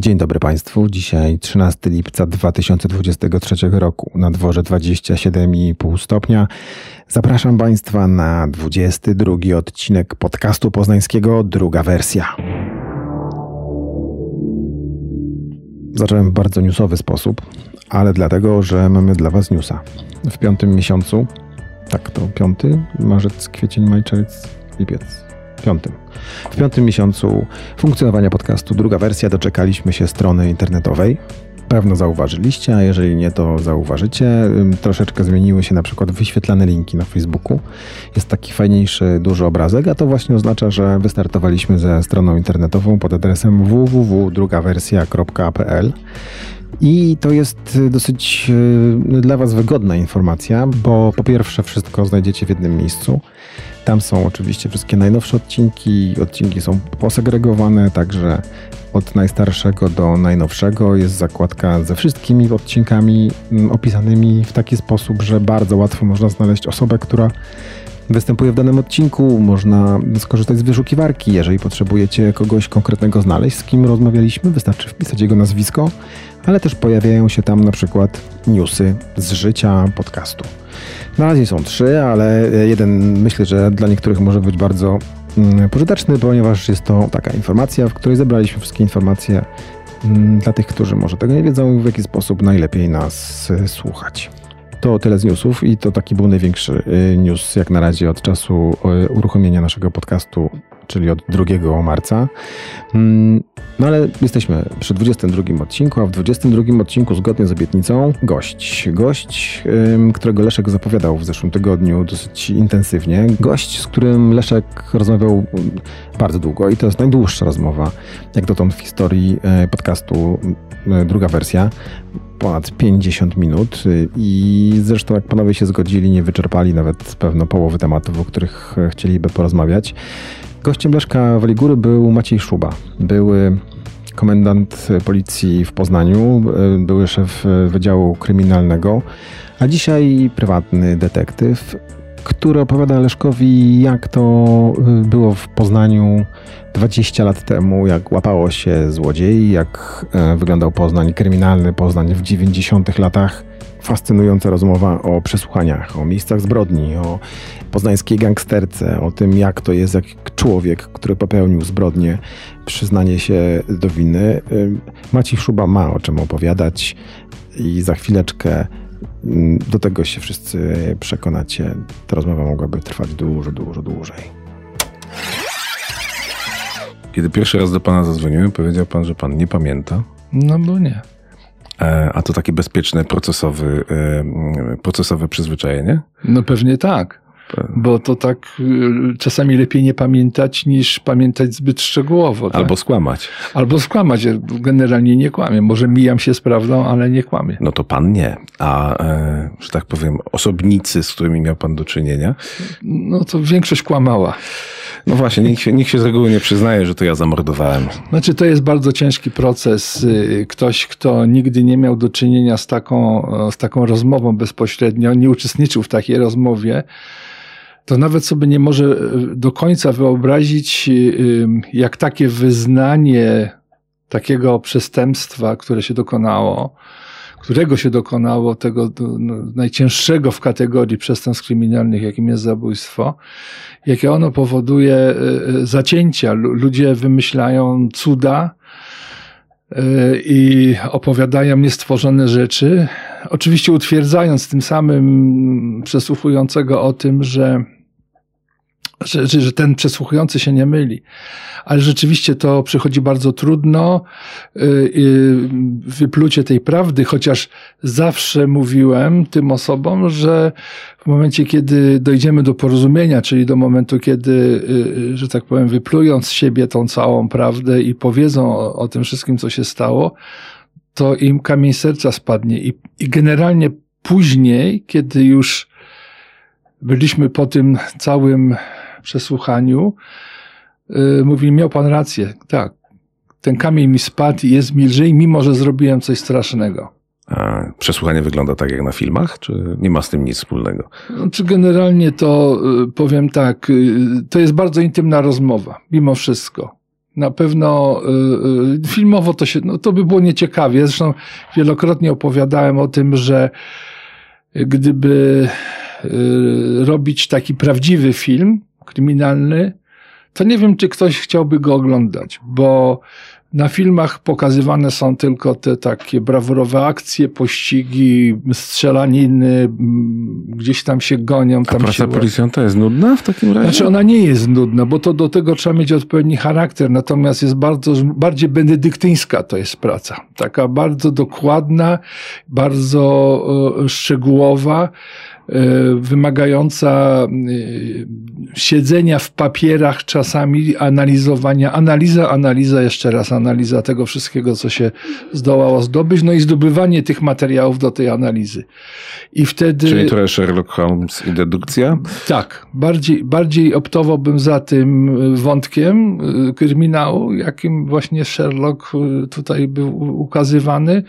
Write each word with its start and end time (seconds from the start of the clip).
Dzień 0.00 0.18
dobry 0.18 0.40
Państwu. 0.40 0.88
Dzisiaj 0.88 1.38
13 1.38 1.90
lipca 1.90 2.26
2023 2.26 3.70
roku. 3.70 4.10
Na 4.14 4.30
dworze 4.30 4.62
27,5 4.62 5.98
stopnia. 5.98 6.48
Zapraszam 7.08 7.58
Państwa 7.58 8.06
na 8.06 8.48
22 8.48 9.56
odcinek 9.56 10.14
podcastu 10.14 10.70
poznańskiego, 10.70 11.44
druga 11.44 11.82
wersja. 11.82 12.36
Zacząłem 15.94 16.30
w 16.30 16.32
bardzo 16.32 16.60
newsowy 16.60 16.96
sposób, 16.96 17.42
ale 17.90 18.12
dlatego, 18.12 18.62
że 18.62 18.88
mamy 18.88 19.12
dla 19.12 19.30
Was 19.30 19.50
newsa. 19.50 19.80
W 20.30 20.38
piątym 20.38 20.74
miesiącu, 20.74 21.26
tak 21.88 22.10
to 22.10 22.20
piąty, 22.34 22.82
marzec, 22.98 23.48
kwiecień, 23.48 23.88
maj, 23.88 24.04
czerwiec, 24.04 24.48
lipiec, 24.78 25.29
piątym. 25.62 25.92
W 26.50 26.56
piątym 26.56 26.84
miesiącu 26.84 27.46
funkcjonowania 27.76 28.30
podcastu 28.30 28.74
druga 28.74 28.98
wersja 28.98 29.28
doczekaliśmy 29.28 29.92
się 29.92 30.06
strony 30.06 30.50
internetowej. 30.50 31.16
Pewno 31.68 31.96
zauważyliście, 31.96 32.76
a 32.76 32.82
jeżeli 32.82 33.16
nie, 33.16 33.30
to 33.30 33.58
zauważycie. 33.58 34.26
Troszeczkę 34.80 35.24
zmieniły 35.24 35.62
się 35.62 35.74
na 35.74 35.82
przykład 35.82 36.10
wyświetlane 36.10 36.66
linki 36.66 36.96
na 36.96 37.04
Facebooku. 37.04 37.60
Jest 38.16 38.28
taki 38.28 38.52
fajniejszy, 38.52 39.18
duży 39.20 39.44
obrazek, 39.44 39.88
a 39.88 39.94
to 39.94 40.06
właśnie 40.06 40.34
oznacza, 40.34 40.70
że 40.70 40.98
wystartowaliśmy 40.98 41.78
ze 41.78 42.02
stroną 42.02 42.36
internetową 42.36 42.98
pod 42.98 43.12
adresem 43.12 43.64
www.drugawersja.pl. 43.64 45.92
I 46.80 47.16
to 47.20 47.30
jest 47.30 47.80
dosyć 47.90 48.50
dla 49.20 49.36
Was 49.36 49.54
wygodna 49.54 49.96
informacja, 49.96 50.66
bo 50.66 51.12
po 51.16 51.24
pierwsze 51.24 51.62
wszystko 51.62 52.06
znajdziecie 52.06 52.46
w 52.46 52.48
jednym 52.48 52.76
miejscu. 52.76 53.20
Tam 53.90 54.00
są 54.00 54.26
oczywiście 54.26 54.68
wszystkie 54.68 54.96
najnowsze 54.96 55.36
odcinki. 55.36 56.14
Odcinki 56.22 56.60
są 56.60 56.80
posegregowane, 57.00 57.90
także 57.90 58.42
od 58.92 59.14
najstarszego 59.14 59.88
do 59.88 60.16
najnowszego 60.16 60.96
jest 60.96 61.14
zakładka 61.14 61.84
ze 61.84 61.94
wszystkimi 61.96 62.52
odcinkami 62.52 63.30
mm, 63.52 63.72
opisanymi 63.72 64.44
w 64.44 64.52
taki 64.52 64.76
sposób, 64.76 65.22
że 65.22 65.40
bardzo 65.40 65.76
łatwo 65.76 66.06
można 66.06 66.28
znaleźć 66.28 66.66
osobę, 66.66 66.98
która 66.98 67.30
występuje 68.10 68.52
w 68.52 68.54
danym 68.54 68.78
odcinku. 68.78 69.38
Można 69.38 69.98
skorzystać 70.18 70.58
z 70.58 70.62
wyszukiwarki, 70.62 71.32
jeżeli 71.32 71.58
potrzebujecie 71.58 72.32
kogoś 72.32 72.68
konkretnego 72.68 73.22
znaleźć, 73.22 73.56
z 73.56 73.64
kim 73.64 73.84
rozmawialiśmy, 73.84 74.50
wystarczy 74.50 74.88
wpisać 74.88 75.20
jego 75.20 75.36
nazwisko, 75.36 75.90
ale 76.46 76.60
też 76.60 76.74
pojawiają 76.74 77.28
się 77.28 77.42
tam 77.42 77.64
na 77.64 77.72
przykład 77.72 78.20
newsy 78.46 78.94
z 79.16 79.32
życia 79.32 79.84
podcastu. 79.96 80.44
Na 81.18 81.24
razie 81.24 81.46
są 81.46 81.64
trzy, 81.64 82.02
ale 82.02 82.50
jeden 82.66 83.18
myślę, 83.18 83.46
że 83.46 83.70
dla 83.70 83.88
niektórych 83.88 84.20
może 84.20 84.40
być 84.40 84.56
bardzo 84.56 84.98
mm, 85.38 85.70
pożyteczny, 85.70 86.18
ponieważ 86.18 86.68
jest 86.68 86.84
to 86.84 87.08
taka 87.12 87.30
informacja, 87.30 87.88
w 87.88 87.94
której 87.94 88.16
zebraliśmy 88.16 88.60
wszystkie 88.60 88.84
informacje 88.84 89.44
mm, 90.04 90.38
dla 90.38 90.52
tych, 90.52 90.66
którzy 90.66 90.96
może 90.96 91.16
tego 91.16 91.34
nie 91.34 91.42
wiedzą, 91.42 91.80
w 91.80 91.86
jaki 91.86 92.02
sposób 92.02 92.42
najlepiej 92.42 92.88
nas 92.88 93.50
y, 93.50 93.68
słuchać. 93.68 94.30
To 94.80 94.98
tyle 94.98 95.18
z 95.18 95.24
newsów 95.24 95.64
i 95.64 95.76
to 95.76 95.92
taki 95.92 96.14
był 96.14 96.28
największy 96.28 96.82
y, 97.12 97.16
news 97.16 97.56
jak 97.56 97.70
na 97.70 97.80
razie 97.80 98.10
od 98.10 98.22
czasu 98.22 98.76
y, 99.04 99.08
uruchomienia 99.08 99.60
naszego 99.60 99.90
podcastu 99.90 100.50
czyli 100.90 101.10
od 101.10 101.22
2 101.28 101.82
marca. 101.82 102.28
Mm, 102.94 103.42
no 103.78 103.86
ale 103.86 104.08
jesteśmy 104.22 104.64
przy 104.80 104.94
22 104.94 105.62
odcinku, 105.62 106.00
a 106.00 106.06
w 106.06 106.10
22 106.10 106.80
odcinku 106.80 107.14
zgodnie 107.14 107.46
z 107.46 107.52
obietnicą 107.52 108.12
gość. 108.22 108.88
Gość, 108.92 109.64
którego 110.14 110.42
Leszek 110.42 110.70
zapowiadał 110.70 111.16
w 111.16 111.24
zeszłym 111.24 111.50
tygodniu 111.50 112.04
dosyć 112.04 112.50
intensywnie. 112.50 113.26
Gość, 113.40 113.80
z 113.80 113.86
którym 113.86 114.32
Leszek 114.32 114.64
rozmawiał 114.94 115.44
bardzo 116.18 116.38
długo 116.38 116.68
i 116.68 116.76
to 116.76 116.86
jest 116.86 116.98
najdłuższa 116.98 117.44
rozmowa 117.44 117.90
jak 118.34 118.44
dotąd 118.44 118.74
w 118.74 118.80
historii 118.80 119.38
e, 119.42 119.68
podcastu 119.68 120.38
druga 121.06 121.28
wersja 121.28 121.70
ponad 122.40 122.70
50 122.70 123.36
minut 123.36 123.84
i 124.16 124.72
zresztą 124.82 125.14
jak 125.14 125.24
panowie 125.24 125.54
się 125.54 125.66
zgodzili, 125.66 126.10
nie 126.10 126.22
wyczerpali 126.22 126.74
nawet 126.74 127.14
pewno 127.14 127.46
połowy 127.46 127.78
tematów, 127.78 128.20
o 128.20 128.24
których 128.24 128.78
e, 128.78 128.90
chcieliby 128.90 129.28
porozmawiać. 129.28 129.94
Gościem 130.62 130.92
Leszka 130.92 131.38
Waligóry 131.38 131.76
był 131.76 132.10
Maciej 132.12 132.38
Szuba. 132.38 132.70
Były 133.00 133.58
komendant 134.14 134.88
policji 135.04 135.64
w 135.64 135.72
Poznaniu, 135.72 136.42
były 136.78 137.08
szef 137.08 137.44
Wydziału 137.68 138.16
Kryminalnego, 138.16 139.02
a 139.60 139.68
dzisiaj 139.68 140.30
prywatny 140.36 140.96
detektyw, 140.96 141.76
który 142.24 142.60
opowiada 142.60 142.98
Leszkowi, 142.98 143.80
jak 143.80 144.08
to 144.08 144.22
było 145.04 145.34
w 145.34 145.48
Poznaniu 145.48 146.26
20 146.74 147.24
lat 147.24 147.44
temu, 147.44 147.86
jak 147.86 148.12
łapało 148.12 148.50
się 148.50 148.92
złodziei, 148.92 149.50
jak 149.50 150.06
e, 150.12 150.36
wyglądał 150.36 150.72
Poznań, 150.72 151.14
kryminalny 151.14 151.72
Poznań 151.72 152.14
w 152.14 152.22
90 152.22 152.98
latach 152.98 153.44
fascynująca 153.82 154.50
rozmowa 154.50 155.02
o 155.02 155.22
przesłuchaniach, 155.22 155.98
o 155.98 156.04
miejscach 156.04 156.40
zbrodni, 156.40 156.96
o 156.96 157.18
poznańskiej 157.70 158.18
gangsterce, 158.18 159.00
o 159.00 159.10
tym, 159.10 159.38
jak 159.38 159.60
to 159.60 159.72
jest, 159.72 159.94
jak 159.94 160.04
człowiek, 160.36 160.82
który 160.82 161.16
popełnił 161.16 161.62
zbrodnię, 161.62 162.18
przyznanie 162.66 163.18
się 163.18 163.62
do 163.68 163.88
winy. 163.88 164.40
Maciej 165.12 165.38
Szuba 165.38 165.66
ma 165.66 165.92
o 165.92 166.00
czym 166.00 166.20
opowiadać 166.20 166.96
i 167.56 167.82
za 167.82 167.94
chwileczkę 167.94 168.66
do 169.70 169.78
tego 169.78 170.04
się 170.04 170.20
wszyscy 170.20 170.76
przekonacie. 171.00 171.74
Ta 172.06 172.16
rozmowa 172.16 172.44
mogłaby 172.44 172.80
trwać 172.80 173.14
dużo, 173.14 173.52
dużo 173.52 173.82
dłużej. 173.82 174.40
Kiedy 177.12 177.30
pierwszy 177.30 177.58
raz 177.58 177.72
do 177.72 177.80
pana 177.80 178.04
zadzwoniłem, 178.04 178.52
powiedział 178.52 178.86
pan, 178.86 179.04
że 179.04 179.14
pan 179.14 179.36
nie 179.36 179.46
pamięta. 179.46 180.02
No 180.32 180.58
bo 180.58 180.78
nie. 180.78 181.02
E, 181.80 182.10
a 182.14 182.22
to 182.22 182.32
takie 182.32 182.52
bezpieczne 182.52 183.04
procesowy, 183.04 183.84
e, 183.90 184.76
procesowe 184.76 185.28
przyzwyczajenie? 185.28 186.00
No 186.24 186.42
pewnie 186.42 186.78
tak. 186.78 187.20
Bo 187.76 187.98
to 187.98 188.16
tak 188.16 188.38
y, 188.60 189.18
czasami 189.18 189.56
lepiej 189.56 189.82
nie 189.82 189.94
pamiętać 189.94 190.66
niż 190.66 191.00
pamiętać 191.00 191.54
zbyt 191.54 191.80
szczegółowo. 191.80 192.50
Albo 192.52 192.68
tak? 192.68 192.78
skłamać. 192.78 193.28
Albo 193.54 193.80
skłamać. 193.80 194.26
Generalnie 194.60 195.16
nie 195.16 195.30
kłamię. 195.30 195.62
Może 195.62 195.88
mijam 195.88 196.18
się 196.18 196.34
z 196.34 196.40
prawdą, 196.40 196.84
ale 196.84 197.10
nie 197.10 197.22
kłamię. 197.22 197.56
No 197.60 197.72
to 197.72 197.84
pan 197.84 198.12
nie. 198.12 198.36
A, 198.58 199.02
e, 199.04 199.50
że 199.60 199.68
tak 199.70 199.84
powiem, 199.84 200.18
osobnicy, 200.32 201.02
z 201.02 201.12
którymi 201.12 201.40
miał 201.40 201.56
pan 201.56 201.74
do 201.74 201.84
czynienia? 201.84 202.34
No 202.82 203.24
to 203.24 203.40
większość 203.42 203.82
kłamała. 203.82 204.34
No 205.06 205.14
właśnie, 205.14 205.42
nikt 205.42 205.60
się, 205.62 205.72
nikt 205.72 205.90
się 205.90 205.98
z 205.98 206.04
reguły 206.04 206.30
nie 206.30 206.40
przyznaje, 206.40 206.86
że 206.86 206.94
to 206.94 207.04
ja 207.04 207.14
zamordowałem. 207.14 207.86
Znaczy, 208.08 208.34
to 208.34 208.44
jest 208.44 208.62
bardzo 208.62 208.92
ciężki 208.92 209.30
proces. 209.30 210.04
Y, 210.04 210.46
ktoś, 210.48 210.86
kto 210.86 211.26
nigdy 211.26 211.64
nie 211.64 211.76
miał 211.76 211.96
do 211.96 212.08
czynienia 212.08 212.56
z 212.56 212.66
taką, 212.66 213.30
z 213.50 213.56
taką 213.56 213.86
rozmową 213.86 214.36
bezpośrednio, 214.36 215.14
nie 215.14 215.30
uczestniczył 215.30 215.82
w 215.82 215.88
takiej 215.88 216.16
rozmowie, 216.16 216.82
to 217.84 217.98
nawet 217.98 218.24
sobie 218.24 218.46
nie 218.46 218.58
może 218.58 218.84
y, 218.84 219.36
do 219.36 219.52
końca 219.52 219.92
wyobrazić, 219.92 220.88
y, 220.88 221.48
jak 221.72 221.96
takie 221.96 222.28
wyznanie 222.28 223.52
takiego 224.08 224.58
przestępstwa, 224.58 225.56
które 225.56 225.82
się 225.82 225.94
dokonało, 225.94 226.74
którego 227.40 227.76
się 227.76 227.90
dokonało, 227.90 228.54
tego 228.54 228.90
no, 229.18 229.34
najcięższego 229.54 230.30
w 230.30 230.40
kategorii 230.40 230.98
przestępstw 230.98 231.46
kryminalnych, 231.46 232.02
jakim 232.02 232.28
jest 232.28 232.42
zabójstwo, 232.42 233.16
jakie 233.86 234.12
ono 234.12 234.30
powoduje 234.30 234.94
e, 234.94 235.14
e, 235.62 235.66
zacięcia. 235.66 236.32
Ludzie 236.32 236.94
wymyślają 236.94 237.88
cuda 237.92 238.54
e, 239.72 239.82
i 240.16 240.76
opowiadają 240.90 241.56
niestworzone 241.56 242.28
rzeczy, 242.28 242.88
oczywiście 243.30 243.72
utwierdzając 243.72 244.48
tym 244.48 244.62
samym 244.62 245.82
przesłuchującego 245.84 246.82
o 246.82 246.92
tym, 246.92 247.24
że 247.24 247.64
że, 249.04 249.26
że, 249.26 249.52
ten 249.52 249.74
przesłuchujący 249.74 250.38
się 250.38 250.52
nie 250.52 250.66
myli. 250.66 251.02
Ale 251.64 251.80
rzeczywiście 251.80 252.34
to 252.34 252.62
przychodzi 252.62 253.00
bardzo 253.00 253.32
trudno, 253.32 254.02
yy, 254.56 255.48
wyplucie 255.86 256.44
tej 256.44 256.60
prawdy, 256.60 257.04
chociaż 257.04 257.48
zawsze 257.82 258.46
mówiłem 258.46 259.26
tym 259.26 259.52
osobom, 259.52 260.10
że 260.10 260.52
w 260.98 261.06
momencie, 261.06 261.44
kiedy 261.44 262.00
dojdziemy 262.00 262.42
do 262.42 262.54
porozumienia, 262.54 263.22
czyli 263.22 263.46
do 263.46 263.56
momentu, 263.56 263.98
kiedy, 263.98 264.64
yy, 265.08 265.16
że 265.16 265.28
tak 265.28 265.44
powiem, 265.44 265.68
wyplują 265.68 266.22
z 266.22 266.30
siebie 266.30 266.66
tą 266.66 266.88
całą 266.88 267.28
prawdę 267.28 267.82
i 267.82 267.94
powiedzą 267.94 268.56
o, 268.56 268.74
o 268.74 268.88
tym 268.88 269.04
wszystkim, 269.04 269.38
co 269.38 269.50
się 269.50 269.64
stało, 269.64 270.14
to 270.94 271.14
im 271.14 271.40
kamień 271.40 271.72
serca 271.72 272.12
spadnie. 272.12 272.58
I, 272.58 272.78
i 272.98 273.08
generalnie 273.08 273.70
później, 274.02 274.84
kiedy 274.86 275.24
już 275.24 275.68
byliśmy 276.82 277.30
po 277.30 277.46
tym 277.46 277.78
całym 277.98 278.56
przesłuchaniu, 279.02 279.94
yy, 280.88 281.22
mówi, 281.24 281.52
miał 281.52 281.68
pan 281.68 281.86
rację, 281.86 282.34
tak, 282.48 282.72
ten 283.40 283.56
kamień 283.56 283.90
mi 283.90 283.98
spadł 283.98 284.46
i 284.46 284.50
jest 284.50 284.74
mi 284.74 284.86
lżej, 284.86 285.14
mimo 285.14 285.42
że 285.42 285.54
zrobiłem 285.54 286.00
coś 286.00 286.18
strasznego. 286.18 286.92
A 287.26 287.64
przesłuchanie 287.78 288.22
wygląda 288.22 288.54
tak 288.54 288.70
jak 288.70 288.82
na 288.82 288.92
filmach, 288.92 289.38
czy 289.38 289.76
nie 289.78 289.90
ma 289.90 290.02
z 290.02 290.10
tym 290.10 290.24
nic 290.24 290.36
wspólnego? 290.36 290.90
No, 291.10 291.30
czy 291.30 291.44
generalnie 291.44 292.12
to 292.12 292.60
yy, 292.64 292.92
powiem 292.92 293.28
tak, 293.28 293.68
yy, 293.68 294.22
to 294.30 294.38
jest 294.38 294.52
bardzo 294.52 294.80
intymna 294.80 295.20
rozmowa, 295.20 295.80
mimo 295.90 296.14
wszystko. 296.14 296.79
Na 297.16 297.30
pewno 297.30 298.00
y, 298.04 298.84
y, 298.84 298.88
filmowo 298.88 299.34
to 299.34 299.46
się, 299.46 299.60
no 299.64 299.78
to 299.78 299.92
by 299.92 300.04
było 300.04 300.20
nieciekawie. 300.20 300.86
Zresztą 300.86 301.14
wielokrotnie 301.56 302.12
opowiadałem 302.12 302.78
o 302.78 302.88
tym, 302.88 303.16
że 303.16 303.50
gdyby 304.54 305.48
y, 306.04 306.84
robić 306.84 307.28
taki 307.28 307.54
prawdziwy 307.54 308.12
film 308.12 308.60
kryminalny, 308.84 309.72
to 310.32 310.44
nie 310.44 310.58
wiem, 310.58 310.76
czy 310.76 310.88
ktoś 310.88 311.18
chciałby 311.18 311.60
go 311.60 311.74
oglądać, 311.74 312.40
bo 312.42 313.00
na 313.52 313.68
filmach 313.68 314.18
pokazywane 314.18 314.90
są 314.90 315.16
tylko 315.16 315.54
te 315.54 315.76
takie 315.76 316.20
brawurowe 316.20 316.86
akcje, 316.86 317.28
pościgi, 317.28 318.34
strzelaniny, 318.52 319.68
gdzieś 320.48 320.84
tam 320.84 321.00
się 321.00 321.18
gonią. 321.18 321.62
A 321.66 321.70
tam 321.70 321.80
praca 321.80 321.92
się... 321.92 322.08
policjanta 322.08 322.62
jest 322.62 322.76
nudna 322.76 323.16
w 323.16 323.22
takim 323.22 323.52
razie? 323.52 323.68
Znaczy 323.68 323.86
ona 323.86 324.02
nie 324.02 324.24
jest 324.24 324.48
nudna, 324.48 324.86
bo 324.86 324.98
to 324.98 325.12
do 325.12 325.28
tego 325.28 325.54
trzeba 325.54 325.78
mieć 325.78 325.92
odpowiedni 325.92 326.36
charakter, 326.36 326.90
natomiast 326.90 327.42
jest 327.42 327.54
bardzo, 327.54 327.92
bardziej 328.04 328.48
benedyktyńska 328.48 329.42
to 329.42 329.56
jest 329.56 329.76
praca. 329.76 330.20
Taka 330.36 330.68
bardzo 330.68 331.10
dokładna, 331.10 331.98
bardzo 332.48 333.80
e, 333.84 333.88
szczegółowa. 333.88 334.88
E, 335.50 335.94
wymagająca 335.94 336.90
e, 336.90 337.28
siedzenia 338.54 339.18
w 339.18 339.30
papierach, 339.30 340.04
czasami 340.04 340.76
analizowania, 340.76 341.72
analiza, 341.72 342.30
analiza, 342.30 342.82
jeszcze 342.82 343.10
raz 343.10 343.32
analiza 343.32 343.82
tego 343.82 344.06
wszystkiego, 344.06 344.56
co 344.56 344.68
się 344.68 344.90
zdołało 345.32 345.82
zdobyć, 345.82 346.22
no 346.22 346.32
i 346.32 346.40
zdobywanie 346.40 347.02
tych 347.02 347.22
materiałów 347.22 347.78
do 347.78 347.90
tej 347.90 348.08
analizy. 348.08 348.64
I 349.32 349.46
wtedy. 349.46 349.88
Czyli 349.88 350.08
trochę 350.08 350.28
Sherlock 350.28 350.70
Holmes 350.70 351.22
i 351.26 351.32
dedukcja? 351.32 351.98
Tak, 352.28 352.66
bardziej, 352.74 353.24
bardziej 353.24 353.74
optowałbym 353.74 354.38
za 354.38 354.60
tym 354.60 355.16
wątkiem 355.36 356.18
e, 356.48 356.52
kryminału, 356.52 357.32
jakim 357.32 357.86
właśnie 357.86 358.24
Sherlock 358.24 358.92
tutaj 359.30 359.68
był 359.68 360.20
ukazywany. 360.20 361.02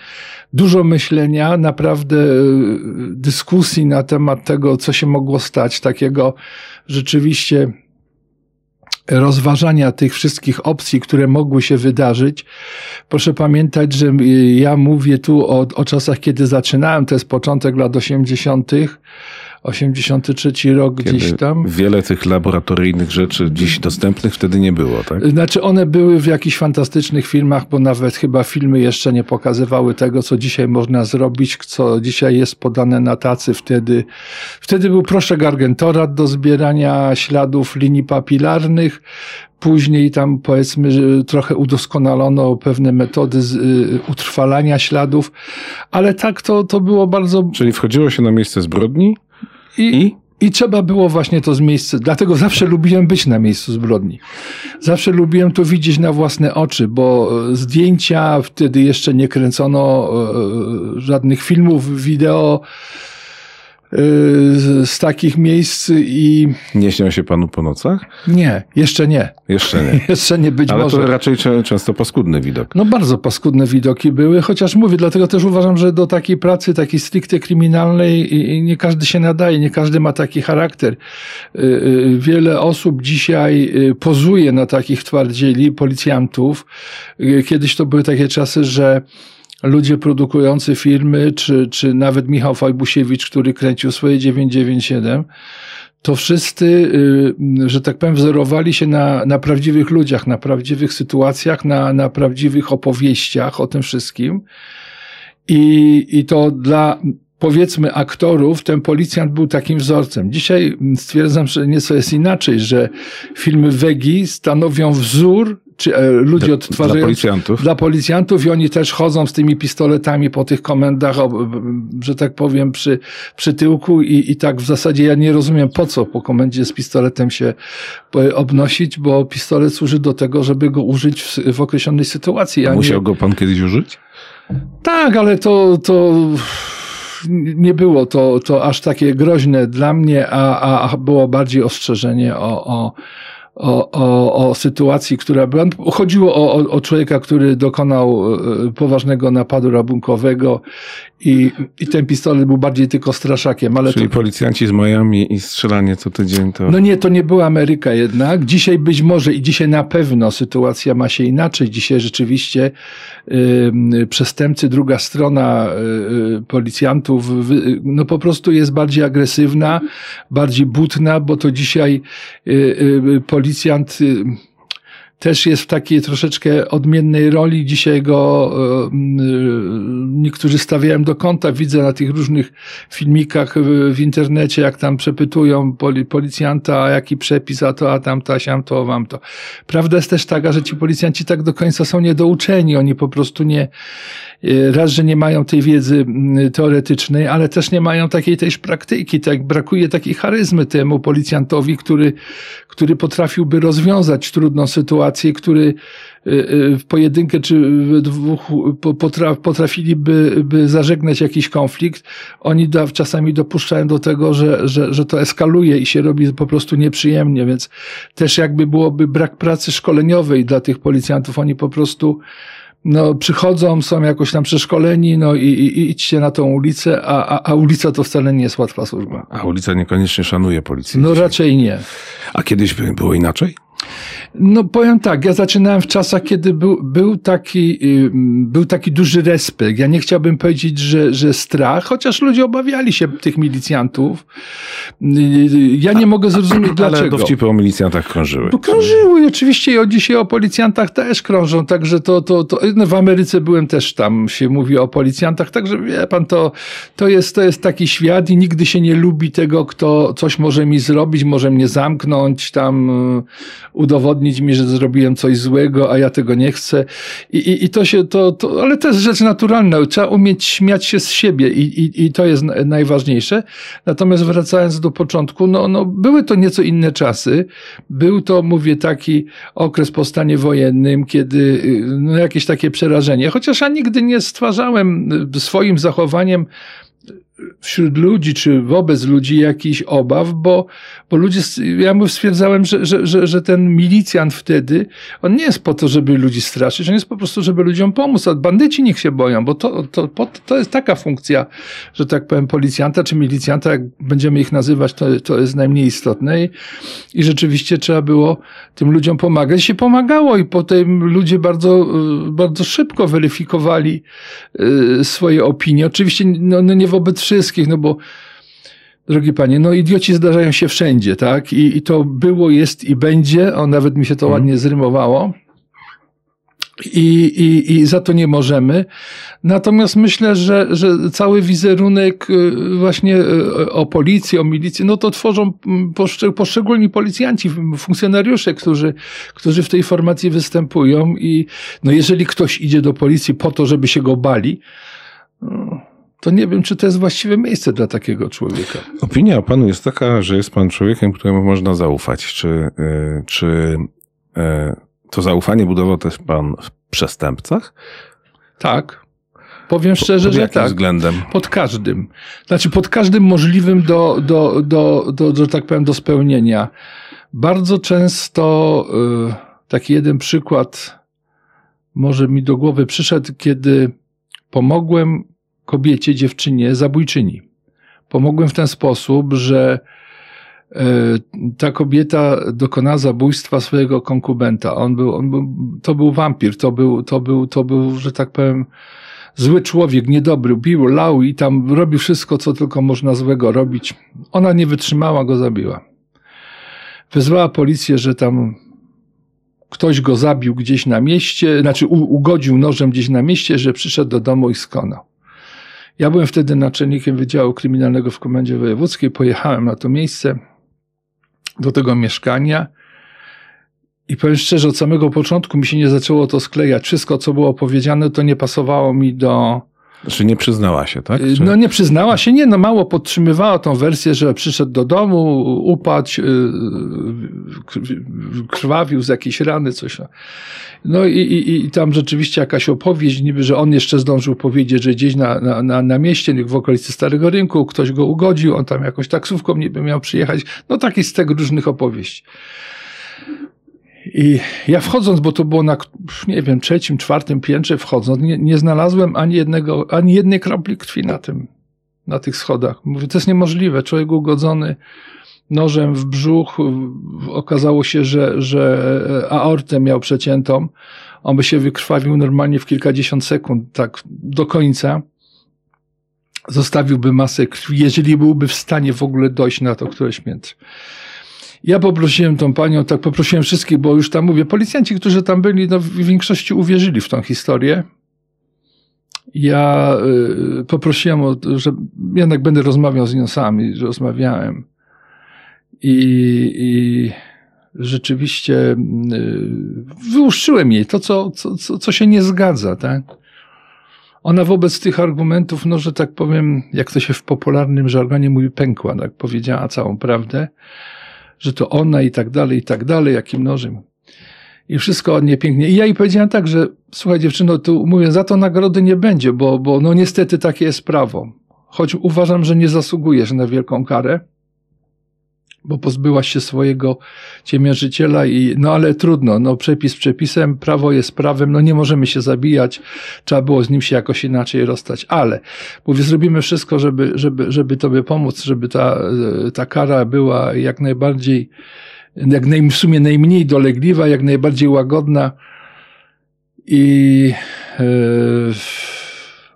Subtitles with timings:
[0.53, 2.17] Dużo myślenia, naprawdę
[3.09, 6.33] dyskusji na temat temat tego, co się mogło stać, takiego
[6.87, 7.71] rzeczywiście
[9.11, 12.45] rozważania tych wszystkich opcji, które mogły się wydarzyć.
[13.09, 14.11] Proszę pamiętać, że
[14.55, 18.71] ja mówię tu o, o czasach, kiedy zaczynałem, to jest początek lat 80.,
[19.63, 21.67] 83 rok Kiedy gdzieś tam.
[21.67, 25.29] Wiele tych laboratoryjnych rzeczy dziś dostępnych wtedy nie było, tak?
[25.29, 30.23] Znaczy one były w jakichś fantastycznych filmach, bo nawet chyba filmy jeszcze nie pokazywały tego,
[30.23, 34.03] co dzisiaj można zrobić, co dzisiaj jest podane na tacy wtedy.
[34.61, 39.01] Wtedy był proszek Argentorat do zbierania śladów linii papilarnych.
[39.59, 45.31] Później tam powiedzmy, że trochę udoskonalono pewne metody z, y, utrwalania śladów,
[45.91, 47.49] ale tak to, to było bardzo.
[47.53, 49.15] Czyli wchodziło się na miejsce zbrodni?
[49.77, 50.15] I, I?
[50.41, 51.97] I trzeba było właśnie to z miejsca.
[52.00, 54.19] Dlatego zawsze lubiłem być na miejscu zbrodni.
[54.79, 60.97] Zawsze lubiłem to widzieć na własne oczy, bo e, zdjęcia wtedy jeszcze nie kręcono e,
[60.97, 62.62] e, żadnych filmów, wideo
[63.91, 66.47] z takich miejsc i...
[66.75, 68.05] Nie śnią się panu po nocach?
[68.27, 69.29] Nie, jeszcze nie.
[69.49, 69.99] Jeszcze nie.
[70.09, 70.97] jeszcze nie być Ale może.
[70.97, 72.75] Ale to raczej często paskudny widok.
[72.75, 76.99] No bardzo paskudne widoki były, chociaż mówię, dlatego też uważam, że do takiej pracy, takiej
[76.99, 78.29] stricte kryminalnej
[78.63, 80.93] nie każdy się nadaje, nie każdy ma taki charakter.
[81.55, 86.65] Y, y, wiele osób dzisiaj pozuje na takich twardzieli, policjantów.
[87.45, 89.01] Kiedyś to były takie czasy, że
[89.63, 95.23] ludzie produkujący filmy, czy, czy nawet Michał Fajbusiewicz, który kręcił swoje 997,
[96.01, 101.65] to wszyscy, y, że tak powiem, wzorowali się na, na prawdziwych ludziach, na prawdziwych sytuacjach,
[101.65, 104.41] na, na prawdziwych opowieściach o tym wszystkim.
[105.47, 106.99] I, I to dla
[107.39, 110.31] powiedzmy aktorów, ten policjant był takim wzorcem.
[110.31, 112.89] Dzisiaj stwierdzam, że nieco jest inaczej, że
[113.37, 116.99] filmy Wegi stanowią wzór czy e, ludzie odtwarzają.
[116.99, 117.61] Dla policjantów.
[117.61, 121.15] Dla policjantów i oni też chodzą z tymi pistoletami po tych komendach,
[122.03, 122.99] że tak powiem, przy,
[123.35, 126.73] przy tyłku i, i tak w zasadzie ja nie rozumiem po co po komendzie z
[126.73, 127.53] pistoletem się
[128.15, 132.67] e, obnosić, bo pistolet służy do tego, żeby go użyć w, w określonej sytuacji.
[132.67, 133.03] A musiał nie...
[133.03, 133.99] go pan kiedyś użyć?
[134.83, 136.13] Tak, ale to, to
[137.55, 142.65] nie było to, to aż takie groźne dla mnie, a, a było bardziej ostrzeżenie o,
[142.65, 142.93] o,
[143.56, 145.65] o, o, o sytuacji, która była.
[145.92, 148.38] Chodziło o, o, o człowieka, który dokonał e,
[148.71, 150.62] poważnego napadu rabunkowego
[151.25, 153.77] i, i ten pistolet był bardziej tylko straszakiem.
[153.77, 154.13] Ale Czyli to...
[154.13, 156.71] policjanci z Miami i strzelanie co tydzień to...
[156.71, 158.45] No nie, to nie była Ameryka jednak.
[158.45, 161.69] Dzisiaj być może i dzisiaj na pewno sytuacja ma się inaczej.
[161.69, 162.71] Dzisiaj rzeczywiście
[163.31, 165.69] y, przestępcy, druga strona
[166.37, 169.81] y, policjantów y, no po prostu jest bardziej agresywna,
[170.31, 172.01] bardziej butna, bo to dzisiaj
[172.47, 173.99] y, policjant
[175.21, 177.65] też jest w takiej troszeczkę odmiennej roli.
[177.65, 178.51] Dzisiaj go
[178.85, 178.89] e,
[180.07, 181.51] niektórzy stawiają do kąta.
[181.51, 182.53] Widzę na tych różnych
[182.89, 183.55] filmikach
[183.91, 185.77] w internecie, jak tam przepytują
[186.09, 189.19] policjanta, jaki przepis, a to, a tamto, a siam to, wam to.
[189.67, 192.77] Prawda jest też taka, że ci policjanci tak do końca są niedouczeni.
[192.77, 193.69] Oni po prostu nie, e,
[194.71, 196.05] raz, że nie mają tej wiedzy
[196.53, 199.19] teoretycznej, ale też nie mają takiej też praktyki.
[199.19, 202.13] Tak, brakuje takiej charyzmy temu policjantowi, który,
[202.67, 205.74] który potrafiłby rozwiązać trudną sytuację który
[206.27, 208.39] y, y, w pojedynkę czy w dwóch
[209.43, 212.03] potrafiliby by zażegnać jakiś konflikt,
[212.39, 216.48] oni da, czasami dopuszczają do tego, że, że, że to eskaluje i się robi po
[216.48, 217.69] prostu nieprzyjemnie, więc
[218.15, 221.39] też jakby byłoby brak pracy szkoleniowej dla tych policjantów.
[221.39, 222.19] Oni po prostu
[222.85, 227.27] no, przychodzą, są jakoś tam przeszkoleni, no i, i, i idźcie na tą ulicę, a,
[227.27, 229.25] a, a ulica to wcale nie jest łatwa służba.
[229.29, 231.01] A ulica niekoniecznie szanuje policję.
[231.01, 231.79] No raczej nie.
[232.33, 233.55] A kiedyś było inaczej?
[234.35, 237.79] No powiem tak, ja zaczynałem w czasach, kiedy był, był, taki,
[238.45, 239.79] był taki duży respekt.
[239.79, 244.25] Ja nie chciałbym powiedzieć, że, że strach, chociaż ludzie obawiali się tych milicjantów.
[245.77, 247.00] Ja nie mogę zrozumieć dlaczego.
[247.00, 248.50] Ale dowcipy o milicjantach krążyły.
[248.50, 252.85] Bo krążyły, oczywiście i od dzisiaj o policjantach też krążą, także to, to, to no
[252.85, 256.51] w Ameryce byłem też tam, się mówi o policjantach, także wie pan, to,
[256.95, 260.65] to, jest, to jest taki świat i nigdy się nie lubi tego, kto coś może
[260.65, 262.91] mi zrobić, może mnie zamknąć, tam
[263.73, 266.85] udowodnić mi, że zrobiłem coś złego, a ja tego nie chcę.
[267.33, 269.85] I, i, i to się, to, to, ale to jest rzecz naturalna.
[269.85, 273.43] Trzeba umieć śmiać się z siebie i, i, i to jest najważniejsze.
[273.85, 277.45] Natomiast wracając do początku, no, no były to nieco inne czasy.
[277.89, 279.25] Był to, mówię, taki
[279.55, 281.61] okres po stanie wojennym, kiedy
[281.99, 283.29] no, jakieś takie przerażenie.
[283.29, 285.09] Chociaż ja nigdy nie stwarzałem
[285.39, 286.45] swoim zachowaniem
[287.62, 290.65] wśród ludzi, czy wobec ludzi jakichś obaw, bo,
[291.10, 291.41] bo ludzie,
[291.77, 294.86] ja mu stwierdzałem, że, że, że, że ten milicjant wtedy,
[295.22, 298.27] on nie jest po to, żeby ludzi straszyć, on jest po prostu, żeby ludziom pomóc,
[298.27, 300.10] a bandyci niech się boją, bo to, to,
[300.46, 301.46] to jest taka funkcja,
[301.94, 306.44] że tak powiem, policjanta czy milicjanta, jak będziemy ich nazywać, to, to jest najmniej istotne
[306.44, 306.50] i,
[307.13, 308.38] i rzeczywiście trzeba było
[308.75, 309.60] tym ludziom pomagać.
[309.60, 311.88] I się pomagało i potem ludzie bardzo,
[312.32, 314.03] bardzo szybko weryfikowali
[315.00, 315.86] y, swoje opinie.
[315.86, 317.98] Oczywiście no, no nie wobec wszystkich, no bo
[319.08, 321.53] drogi panie, no idioci zdarzają się wszędzie, tak?
[321.53, 324.41] I, i to było, jest i będzie, o nawet mi się to mhm.
[324.41, 325.34] ładnie zrymowało.
[326.86, 328.86] I, i, I za to nie możemy.
[329.43, 335.12] Natomiast myślę, że, że cały wizerunek y, właśnie y, o policji, o milicji, no to
[335.12, 335.53] tworzą
[336.36, 338.93] poszczególni policjanci, funkcjonariusze, którzy,
[339.34, 341.15] którzy w tej formacji występują.
[341.17, 341.46] I
[341.84, 344.60] no jeżeli ktoś idzie do policji po to, żeby się go bali,
[345.41, 345.90] no,
[346.21, 348.79] to nie wiem, czy to jest właściwe miejsce dla takiego człowieka.
[349.01, 352.25] Opinia o panu jest taka, że jest pan człowiekiem, któremu można zaufać.
[352.25, 353.77] Czy, y, czy
[354.37, 354.75] e,
[355.09, 357.73] to zaufanie budował też pan w przestępcach?
[358.57, 359.05] Tak.
[359.69, 360.67] Powiem szczerze, pod że tak.
[360.67, 361.13] względem?
[361.31, 362.09] Pod każdym.
[362.47, 366.67] Znaczy, pod każdym możliwym do, do, do, do, do tak powiem, do spełnienia.
[367.33, 368.85] Bardzo często
[369.29, 369.33] y,
[369.67, 370.99] taki jeden przykład
[371.95, 373.91] może mi do głowy przyszedł, kiedy
[374.51, 375.30] pomogłem
[375.71, 377.41] kobiecie, dziewczynie, zabójczyni.
[378.09, 379.79] Pomogłem w ten sposób, że
[380.71, 380.85] e,
[381.57, 384.75] ta kobieta dokonała zabójstwa swojego konkubenta.
[384.75, 385.47] On był, on był,
[385.81, 388.65] to był wampir, to był, to był, to był, że tak powiem,
[389.35, 393.93] zły człowiek, niedobry, bił, lał i tam robił wszystko, co tylko można złego robić.
[394.31, 395.85] Ona nie wytrzymała, go zabiła.
[397.11, 398.55] Wezwała policję, że tam
[399.69, 404.19] ktoś go zabił gdzieś na mieście, znaczy ugodził nożem gdzieś na mieście, że przyszedł do
[404.19, 405.11] domu i skonał.
[406.01, 409.12] Ja byłem wtedy naczelnikiem Wydziału Kryminalnego w Komendzie Wojewódzkiej.
[409.12, 410.39] Pojechałem na to miejsce,
[411.60, 412.67] do tego mieszkania.
[414.08, 416.84] I powiem szczerze, od samego początku mi się nie zaczęło to sklejać.
[416.84, 419.62] Wszystko, co było powiedziane, to nie pasowało mi do,
[420.03, 421.22] znaczy nie przyznała się, tak?
[421.22, 421.43] Czy...
[421.43, 426.10] No nie przyznała się, nie, no mało podtrzymywała tą wersję, że przyszedł do domu, upadł,
[426.20, 426.24] y,
[428.48, 429.98] krwawił z jakiejś rany, coś.
[430.86, 434.91] No i, i, i tam rzeczywiście jakaś opowieść, niby, że on jeszcze zdążył powiedzieć, że
[434.91, 438.84] gdzieś na, na, na, na mieście, w okolicy Starego Rynku, ktoś go ugodził, on tam
[438.84, 440.41] jakąś taksówką niby miał przyjechać.
[440.70, 442.24] No takich z tego różnych opowieści.
[444.13, 445.77] I ja wchodząc, bo to było na,
[446.27, 451.01] nie wiem, trzecim, czwartym piętrze wchodząc, nie, nie znalazłem ani jednego, ani jednej kropli krwi
[451.01, 451.48] na tym,
[452.08, 452.86] na tych schodach.
[452.86, 453.84] Mówię, to jest niemożliwe.
[453.84, 454.75] Człowiek ugodzony
[455.50, 456.58] nożem w brzuch,
[457.30, 460.68] okazało się, że, że aortę miał przeciętą.
[461.24, 465.01] On by się wykrwawił normalnie w kilkadziesiąt sekund, tak do końca.
[466.48, 470.56] Zostawiłby masę krwi, jeżeli byłby w stanie w ogóle dojść na to któreś piętro.
[471.63, 475.68] Ja poprosiłem tą panią, tak poprosiłem wszystkich, bo już tam mówię, policjanci, którzy tam byli,
[475.68, 477.84] no w większości uwierzyli w tą historię.
[479.34, 479.96] Ja
[480.60, 481.72] y, poprosiłem, o, że
[482.15, 484.63] jednak będę rozmawiał z nią sami, rozmawiałem.
[485.82, 487.12] I, i
[487.75, 488.75] rzeczywiście y,
[490.13, 493.01] wyłuszczyłem jej to, co, co, co się nie zgadza, tak?
[494.24, 498.50] Ona wobec tych argumentów, no, że tak powiem, jak to się w popularnym żargonie mówi,
[498.50, 499.13] pękła, tak?
[499.13, 500.48] Powiedziała całą prawdę
[501.41, 503.81] że to ona i tak dalej, i tak dalej, jakim nożem.
[504.69, 505.69] I wszystko od niej pięknie.
[505.69, 509.33] I ja jej powiedziałem tak, że słuchaj dziewczyno, tu mówię, za to nagrody nie będzie,
[509.33, 511.31] bo, bo no niestety takie jest prawo.
[511.67, 514.19] Choć uważam, że nie zasługujesz na wielką karę,
[515.63, 516.98] bo pozbyłaś się swojego
[517.44, 522.22] ciemiężyciela i, no ale trudno, no przepis przepisem, prawo jest prawem, no nie możemy się
[522.22, 522.82] zabijać,
[523.25, 525.39] trzeba było z nim się jakoś inaczej rozstać, ale
[525.88, 528.98] mówię, zrobimy wszystko, żeby, żeby, żeby tobie pomóc, żeby ta,
[529.53, 531.50] ta kara była jak najbardziej
[532.15, 535.32] jak naj, w sumie najmniej dolegliwa, jak najbardziej łagodna.
[536.68, 537.34] I
[537.80, 537.84] e,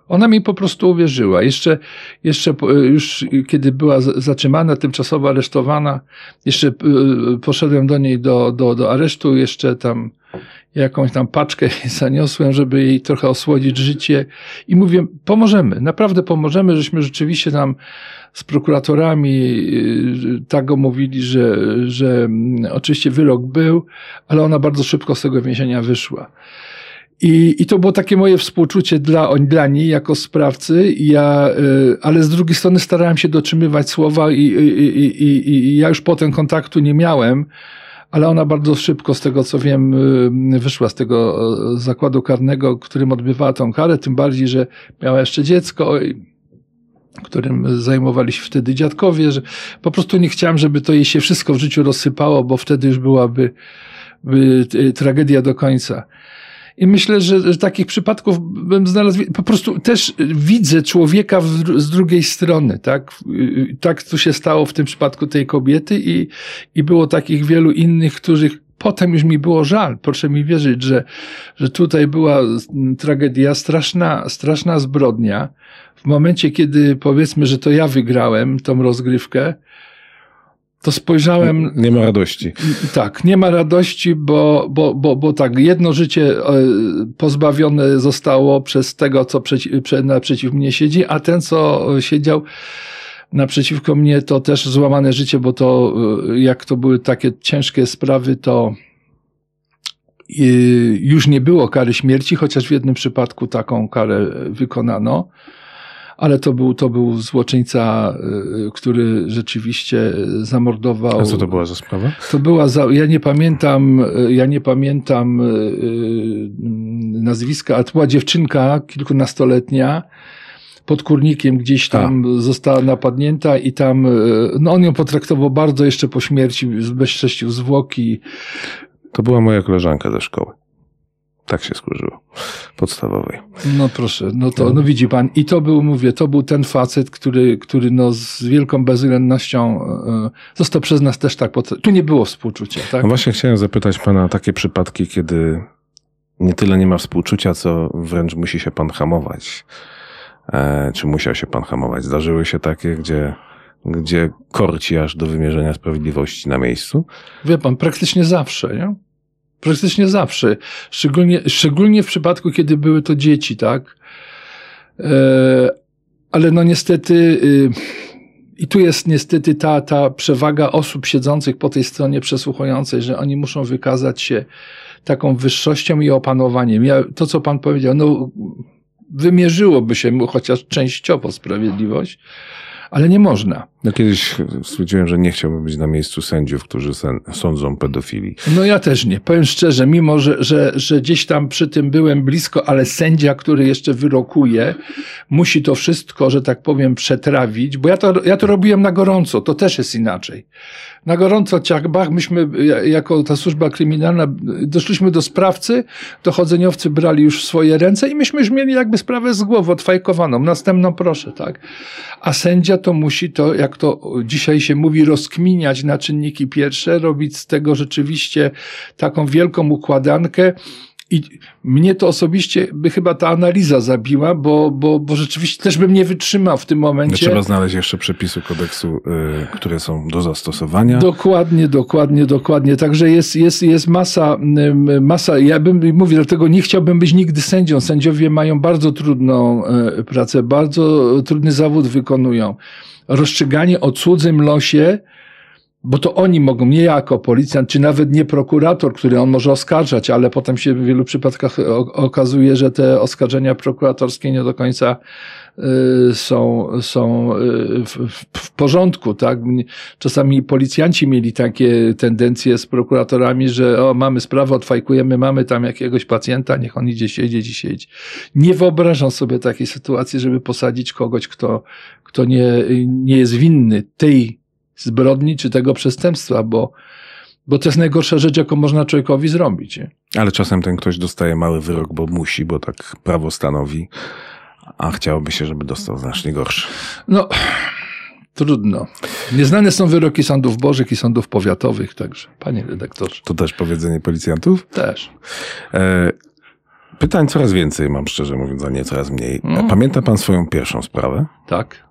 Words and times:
ona 0.08 0.28
mi 0.28 0.40
po 0.40 0.54
prostu 0.54 0.90
uwierzyła. 0.90 1.42
Jeszcze, 1.42 1.78
jeszcze 2.24 2.54
już 2.90 3.24
kiedy 3.46 3.72
była 3.72 4.00
zatrzymana, 4.00 4.76
tymczasowo 4.76 5.28
aresztowana, 5.28 6.00
jeszcze 6.44 6.68
e, 6.68 6.72
poszedłem 7.42 7.86
do 7.86 7.98
niej 7.98 8.18
do, 8.18 8.52
do, 8.52 8.74
do 8.74 8.92
aresztu, 8.92 9.36
jeszcze 9.36 9.76
tam 9.76 10.10
jakąś 10.74 11.12
tam 11.12 11.26
paczkę 11.26 11.68
zaniosłem, 12.00 12.52
żeby 12.52 12.84
jej 12.84 13.00
trochę 13.00 13.28
osłodzić 13.28 13.78
życie 13.78 14.26
i 14.68 14.76
mówię, 14.76 15.06
pomożemy, 15.24 15.80
naprawdę 15.80 16.22
pomożemy, 16.22 16.76
żeśmy 16.76 17.02
rzeczywiście 17.02 17.50
tam 17.50 17.74
z 18.32 18.44
prokuratorami 18.44 19.66
tak 20.48 20.70
omówili, 20.70 21.22
że, 21.22 21.56
że 21.90 22.24
mm, 22.24 22.72
oczywiście 22.72 23.10
wyrok 23.10 23.42
był, 23.42 23.86
ale 24.28 24.42
ona 24.42 24.58
bardzo 24.58 24.84
szybko 24.84 25.14
z 25.14 25.22
tego 25.22 25.42
więzienia 25.42 25.82
wyszła. 25.82 26.30
I, 27.22 27.54
I 27.58 27.66
to 27.66 27.78
było 27.78 27.92
takie 27.92 28.16
moje 28.16 28.38
współczucie 28.38 28.98
dla, 28.98 29.34
dla 29.40 29.66
niej 29.66 29.88
jako 29.88 30.14
sprawcy, 30.14 30.94
ja, 30.98 31.48
y, 31.48 31.98
ale 32.02 32.22
z 32.22 32.28
drugiej 32.28 32.54
strony 32.54 32.78
starałem 32.78 33.16
się 33.16 33.28
dotrzymywać 33.28 33.90
słowa 33.90 34.30
i, 34.30 34.40
i, 34.40 35.22
i, 35.22 35.48
i 35.48 35.76
ja 35.76 35.88
już 35.88 36.00
potem 36.00 36.32
kontaktu 36.32 36.80
nie 36.80 36.94
miałem, 36.94 37.46
ale 38.10 38.28
ona 38.28 38.44
bardzo 38.44 38.74
szybko, 38.74 39.14
z 39.14 39.20
tego 39.20 39.44
co 39.44 39.58
wiem, 39.58 39.94
y, 40.54 40.58
wyszła 40.58 40.88
z 40.88 40.94
tego 40.94 41.48
zakładu 41.78 42.22
karnego, 42.22 42.78
którym 42.78 43.12
odbywała 43.12 43.52
tą 43.52 43.72
karę, 43.72 43.98
tym 43.98 44.16
bardziej, 44.16 44.48
że 44.48 44.66
miała 45.02 45.20
jeszcze 45.20 45.44
dziecko, 45.44 45.94
którym 47.22 47.80
zajmowali 47.80 48.32
się 48.32 48.42
wtedy 48.42 48.74
dziadkowie, 48.74 49.32
że 49.32 49.42
po 49.82 49.90
prostu 49.90 50.16
nie 50.16 50.28
chciałem, 50.28 50.58
żeby 50.58 50.80
to 50.80 50.92
jej 50.92 51.04
się 51.04 51.20
wszystko 51.20 51.54
w 51.54 51.58
życiu 51.58 51.82
rozsypało, 51.82 52.44
bo 52.44 52.56
wtedy 52.56 52.88
już 52.88 52.98
byłaby 52.98 53.54
by, 54.24 54.66
y, 54.74 54.92
tragedia 54.92 55.42
do 55.42 55.54
końca. 55.54 56.04
I 56.78 56.86
myślę, 56.86 57.20
że, 57.20 57.56
takich 57.56 57.86
przypadków 57.86 58.38
bym 58.68 58.86
znalazł, 58.86 59.24
po 59.34 59.42
prostu 59.42 59.78
też 59.78 60.14
widzę 60.34 60.82
człowieka 60.82 61.40
w, 61.40 61.46
z 61.80 61.90
drugiej 61.90 62.22
strony, 62.22 62.78
tak? 62.78 63.10
Tak 63.80 64.02
to 64.02 64.16
się 64.16 64.32
stało 64.32 64.66
w 64.66 64.72
tym 64.72 64.86
przypadku 64.86 65.26
tej 65.26 65.46
kobiety 65.46 66.00
i, 66.04 66.28
i 66.74 66.82
było 66.82 67.06
takich 67.06 67.44
wielu 67.44 67.70
innych, 67.70 68.14
których 68.14 68.52
potem 68.78 69.12
już 69.12 69.24
mi 69.24 69.38
było 69.38 69.64
żal. 69.64 69.98
Proszę 69.98 70.28
mi 70.28 70.44
wierzyć, 70.44 70.82
że, 70.82 71.04
że 71.56 71.70
tutaj 71.70 72.06
była 72.06 72.40
tragedia, 72.98 73.54
straszna, 73.54 74.28
straszna 74.28 74.78
zbrodnia. 74.78 75.48
W 75.96 76.06
momencie, 76.06 76.50
kiedy 76.50 76.96
powiedzmy, 76.96 77.46
że 77.46 77.58
to 77.58 77.70
ja 77.70 77.88
wygrałem 77.88 78.60
tą 78.60 78.82
rozgrywkę, 78.82 79.54
to 80.86 80.92
spojrzałem. 80.92 81.72
Nie 81.76 81.90
ma 81.90 82.00
radości. 82.00 82.52
Tak, 82.94 83.24
nie 83.24 83.36
ma 83.36 83.50
radości, 83.50 84.14
bo, 84.14 84.66
bo, 84.70 84.94
bo, 84.94 85.16
bo 85.16 85.32
tak, 85.32 85.58
jedno 85.58 85.92
życie 85.92 86.38
e, 86.38 86.54
pozbawione 87.16 88.00
zostało 88.00 88.60
przez 88.60 88.96
tego, 88.96 89.24
co 89.24 89.40
przeci, 89.40 89.70
naprzeciw 90.04 90.52
mnie 90.52 90.72
siedzi, 90.72 91.04
a 91.06 91.20
ten, 91.20 91.40
co 91.40 91.86
siedział 92.00 92.42
naprzeciwko 93.32 93.94
mnie, 93.94 94.22
to 94.22 94.40
też 94.40 94.68
złamane 94.68 95.12
życie, 95.12 95.38
bo 95.38 95.52
to, 95.52 95.94
e, 96.30 96.38
jak 96.38 96.64
to 96.64 96.76
były 96.76 96.98
takie 96.98 97.32
ciężkie 97.40 97.86
sprawy, 97.86 98.36
to 98.36 98.74
e, 100.30 100.44
już 101.00 101.26
nie 101.26 101.40
było 101.40 101.68
kary 101.68 101.92
śmierci, 101.92 102.36
chociaż 102.36 102.68
w 102.68 102.70
jednym 102.70 102.94
przypadku 102.94 103.46
taką 103.46 103.88
karę 103.88 104.30
wykonano 104.50 105.28
ale 106.16 106.38
to 106.38 106.52
był, 106.52 106.74
to 106.74 106.88
był 106.88 107.16
złoczyńca, 107.16 108.14
y, 108.66 108.70
który 108.74 109.30
rzeczywiście 109.30 110.12
zamordował. 110.42 111.20
A 111.20 111.24
co 111.24 111.36
to 111.36 111.46
była 111.46 111.64
za 111.64 111.74
sprawa? 111.74 112.12
To 112.30 112.38
była, 112.38 112.68
za, 112.68 112.86
ja 112.90 113.06
nie 113.06 113.20
pamiętam, 113.20 114.00
y, 114.00 114.32
ja 114.32 114.46
nie 114.46 114.60
pamiętam 114.60 115.40
y, 115.40 116.50
nazwiska, 117.22 117.74
ale 117.74 117.84
to 117.84 117.92
była 117.92 118.06
dziewczynka 118.06 118.80
kilkunastoletnia, 118.80 120.02
pod 120.86 121.02
kurnikiem 121.02 121.58
gdzieś 121.58 121.88
tam 121.88 122.24
A. 122.38 122.40
została 122.40 122.82
napadnięta 122.82 123.58
i 123.58 123.72
tam, 123.72 124.06
no 124.60 124.72
on 124.72 124.82
ją 124.82 124.92
potraktował 124.92 125.50
bardzo 125.50 125.84
jeszcze 125.84 126.08
po 126.08 126.20
śmierci, 126.20 126.66
bezcześcił 126.92 127.50
zwłoki. 127.50 128.20
To 129.12 129.22
była 129.22 129.40
moja 129.40 129.62
koleżanka 129.62 130.10
ze 130.10 130.20
szkoły. 130.20 130.52
Tak 131.46 131.64
się 131.64 131.74
skurzyło. 131.74 132.20
Podstawowej. 132.76 133.40
No 133.78 133.88
proszę, 133.88 134.30
no 134.34 134.50
to, 134.50 134.72
no 134.72 134.82
widzi 134.82 135.08
pan. 135.08 135.30
I 135.34 135.44
to 135.44 135.60
był, 135.60 135.82
mówię, 135.82 136.12
to 136.12 136.28
był 136.28 136.42
ten 136.42 136.64
facet, 136.64 137.10
który, 137.10 137.58
który 137.58 137.90
no 137.90 138.12
z 138.12 138.42
wielką 138.42 138.84
bezwzględnością 138.84 139.84
e, 139.84 140.30
został 140.54 140.80
przez 140.80 141.00
nas 141.00 141.18
też 141.18 141.36
tak, 141.36 141.52
pod... 141.52 141.82
tu 141.82 141.90
nie 141.90 142.02
było 142.02 142.24
współczucia, 142.24 142.80
tak? 142.90 143.02
No 143.02 143.08
właśnie 143.08 143.32
chciałem 143.32 143.56
zapytać 143.56 143.98
pana 143.98 144.28
takie 144.28 144.52
przypadki, 144.52 145.06
kiedy 145.06 145.62
nie 146.40 146.54
tyle 146.54 146.78
nie 146.78 146.86
ma 146.86 146.98
współczucia, 146.98 147.54
co 147.54 147.90
wręcz 147.94 148.34
musi 148.34 148.60
się 148.60 148.70
pan 148.70 148.90
hamować. 148.90 149.64
E, 150.52 150.90
czy 150.94 151.06
musiał 151.06 151.34
się 151.34 151.46
pan 151.46 151.62
hamować? 151.62 152.04
Zdarzyły 152.04 152.44
się 152.44 152.60
takie, 152.60 152.96
gdzie 152.96 153.34
gdzie 153.84 154.30
korci 154.52 154.98
aż 154.98 155.16
do 155.16 155.26
wymierzenia 155.26 155.74
sprawiedliwości 155.74 156.48
na 156.48 156.58
miejscu? 156.58 157.06
Wie 157.44 157.58
pan, 157.58 157.76
praktycznie 157.76 158.24
zawsze, 158.24 158.76
nie? 158.76 158.94
Praktycznie 159.60 160.08
zawsze. 160.08 160.56
Szczególnie, 160.90 161.40
szczególnie 161.46 162.02
w 162.02 162.06
przypadku, 162.06 162.50
kiedy 162.50 162.76
były 162.76 163.02
to 163.02 163.16
dzieci, 163.16 163.56
tak? 163.56 163.96
E, 165.00 165.70
ale 166.32 166.50
no 166.50 166.62
niestety, 166.62 167.14
y, 167.14 167.70
i 168.56 168.68
tu 168.68 168.80
jest 168.80 169.06
niestety 169.06 169.54
ta, 169.54 169.80
ta 169.80 170.10
przewaga 170.10 170.70
osób 170.70 171.06
siedzących 171.06 171.56
po 171.56 171.68
tej 171.68 171.84
stronie 171.84 172.20
przesłuchującej, 172.20 173.02
że 173.02 173.18
oni 173.18 173.36
muszą 173.36 173.64
wykazać 173.64 174.22
się 174.22 174.44
taką 175.04 175.36
wyższością 175.36 176.00
i 176.00 176.10
opanowaniem. 176.10 176.84
Ja, 176.84 177.04
to, 177.14 177.26
co 177.26 177.40
pan 177.40 177.58
powiedział, 177.58 177.94
no, 177.94 178.30
wymierzyłoby 179.10 179.94
się 179.94 180.12
mu 180.12 180.26
chociaż 180.26 180.66
częściowo 180.66 181.32
sprawiedliwość, 181.32 182.18
ale 182.90 183.08
nie 183.08 183.18
można. 183.18 183.66
No 183.84 183.92
kiedyś 183.92 184.36
stwierdziłem, 184.62 185.08
że 185.08 185.18
nie 185.18 185.32
chciałbym 185.32 185.64
być 185.64 185.76
na 185.76 185.86
miejscu 185.86 186.22
sędziów, 186.22 186.64
którzy 186.64 186.90
sądzą 187.32 187.76
pedofilii. 187.76 188.36
No 188.56 188.64
ja 188.64 188.78
też 188.78 189.04
nie. 189.04 189.20
Powiem 189.20 189.44
szczerze, 189.44 189.86
mimo 189.86 190.18
że, 190.18 190.36
że, 190.38 190.72
że 190.74 191.00
gdzieś 191.00 191.26
tam 191.26 191.48
przy 191.48 191.68
tym 191.68 191.90
byłem 191.90 192.22
blisko, 192.22 192.68
ale 192.68 192.84
sędzia, 192.84 193.34
który 193.34 193.66
jeszcze 193.66 193.94
wyrokuje, 193.94 194.74
musi 195.30 195.62
to 195.62 195.74
wszystko, 195.74 196.30
że 196.30 196.42
tak 196.42 196.62
powiem, 196.62 196.94
przetrawić, 196.94 197.78
bo 197.78 197.88
ja 197.88 197.96
to, 197.96 198.24
ja 198.24 198.36
to 198.36 198.46
robiłem 198.46 198.82
na 198.82 198.92
gorąco, 198.92 199.40
to 199.40 199.54
też 199.54 199.78
jest 199.78 199.94
inaczej. 199.94 200.46
Na 201.06 201.16
gorąco 201.16 201.60
ciachbach, 201.60 202.10
myśmy 202.10 202.48
jako 202.84 203.22
ta 203.22 203.36
służba 203.36 203.70
kryminalna 203.70 204.26
doszliśmy 204.62 205.10
do 205.10 205.22
sprawcy, 205.22 205.84
dochodzeniowcy 206.24 206.90
brali 206.90 207.22
już 207.22 207.42
w 207.42 207.46
swoje 207.46 207.78
ręce 207.78 208.08
i 208.08 208.14
myśmy 208.14 208.40
już 208.40 208.50
mieli 208.50 208.72
jakby 208.72 208.98
sprawę 208.98 209.34
z 209.34 209.42
głowy 209.42 209.72
odfajkowaną. 209.72 210.38
Następną 210.38 210.94
proszę, 210.94 211.32
tak? 211.32 211.60
A 212.20 212.32
sędzia 212.32 212.75
to 212.78 212.92
musi 212.92 213.32
to, 213.32 213.54
jak 213.54 213.76
to 213.76 214.12
dzisiaj 214.24 214.60
się 214.60 214.74
mówi, 214.74 215.04
rozkminiać 215.04 215.84
na 215.84 215.98
czynniki 215.98 216.46
pierwsze, 216.46 216.98
robić 216.98 217.36
z 217.36 217.46
tego 217.46 217.74
rzeczywiście 217.74 218.50
taką 218.96 219.26
wielką 219.26 219.68
układankę, 219.68 220.52
i 221.10 221.22
mnie 221.64 221.94
to 221.94 222.08
osobiście 222.08 222.68
by 222.72 222.90
chyba 222.90 223.14
ta 223.14 223.28
analiza 223.28 223.80
zabiła, 223.80 224.34
bo, 224.34 224.70
bo, 224.70 225.00
bo 225.00 225.16
rzeczywiście 225.16 225.62
też 225.62 225.78
bym 225.78 225.92
nie 225.92 226.04
wytrzymał 226.04 226.58
w 226.58 226.66
tym 226.66 226.78
momencie. 226.78 227.16
Trzeba 227.16 227.42
znaleźć 227.42 227.74
jeszcze 227.74 227.98
przepisy 227.98 228.42
kodeksu, 228.42 228.96
y, 228.96 229.56
które 229.56 229.80
są 229.80 230.08
do 230.08 230.22
zastosowania. 230.22 230.98
Dokładnie, 230.98 231.68
dokładnie, 231.68 232.26
dokładnie. 232.26 232.76
Także 232.76 233.10
jest, 233.10 233.36
jest, 233.36 233.62
jest 233.62 233.88
masa, 233.88 234.38
y, 234.96 235.00
masa, 235.00 235.38
ja 235.38 235.60
bym, 235.60 235.96
mówię, 235.96 236.16
dlatego 236.16 236.48
nie 236.48 236.62
chciałbym 236.62 236.98
być 236.98 237.14
nigdy 237.14 237.40
sędzią. 237.40 237.80
Sędziowie 237.80 238.30
mają 238.30 238.60
bardzo 238.60 238.92
trudną 238.92 239.62
y, 239.98 240.04
pracę, 240.04 240.42
bardzo 240.42 241.14
trudny 241.22 241.52
zawód 241.52 241.86
wykonują. 241.86 242.54
Rozstrzyganie 243.08 243.80
o 243.80 243.92
cudzym 243.92 244.42
losie, 244.42 244.98
bo 245.86 245.98
to 245.98 246.14
oni 246.14 246.40
mogą, 246.40 246.66
nie 246.66 246.82
jako 246.82 247.18
policjant, 247.18 247.68
czy 247.68 247.80
nawet 247.80 248.12
nie 248.12 248.24
prokurator, 248.24 248.94
który 248.94 249.20
on 249.20 249.30
może 249.30 249.52
oskarżać, 249.52 250.10
ale 250.10 250.30
potem 250.30 250.56
się 250.56 250.74
w 250.74 250.84
wielu 250.84 251.04
przypadkach 251.04 251.56
okazuje, 251.92 252.56
że 252.56 252.70
te 252.70 253.00
oskarżenia 253.00 253.54
prokuratorskie 253.54 254.32
nie 254.32 254.44
do 254.44 254.54
końca 254.54 254.96
y, 255.58 256.14
są, 256.14 256.68
są 256.82 257.32
y, 257.36 257.84
w, 258.32 258.50
porządku, 258.50 259.14
tak? 259.14 259.38
Czasami 259.98 260.42
policjanci 260.42 261.06
mieli 261.06 261.32
takie 261.32 261.94
tendencje 261.94 262.58
z 262.58 262.66
prokuratorami, 262.66 263.48
że 263.48 263.84
o, 263.84 263.94
mamy 263.94 264.20
sprawę, 264.20 264.54
odfajkujemy, 264.54 265.18
mamy 265.18 265.44
tam 265.44 265.64
jakiegoś 265.64 266.04
pacjenta, 266.04 266.56
niech 266.56 266.76
on 266.76 266.88
idzie 266.88 267.08
siedzieć 267.08 267.48
i 267.48 267.54
siedzi. 267.54 267.86
Nie 268.34 268.54
wyobrażam 268.54 269.10
sobie 269.10 269.38
takiej 269.38 269.66
sytuacji, 269.66 270.20
żeby 270.20 270.40
posadzić 270.40 270.92
kogoś, 270.92 271.28
kto, 271.28 271.62
kto 272.02 272.24
nie, 272.24 272.64
nie 272.86 273.16
jest 273.16 273.34
winny 273.34 273.82
tej 273.96 274.45
zbrodni 274.76 275.36
czy 275.36 275.50
tego 275.50 275.74
przestępstwa, 275.74 276.42
bo, 276.42 276.72
bo 277.46 277.58
to 277.58 277.68
jest 277.68 277.78
najgorsza 277.78 278.18
rzecz, 278.18 278.36
jaką 278.36 278.56
można 278.56 278.84
człowiekowi 278.84 279.28
zrobić. 279.28 279.80
Ale 280.16 280.32
czasem 280.32 280.62
ten 280.62 280.76
ktoś 280.76 280.98
dostaje 280.98 281.36
mały 281.36 281.60
wyrok, 281.60 281.94
bo 281.94 282.06
musi, 282.06 282.44
bo 282.44 282.58
tak 282.58 282.76
prawo 283.02 283.30
stanowi, 283.30 283.88
a 284.78 284.90
chciałoby 284.90 285.32
się, 285.32 285.46
żeby 285.46 285.64
dostał 285.64 285.98
znacznie 285.98 286.32
gorszy. 286.32 286.68
No, 287.08 287.28
Trudno. 288.36 288.86
Nieznane 289.32 289.70
są 289.70 289.86
wyroki 289.86 290.22
sądów 290.22 290.56
bożych 290.56 290.92
i 290.92 290.96
sądów 290.96 291.28
powiatowych, 291.28 291.94
także, 291.94 292.28
panie 292.38 292.64
redaktorze. 292.68 293.20
To 293.24 293.34
też 293.34 293.52
powiedzenie 293.52 294.00
policjantów? 294.00 294.66
Też. 294.66 295.10
E, 295.74 296.12
pytań 296.98 297.28
coraz 297.28 297.52
więcej 297.52 297.90
mam, 297.90 298.06
szczerze 298.06 298.36
mówiąc, 298.36 298.64
a 298.64 298.70
nie 298.70 298.84
coraz 298.84 299.10
mniej. 299.10 299.40
Mm. 299.44 299.68
Pamięta 299.68 300.02
pan 300.02 300.18
swoją 300.18 300.46
pierwszą 300.46 300.82
sprawę? 300.82 301.26
Tak. 301.46 301.85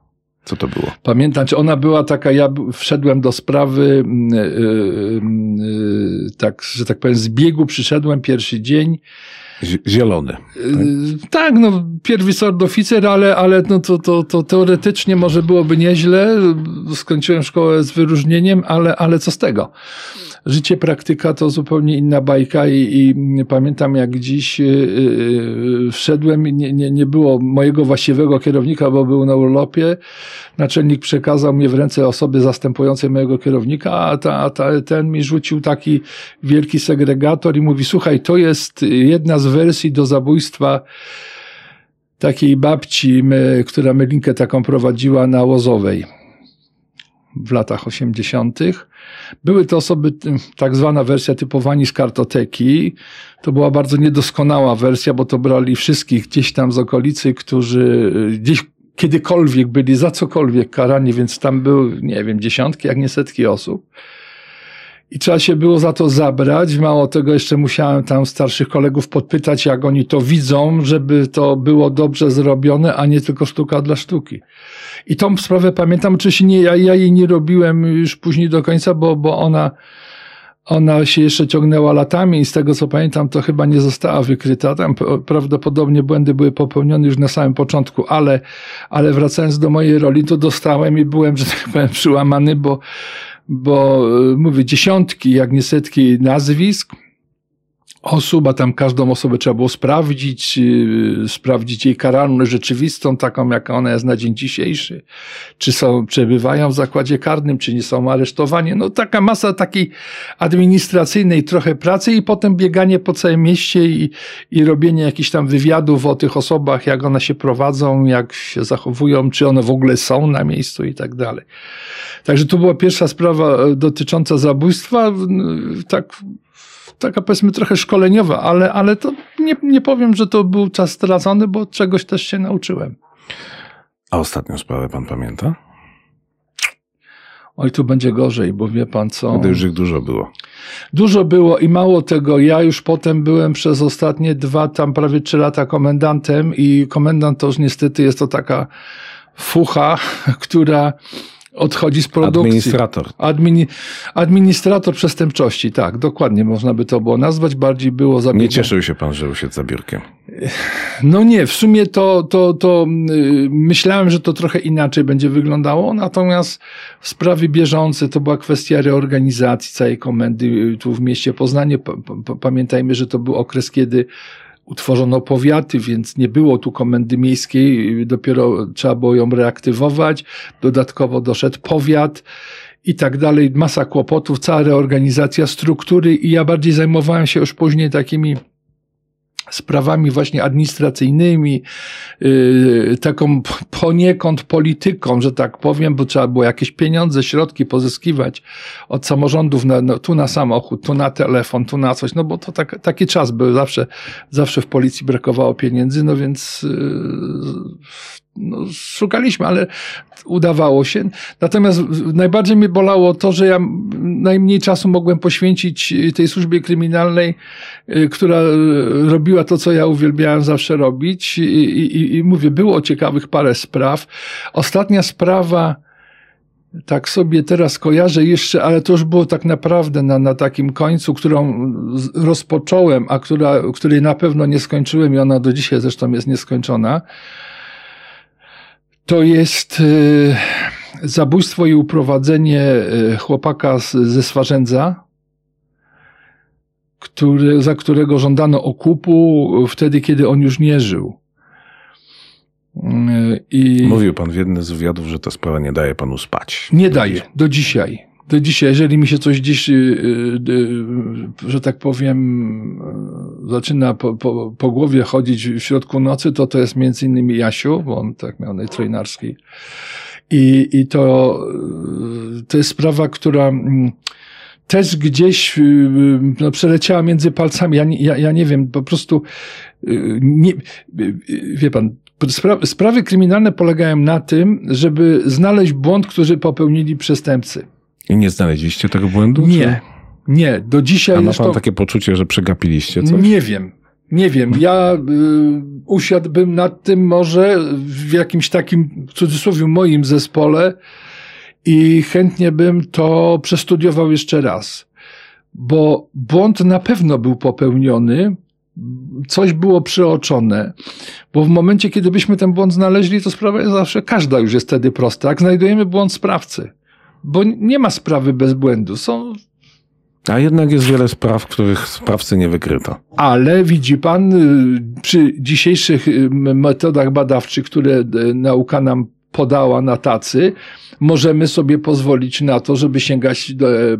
Co 0.46 0.56
to 0.56 0.68
było? 0.68 0.92
Pamiętam, 1.04 1.46
czy 1.46 1.58
ona 1.58 1.78
była 1.78 2.04
taka, 2.04 2.32
ja 2.32 2.50
wszedłem 2.74 3.22
do 3.22 3.32
sprawy, 3.32 4.04
mm, 4.06 4.34
y, 4.34 4.38
y, 4.38 5.22
y, 6.28 6.38
tak, 6.38 6.62
że 6.64 6.86
tak 6.86 7.00
powiem, 7.00 7.16
z 7.16 7.30
biegu 7.30 7.66
przyszedłem 7.66 8.22
pierwszy 8.22 8.62
dzień. 8.62 8.98
Zi- 9.64 9.80
Zielony. 9.88 10.34
Y, 10.58 11.28
Tak, 11.30 11.54
no, 11.60 11.86
pierwszy 12.04 12.34
sort 12.34 12.64
oficer, 12.64 13.08
ale, 13.08 13.36
ale 13.36 13.64
no, 13.70 13.80
to, 13.80 13.98
to, 13.98 14.24
to 14.24 14.44
teoretycznie 14.44 15.16
może 15.16 15.44
byłoby 15.44 15.78
nieźle. 15.78 16.38
Skończyłem 16.94 17.44
szkołę 17.44 17.84
z 17.84 17.92
wyróżnieniem, 17.92 18.64
ale, 18.68 18.96
ale 18.96 19.20
co 19.20 19.32
z 19.32 19.38
tego? 19.38 19.72
Życie, 20.46 20.78
praktyka 20.78 21.34
to 21.34 21.50
zupełnie 21.50 21.98
inna 21.98 22.22
bajka 22.22 22.68
i, 22.68 22.74
i 22.74 23.16
pamiętam 23.46 23.96
jak 23.96 24.20
dziś 24.20 24.60
yy, 24.60 25.90
wszedłem 25.92 26.48
i 26.48 26.54
nie, 26.54 26.74
nie, 26.74 26.92
nie 26.92 27.06
było 27.06 27.40
mojego 27.40 27.86
właściwego 27.86 28.40
kierownika, 28.40 28.92
bo 28.92 29.06
był 29.06 29.26
na 29.26 29.36
urlopie. 29.36 29.98
Naczelnik 30.58 31.00
przekazał 31.02 31.54
mnie 31.54 31.70
w 31.70 31.74
ręce 31.74 32.08
osoby 32.08 32.42
zastępującej 32.42 33.10
mojego 33.10 33.38
kierownika, 33.38 33.92
a, 33.92 34.18
ta, 34.18 34.50
ta, 34.50 34.82
ten 34.82 35.12
mi 35.12 35.24
rzucił 35.24 35.62
taki 35.62 36.02
wielki 36.44 36.80
segregator 36.80 37.58
i 37.58 37.62
mówi, 37.62 37.86
słuchaj, 37.86 38.20
to 38.20 38.38
jest 38.38 38.82
jedna 38.82 39.40
z 39.40 39.45
wersji 39.46 39.92
do 39.92 40.06
zabójstwa 40.06 40.82
takiej 42.20 42.58
babci, 42.58 43.24
my, 43.24 43.64
która 43.68 43.94
mylinkę 43.94 44.34
taką 44.34 44.64
prowadziła 44.64 45.28
na 45.28 45.44
Łozowej 45.44 46.06
w 47.36 47.52
latach 47.52 47.88
80. 47.88 48.60
Były 49.44 49.66
to 49.66 49.78
osoby, 49.78 50.12
tym- 50.12 50.38
tak 50.58 50.76
zwana 50.76 51.04
wersja 51.04 51.36
typowani 51.36 51.86
z 51.86 51.94
kartoteki. 51.94 52.96
To 53.42 53.52
była 53.52 53.72
bardzo 53.72 53.98
niedoskonała 53.98 54.76
wersja, 54.76 55.14
bo 55.14 55.26
to 55.26 55.40
brali 55.40 55.76
wszystkich 55.76 56.28
gdzieś 56.28 56.54
tam 56.54 56.72
z 56.72 56.78
okolicy, 56.78 57.34
którzy 57.34 58.12
y, 58.36 58.40
gdzieś 58.40 58.66
kiedykolwiek 58.96 59.68
byli 59.68 59.96
za 59.96 60.12
cokolwiek 60.12 60.70
karani, 60.70 61.14
więc 61.14 61.40
tam 61.40 61.62
były, 61.62 62.00
nie 62.02 62.24
wiem, 62.24 62.40
dziesiątki, 62.40 62.88
jak 62.88 62.98
nie 62.98 63.10
setki 63.10 63.46
osób. 63.46 63.90
I 65.12 65.20
trzeba 65.20 65.40
się 65.40 65.56
było 65.56 65.80
za 65.80 65.94
to 65.94 66.10
zabrać. 66.10 66.78
Mało 66.78 67.08
tego, 67.08 67.34
jeszcze 67.34 67.58
musiałem 67.58 68.04
tam 68.04 68.26
starszych 68.26 68.68
kolegów 68.68 69.10
podpytać, 69.10 69.66
jak 69.66 69.86
oni 69.86 70.06
to 70.06 70.22
widzą, 70.22 70.82
żeby 70.82 71.28
to 71.28 71.56
było 71.56 71.90
dobrze 71.90 72.32
zrobione, 72.32 72.96
a 72.96 73.06
nie 73.06 73.22
tylko 73.22 73.46
sztuka 73.46 73.82
dla 73.82 73.96
sztuki. 73.96 74.42
I 75.08 75.16
tą 75.16 75.38
sprawę 75.38 75.72
pamiętam, 75.72 76.16
oczywiście 76.16 76.46
nie, 76.46 76.62
ja, 76.62 76.76
ja 76.76 76.96
jej 76.96 77.12
nie 77.12 77.28
robiłem 77.28 77.84
już 77.84 78.16
później 78.16 78.50
do 78.50 78.64
końca, 78.64 78.94
bo, 78.94 79.16
bo 79.16 79.38
ona, 79.38 79.72
ona 80.66 81.06
się 81.06 81.22
jeszcze 81.22 81.48
ciągnęła 81.48 81.94
latami 81.94 82.40
i 82.40 82.46
z 82.46 82.52
tego 82.52 82.76
co 82.76 82.88
pamiętam, 82.88 83.30
to 83.30 83.42
chyba 83.42 83.66
nie 83.66 83.82
została 83.82 84.22
wykryta. 84.22 84.76
Tam 84.76 84.96
prawdopodobnie 85.26 86.04
błędy 86.04 86.34
były 86.34 86.52
popełnione 86.52 87.08
już 87.08 87.18
na 87.18 87.28
samym 87.28 87.54
początku, 87.54 88.06
ale, 88.08 88.40
ale 88.90 89.12
wracając 89.12 89.60
do 89.60 89.70
mojej 89.70 90.00
roli, 90.00 90.24
to 90.24 90.38
dostałem 90.38 91.00
i 91.00 91.06
byłem, 91.06 91.38
że 91.38 91.46
tak 91.46 91.70
powiem, 91.74 91.90
przyłamany, 91.90 92.56
bo, 92.56 92.80
bo 93.48 94.06
y, 94.32 94.38
mówię, 94.38 94.66
dziesiątki, 94.66 95.32
jak 95.32 95.52
nie 95.52 95.62
setki 95.62 96.18
nazwisk, 96.22 96.96
osób, 98.06 98.48
a 98.48 98.54
tam 98.54 98.74
każdą 98.74 99.12
osobę 99.12 99.38
trzeba 99.38 99.54
było 99.54 99.70
sprawdzić, 99.70 100.58
yy, 100.58 101.30
sprawdzić 101.30 101.86
jej 101.86 101.96
karalność 101.96 102.52
rzeczywistą, 102.52 103.18
taką 103.18 103.50
jaka 103.50 103.74
ona 103.74 103.92
jest 103.92 104.06
na 104.06 104.16
dzień 104.16 104.36
dzisiejszy. 104.36 105.02
Czy 105.58 105.72
są, 105.72 106.06
przebywają 106.06 106.70
w 106.70 106.74
zakładzie 106.74 107.20
karnym, 107.20 107.58
czy 107.58 107.74
nie 107.74 107.84
są 107.84 108.12
aresztowani. 108.12 108.76
No 108.76 108.90
taka 108.90 109.22
masa 109.22 109.54
takiej 109.54 109.92
administracyjnej 110.40 111.44
trochę 111.44 111.76
pracy 111.76 112.14
i 112.14 112.22
potem 112.22 112.56
bieganie 112.56 113.00
po 113.00 113.14
całym 113.14 113.44
mieście 113.44 113.86
i, 113.86 114.10
i 114.52 114.66
robienie 114.66 115.04
jakichś 115.04 115.30
tam 115.30 115.48
wywiadów 115.48 116.06
o 116.06 116.16
tych 116.16 116.38
osobach, 116.38 116.88
jak 116.88 117.04
one 117.04 117.22
się 117.22 117.36
prowadzą, 117.36 118.06
jak 118.06 118.34
się 118.34 118.64
zachowują, 118.64 119.30
czy 119.30 119.48
one 119.48 119.62
w 119.64 119.72
ogóle 119.72 119.98
są 119.98 120.28
na 120.28 120.44
miejscu 120.44 120.84
i 120.84 120.94
tak 120.94 121.16
dalej. 121.16 121.46
Także 122.24 122.46
to 122.46 122.58
była 122.58 122.76
pierwsza 122.76 123.08
sprawa 123.08 123.58
e, 123.58 123.76
dotycząca 123.76 124.38
zabójstwa, 124.38 125.12
tak 125.88 126.22
taka 127.00 127.22
powiedzmy 127.22 127.52
trochę 127.52 127.78
szkoleniowa, 127.78 128.42
ale, 128.42 128.74
ale 128.74 128.96
to 128.96 129.12
nie, 129.40 129.56
nie 129.64 129.82
powiem, 129.82 130.16
że 130.16 130.28
to 130.28 130.44
był 130.44 130.70
czas 130.70 130.92
stracony, 130.92 131.48
bo 131.48 131.66
czegoś 131.66 132.06
też 132.06 132.28
się 132.28 132.40
nauczyłem. 132.40 132.96
A 134.12 134.18
ostatnią 134.18 134.58
sprawę 134.58 134.90
pan 134.90 135.06
pamięta? 135.06 135.56
Oj, 137.58 137.72
tu 137.72 137.84
będzie 137.84 138.14
gorzej, 138.14 138.54
bo 138.54 138.68
wie 138.68 138.86
pan 138.86 139.10
co. 139.10 139.32
Wtedy 139.34 139.50
już 139.50 139.64
ich 139.64 139.72
dużo 139.72 140.02
było. 140.02 140.32
Dużo 140.94 141.26
było 141.26 141.58
i 141.58 141.70
mało 141.70 142.02
tego. 142.02 142.40
Ja 142.40 142.62
już 142.62 142.82
potem 142.82 143.24
byłem 143.24 143.54
przez 143.54 143.82
ostatnie 143.82 144.36
dwa, 144.36 144.68
tam 144.68 144.94
prawie 144.94 145.22
trzy 145.22 145.38
lata 145.38 145.66
komendantem 145.66 146.56
i 146.56 146.88
komendant 146.90 147.40
to 147.40 147.48
już 147.48 147.58
niestety 147.58 148.04
jest 148.04 148.20
to 148.20 148.28
taka 148.28 148.68
fucha, 149.36 149.98
która 150.44 150.94
odchodzi 151.56 152.04
z 152.04 152.08
produkcji. 152.08 152.42
Administrator. 152.42 153.10
Admini 153.18 153.68
administrator 154.14 154.96
przestępczości, 154.96 155.72
tak, 155.72 155.98
dokładnie 155.98 156.44
można 156.44 156.74
by 156.74 156.86
to 156.86 157.02
było 157.02 157.18
nazwać. 157.18 157.56
Bardziej 157.56 157.92
było 157.92 158.16
Nie 158.16 158.22
zabiegane. 158.22 158.50
cieszył 158.50 158.82
się 158.82 158.96
pan, 158.96 159.14
że 159.14 159.30
usiadł 159.30 159.54
za 159.54 159.64
biurkiem. 159.64 160.02
No 161.04 161.24
nie, 161.24 161.48
w 161.48 161.54
sumie 161.54 161.88
to, 161.88 162.24
to, 162.24 162.54
to 162.54 162.86
yy, 163.10 163.48
myślałem, 163.50 164.10
że 164.10 164.20
to 164.20 164.34
trochę 164.34 164.60
inaczej 164.60 165.04
będzie 165.04 165.30
wyglądało, 165.30 165.94
natomiast 165.94 166.62
w 167.00 167.08
sprawy 167.08 167.50
bieżące 167.50 168.10
to 168.10 168.20
była 168.20 168.38
kwestia 168.38 168.82
reorganizacji 168.82 169.74
całej 169.74 169.98
komendy 169.98 170.78
tu 170.80 170.94
w 170.94 171.02
mieście 171.02 171.34
Poznanie. 171.34 171.78
Pa, 171.78 171.94
pamiętajmy, 172.42 172.96
że 172.96 173.08
to 173.08 173.20
był 173.20 173.36
okres, 173.36 173.72
kiedy 173.72 174.06
utworzono 174.66 175.22
powiaty, 175.22 175.80
więc 175.80 176.18
nie 176.18 176.30
było 176.30 176.58
tu 176.58 176.72
komendy 176.72 177.18
miejskiej, 177.18 178.06
dopiero 178.06 178.68
trzeba 178.68 178.96
było 178.96 179.16
ją 179.16 179.30
reaktywować. 179.30 180.24
Dodatkowo 180.62 181.22
doszedł 181.22 181.60
powiat 181.60 182.24
i 182.86 182.96
tak 182.96 183.18
dalej, 183.18 183.52
masa 183.56 183.86
kłopotów, 183.86 184.40
cała 184.40 184.64
reorganizacja 184.64 185.48
struktury 185.48 186.16
i 186.16 186.32
ja 186.32 186.46
bardziej 186.46 186.74
zajmowałem 186.74 187.28
się 187.28 187.40
już 187.40 187.54
później 187.54 187.90
takimi 187.90 188.36
sprawami 189.52 190.12
właśnie 190.12 190.44
administracyjnymi, 190.44 191.64
yy, 192.22 192.98
taką 193.02 193.42
poniekąd 193.70 194.44
polityką, 194.44 195.22
że 195.22 195.32
tak 195.32 195.58
powiem, 195.58 195.96
bo 195.96 196.06
trzeba 196.06 196.28
było 196.28 196.44
jakieś 196.44 196.72
pieniądze, 196.72 197.24
środki 197.24 197.66
pozyskiwać 197.66 198.44
od 198.90 199.06
samorządów 199.06 199.66
na, 199.66 199.82
no, 199.82 200.00
tu 200.00 200.16
na 200.16 200.28
samochód, 200.28 200.86
tu 200.86 200.94
na 200.94 201.12
telefon, 201.12 201.66
tu 201.66 201.78
na 201.78 201.96
coś, 201.96 202.16
no 202.16 202.24
bo 202.24 202.38
to 202.38 202.52
tak, 202.52 202.80
taki 202.82 203.08
czas 203.08 203.32
był, 203.32 203.54
zawsze, 203.54 203.88
zawsze 204.30 204.62
w 204.62 204.68
policji 204.68 205.06
brakowało 205.06 205.54
pieniędzy, 205.54 206.04
no 206.04 206.16
więc 206.16 206.64
yy, 206.64 208.25
no, 208.36 208.66
szukaliśmy, 208.72 209.48
ale 209.48 209.68
udawało 210.26 210.84
się. 210.84 211.10
Natomiast 211.42 211.82
najbardziej 212.14 212.58
mnie 212.58 212.70
bolało 212.70 213.14
to, 213.14 213.32
że 213.32 213.48
ja 213.48 213.60
najmniej 214.02 214.60
czasu 214.60 214.88
mogłem 214.88 215.20
poświęcić 215.20 215.94
tej 216.16 216.28
służbie 216.28 216.62
kryminalnej, 216.62 217.36
y, 217.90 218.10
która 218.10 218.42
y, 218.42 219.10
robiła 219.10 219.44
to, 219.44 219.58
co 219.58 219.72
ja 219.72 219.86
uwielbiałem 219.86 220.42
zawsze 220.42 220.78
robić. 220.78 221.38
I, 221.38 221.44
i, 221.44 222.16
i 222.16 222.24
mówię, 222.24 222.52
było 222.52 222.82
ciekawych 222.82 223.28
parę 223.28 223.56
spraw. 223.56 224.08
Ostatnia 224.54 225.04
sprawa, 225.04 225.76
tak 226.86 227.10
sobie 227.10 227.44
teraz 227.44 227.80
kojarzę 227.80 228.24
jeszcze, 228.24 228.64
ale 228.64 228.82
to 228.82 228.92
już 228.92 229.04
było 229.04 229.26
tak 229.26 229.46
naprawdę 229.46 230.04
na, 230.04 230.20
na 230.20 230.36
takim 230.36 230.74
końcu, 230.74 231.14
którą 231.14 231.74
rozpocząłem, 232.16 233.06
a 233.10 233.20
która, 233.20 233.56
której 233.74 234.02
na 234.02 234.16
pewno 234.16 234.46
nie 234.46 234.60
skończyłem 234.60 235.14
i 235.14 235.18
ona 235.18 235.40
do 235.40 235.54
dzisiaj 235.54 235.82
zresztą 235.82 236.12
jest 236.12 236.28
nieskończona. 236.28 237.02
To 239.06 239.24
jest 239.24 239.80
y, 239.80 240.36
zabójstwo 241.04 241.66
i 241.66 241.74
uprowadzenie 241.74 242.62
y, 243.14 243.18
chłopaka 243.18 243.80
z, 243.80 243.92
ze 243.92 244.24
Swarzędza, 244.24 245.04
który, 247.00 247.62
za 247.62 247.76
którego 247.76 248.20
żądano 248.20 248.64
okupu 248.64 249.54
wtedy, 249.68 250.02
kiedy 250.02 250.30
on 250.30 250.42
już 250.42 250.60
nie 250.60 250.80
żył. 250.80 251.20
Y, 252.78 253.46
I 253.52 253.88
Mówił 253.88 254.14
pan 254.14 254.32
w 254.32 254.36
jednym 254.36 254.64
z 254.64 254.72
wywiadów, 254.72 255.08
że 255.08 255.20
ta 255.20 255.32
sprawa 255.32 255.60
nie 255.60 255.74
daje 255.74 255.96
panu 255.96 256.18
spać. 256.18 256.70
nie 256.74 256.90
daje 256.90 257.22
do 257.36 257.50
dzisiaj. 257.50 258.06
Do 258.30 258.40
dzisiaj, 258.40 258.70
jeżeli 258.70 258.98
mi 258.98 259.08
się 259.08 259.20
coś 259.20 259.38
y, 259.70 260.40
że 261.48 261.62
tak 261.62 261.78
powiem, 261.78 262.82
zaczyna 263.50 263.94
po, 263.94 264.14
po, 264.14 264.56
po 264.58 264.72
głowie 264.72 265.04
chodzić 265.04 265.50
w 265.50 265.60
środku 265.60 266.00
nocy, 266.00 266.32
to 266.32 266.48
to 266.48 266.60
jest 266.60 266.76
między 266.76 267.06
innymi 267.06 267.38
Jasiu, 267.38 267.84
bo 267.84 267.98
on 267.98 268.16
tak 268.16 268.40
miał 268.40 268.54
najtrojnarskiej. 268.54 269.38
I, 270.32 270.70
I 270.72 270.88
to, 270.88 271.40
y, 272.40 272.44
to 272.44 272.58
jest 272.58 272.70
sprawa, 272.70 273.08
która 273.08 273.48
mm, 273.48 273.92
też 274.68 274.98
gdzieś 274.98 275.58
y, 275.58 275.62
y, 275.62 276.20
no, 276.40 276.52
przeleciała 276.52 277.02
między 277.02 277.32
palcami. 277.32 277.78
Ja, 277.78 277.84
nie- 277.84 278.02
ja, 278.02 278.18
ja 278.18 278.32
nie 278.32 278.46
wiem, 278.46 278.68
po 278.68 278.84
prostu 278.84 279.22
nie, 280.22 280.54
wie 281.56 281.72
pan, 281.72 281.96
Spra 282.30 282.58
sprawy 282.66 283.04
kryminalne 283.04 283.52
polegają 283.52 283.96
na 283.96 284.20
tym, 284.20 284.62
żeby 284.70 285.22
znaleźć 285.26 285.74
błąd, 285.74 286.08
który 286.08 286.38
popełnili 286.38 286.96
przestępcy. 286.96 287.66
I 288.10 288.18
nie 288.18 288.30
znaleźliście 288.30 288.90
tego 288.90 289.08
błędu? 289.08 289.48
Nie, 289.48 289.82
nie. 290.28 290.64
Do 290.68 290.82
dzisiaj 290.82 291.16
A 291.18 291.22
ma 291.22 291.34
pan 291.34 291.48
to... 291.48 291.54
takie 291.54 291.72
poczucie, 291.72 292.16
że 292.16 292.26
przegapiliście 292.26 293.04
coś? 293.04 293.24
Nie 293.24 293.42
wiem. 293.42 293.72
Nie 294.12 294.30
wiem, 294.30 294.52
ja 294.60 294.94
y, 294.94 294.98
usiadłbym 295.86 296.56
nad 296.56 296.84
tym 296.84 297.08
może 297.08 297.58
w 297.76 298.14
jakimś 298.14 298.50
takim, 298.50 299.06
w 299.10 299.14
cudzysłowie, 299.14 299.68
moim 299.68 300.06
zespole 300.06 300.74
i 301.66 302.02
chętnie 302.02 302.52
bym 302.52 302.84
to 302.84 303.40
przestudiował 303.44 304.12
jeszcze 304.12 304.42
raz. 304.42 304.88
Bo 305.54 306.10
błąd 306.14 306.60
na 306.60 306.80
pewno 306.80 307.18
był 307.18 307.36
popełniony, 307.36 308.36
coś 309.28 309.54
było 309.54 309.82
przeoczone, 309.82 310.74
bo 311.34 311.44
w 311.44 311.50
momencie, 311.50 311.90
kiedy 311.90 312.12
byśmy 312.12 312.38
ten 312.38 312.54
błąd 312.54 312.74
znaleźli, 312.74 313.22
to 313.22 313.32
sprawa 313.32 313.60
jest 313.60 313.72
zawsze, 313.72 314.02
każda 314.02 314.40
już 314.40 314.54
jest 314.54 314.68
wtedy 314.68 314.92
prosta. 314.92 315.30
Jak 315.30 315.40
znajdujemy 315.40 315.86
błąd 315.86 316.14
sprawcy, 316.14 316.72
bo 317.24 317.44
nie 317.44 317.80
ma 317.80 317.90
sprawy 317.90 318.34
bez 318.34 318.54
błędu. 318.54 318.98
Są 318.98 319.34
A 320.28 320.40
jednak 320.40 320.72
jest 320.72 320.86
wiele 320.86 321.08
spraw, 321.08 321.48
których 321.48 321.88
sprawcy 321.88 322.38
nie 322.38 322.50
wykryto. 322.50 322.96
Ale 323.18 323.64
widzi 323.64 323.98
pan, 323.98 324.34
y, 324.34 325.02
przy 325.02 325.34
dzisiejszych 325.40 326.08
y, 326.08 326.30
metodach 326.32 327.12
badawczych, 327.12 327.66
które 327.66 328.00
y, 328.00 328.34
nauka 328.34 328.82
nam 328.82 329.15
podała 329.36 329.82
na 329.82 329.98
tacy, 329.98 330.54
możemy 331.00 331.48
sobie 331.48 331.80
pozwolić 331.80 332.42
na 332.42 332.60
to, 332.60 332.76
żeby 332.76 333.00
sięgać 333.00 333.54
do, 333.54 333.68
e, 333.70 333.94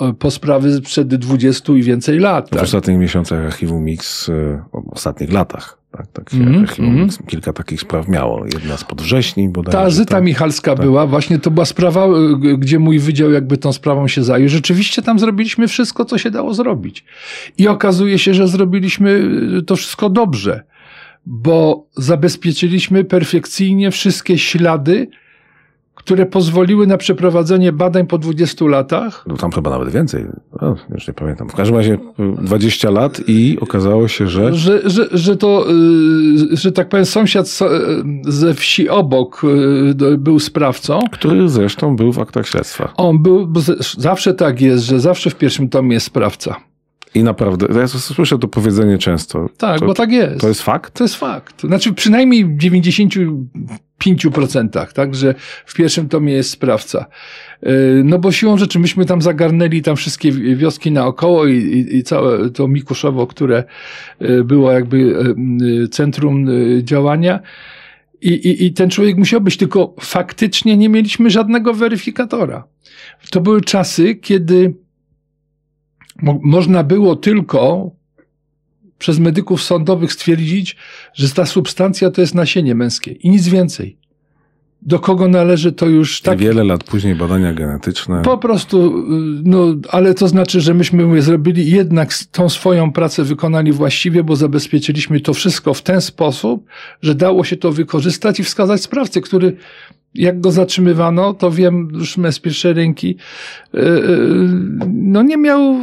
e, 0.00 0.12
po 0.18 0.30
sprawy 0.30 0.72
sprzed 0.72 1.14
20 1.14 1.72
i 1.72 1.82
więcej 1.82 2.18
lat. 2.18 2.46
W 2.46 2.50
Tak? 2.50 2.62
ostatnich 2.62 2.98
miesiącach 2.98 3.46
archiwum 3.46 3.84
Mix, 3.84 4.28
e, 4.28 4.32
w 4.72 4.92
ostatnich 4.92 5.32
latach, 5.32 5.78
tak, 5.90 6.06
tak 6.12 6.34
mhm. 6.34 6.62
Mix 7.02 7.18
kilka 7.26 7.52
takich 7.52 7.80
spraw 7.80 8.08
miało. 8.08 8.44
Jedna 8.54 8.76
spod 8.76 9.02
wrześni 9.02 9.48
bodajże. 9.48 9.78
Ta 9.78 9.90
Zyta 9.90 10.14
tak. 10.14 10.24
Michalska 10.24 10.74
tak. 10.74 10.86
była, 10.86 11.06
właśnie 11.06 11.38
to 11.38 11.50
była 11.50 11.64
sprawa, 11.64 12.08
gdzie 12.58 12.78
mój 12.78 12.98
wydział 12.98 13.30
jakby 13.30 13.58
tą 13.58 13.72
sprawą 13.72 14.08
się 14.08 14.24
zajął. 14.24 14.48
Rzeczywiście 14.48 15.02
tam 15.02 15.18
zrobiliśmy 15.18 15.68
wszystko, 15.68 16.04
co 16.04 16.18
się 16.18 16.30
dało 16.30 16.54
zrobić. 16.54 17.04
I 17.58 17.68
okazuje 17.68 18.18
się, 18.18 18.34
że 18.34 18.48
zrobiliśmy 18.48 19.22
to 19.66 19.76
wszystko 19.76 20.10
dobrze, 20.10 20.64
bo 21.30 21.86
zabezpieczyliśmy 21.96 23.04
perfekcyjnie 23.04 23.90
wszystkie 23.90 24.38
ślady, 24.38 25.08
które 25.94 26.26
pozwoliły 26.26 26.86
na 26.86 26.96
przeprowadzenie 26.96 27.72
badań 27.72 28.06
po 28.06 28.18
20 28.18 28.64
latach. 28.64 29.24
No 29.26 29.36
tam 29.36 29.52
chyba 29.52 29.70
nawet 29.70 29.88
więcej. 29.88 30.24
O, 30.60 30.76
już 30.94 31.08
nie 31.08 31.14
pamiętam. 31.14 31.48
W 31.48 31.54
każdym 31.54 31.76
razie 31.76 31.94
y, 31.94 31.98
20 32.42 32.90
lat 32.90 33.20
i 33.26 33.58
okazało 33.60 34.08
się, 34.08 34.28
że 34.28 34.54
Że, 34.54 34.90
że, 34.90 35.08
że 35.12 35.36
to, 35.36 35.66
y, 36.52 36.56
że 36.56 36.72
tak 36.72 36.88
powiem, 36.88 37.06
sąsiad 37.06 37.46
y, 37.46 38.32
ze 38.32 38.54
wsi 38.54 38.88
obok 38.88 39.42
y, 40.02 40.18
był 40.18 40.40
sprawcą. 40.40 41.00
który 41.12 41.48
zresztą 41.48 41.96
był 41.96 42.12
w 42.12 42.18
aktach 42.18 42.48
śledztwa. 42.48 42.92
On 42.96 43.22
był, 43.22 43.52
zawsze 43.98 44.34
tak 44.34 44.60
jest, 44.60 44.84
że 44.84 45.00
zawsze 45.00 45.30
w 45.30 45.34
pierwszym 45.34 45.68
tomie 45.68 45.94
jest 45.94 46.06
sprawca. 46.06 46.56
I 47.14 47.22
naprawdę, 47.22 47.66
ja 47.80 47.88
słyszę 47.88 48.38
to 48.38 48.48
powiedzenie 48.48 48.98
często. 48.98 49.48
Tak, 49.56 49.80
to, 49.80 49.86
bo 49.86 49.94
tak 49.94 50.12
jest. 50.12 50.40
To 50.40 50.48
jest 50.48 50.62
fakt? 50.62 50.94
To 50.94 51.04
jest 51.04 51.16
fakt. 51.16 51.60
Znaczy 51.60 51.92
przynajmniej 51.92 52.44
w 52.44 52.58
95%, 52.58 54.92
tak, 54.92 55.14
że 55.14 55.34
w 55.66 55.74
pierwszym 55.74 56.08
tomie 56.08 56.32
jest 56.32 56.50
sprawca. 56.50 57.06
Yy, 57.62 58.02
No 58.04 58.18
bo 58.18 58.32
siłą 58.32 58.58
rzeczy 58.58 58.78
myśmy 58.78 59.04
tam 59.04 59.22
zagarnęli 59.22 59.82
tam 59.82 59.96
wszystkie 59.96 60.32
wioski 60.32 60.92
naokoło 60.92 61.46
i, 61.46 61.56
i, 61.56 61.96
i 61.96 62.02
całe 62.02 62.50
to 62.50 62.68
Mikuszowo, 62.68 63.26
które 63.26 63.64
yy, 64.20 64.44
było 64.44 64.72
jakby 64.72 64.98
yy, 64.98 65.88
centrum 65.88 66.46
działania. 66.82 67.40
I, 68.20 68.32
i, 68.32 68.66
I 68.66 68.72
ten 68.72 68.90
człowiek 68.90 69.16
musiał 69.16 69.40
być, 69.40 69.56
tylko 69.56 69.94
faktycznie 70.00 70.76
nie 70.76 70.88
mieliśmy 70.88 71.30
żadnego 71.30 71.74
weryfikatora. 71.74 72.64
To 73.30 73.40
były 73.40 73.60
czasy, 73.60 74.14
kiedy 74.14 74.74
mo 76.22 76.38
można 76.42 76.82
było 76.82 77.16
tylko 77.16 77.90
przez 78.98 79.18
medyków 79.18 79.62
sądowych 79.62 80.12
stwierdzić, 80.12 80.76
że 81.14 81.30
ta 81.30 81.46
substancja 81.46 82.10
to 82.10 82.20
jest 82.20 82.34
nasienie 82.34 82.74
męskie 82.74 83.12
i 83.12 83.30
nic 83.30 83.48
więcej. 83.48 83.96
Do 84.82 84.98
kogo 84.98 85.28
należy 85.28 85.72
to 85.72 85.86
już 85.86 86.20
Tak. 86.20 86.32
tak. 86.34 86.38
Wiele 86.38 86.64
lat 86.64 86.84
później 86.84 87.14
badania 87.14 87.52
genetyczne. 87.52 88.22
Po 88.22 88.38
prostu, 88.38 88.98
y, 88.98 89.02
no, 89.44 89.74
ale 89.90 90.14
to 90.14 90.28
znaczy, 90.28 90.60
że 90.60 90.74
myśmy 90.74 91.22
zrobili 91.22 91.70
jednak 91.70 92.14
tą 92.32 92.48
swoją 92.48 92.92
pracę 92.92 93.24
wykonali 93.24 93.72
właściwie, 93.72 94.24
bo 94.24 94.36
zabezpieczyliśmy 94.36 95.20
to 95.20 95.34
wszystko 95.34 95.74
w 95.74 95.82
ten 95.82 96.00
sposób, 96.00 96.66
że 97.02 97.14
dało 97.14 97.44
się 97.44 97.56
to 97.56 97.72
wykorzystać 97.72 98.40
i 98.40 98.44
wskazać 98.44 98.82
sprawcę, 98.82 99.20
który 99.20 99.56
jak 100.14 100.40
go 100.40 100.50
zatrzymywano, 100.50 101.34
to 101.34 101.50
wiem 101.50 101.88
już 101.92 102.16
z 102.30 102.38
pierwszej 102.38 102.72
ręki, 102.72 103.16
y, 103.74 103.78
y, 103.78 103.84
no 104.86 105.22
nie 105.22 105.36
miał 105.36 105.76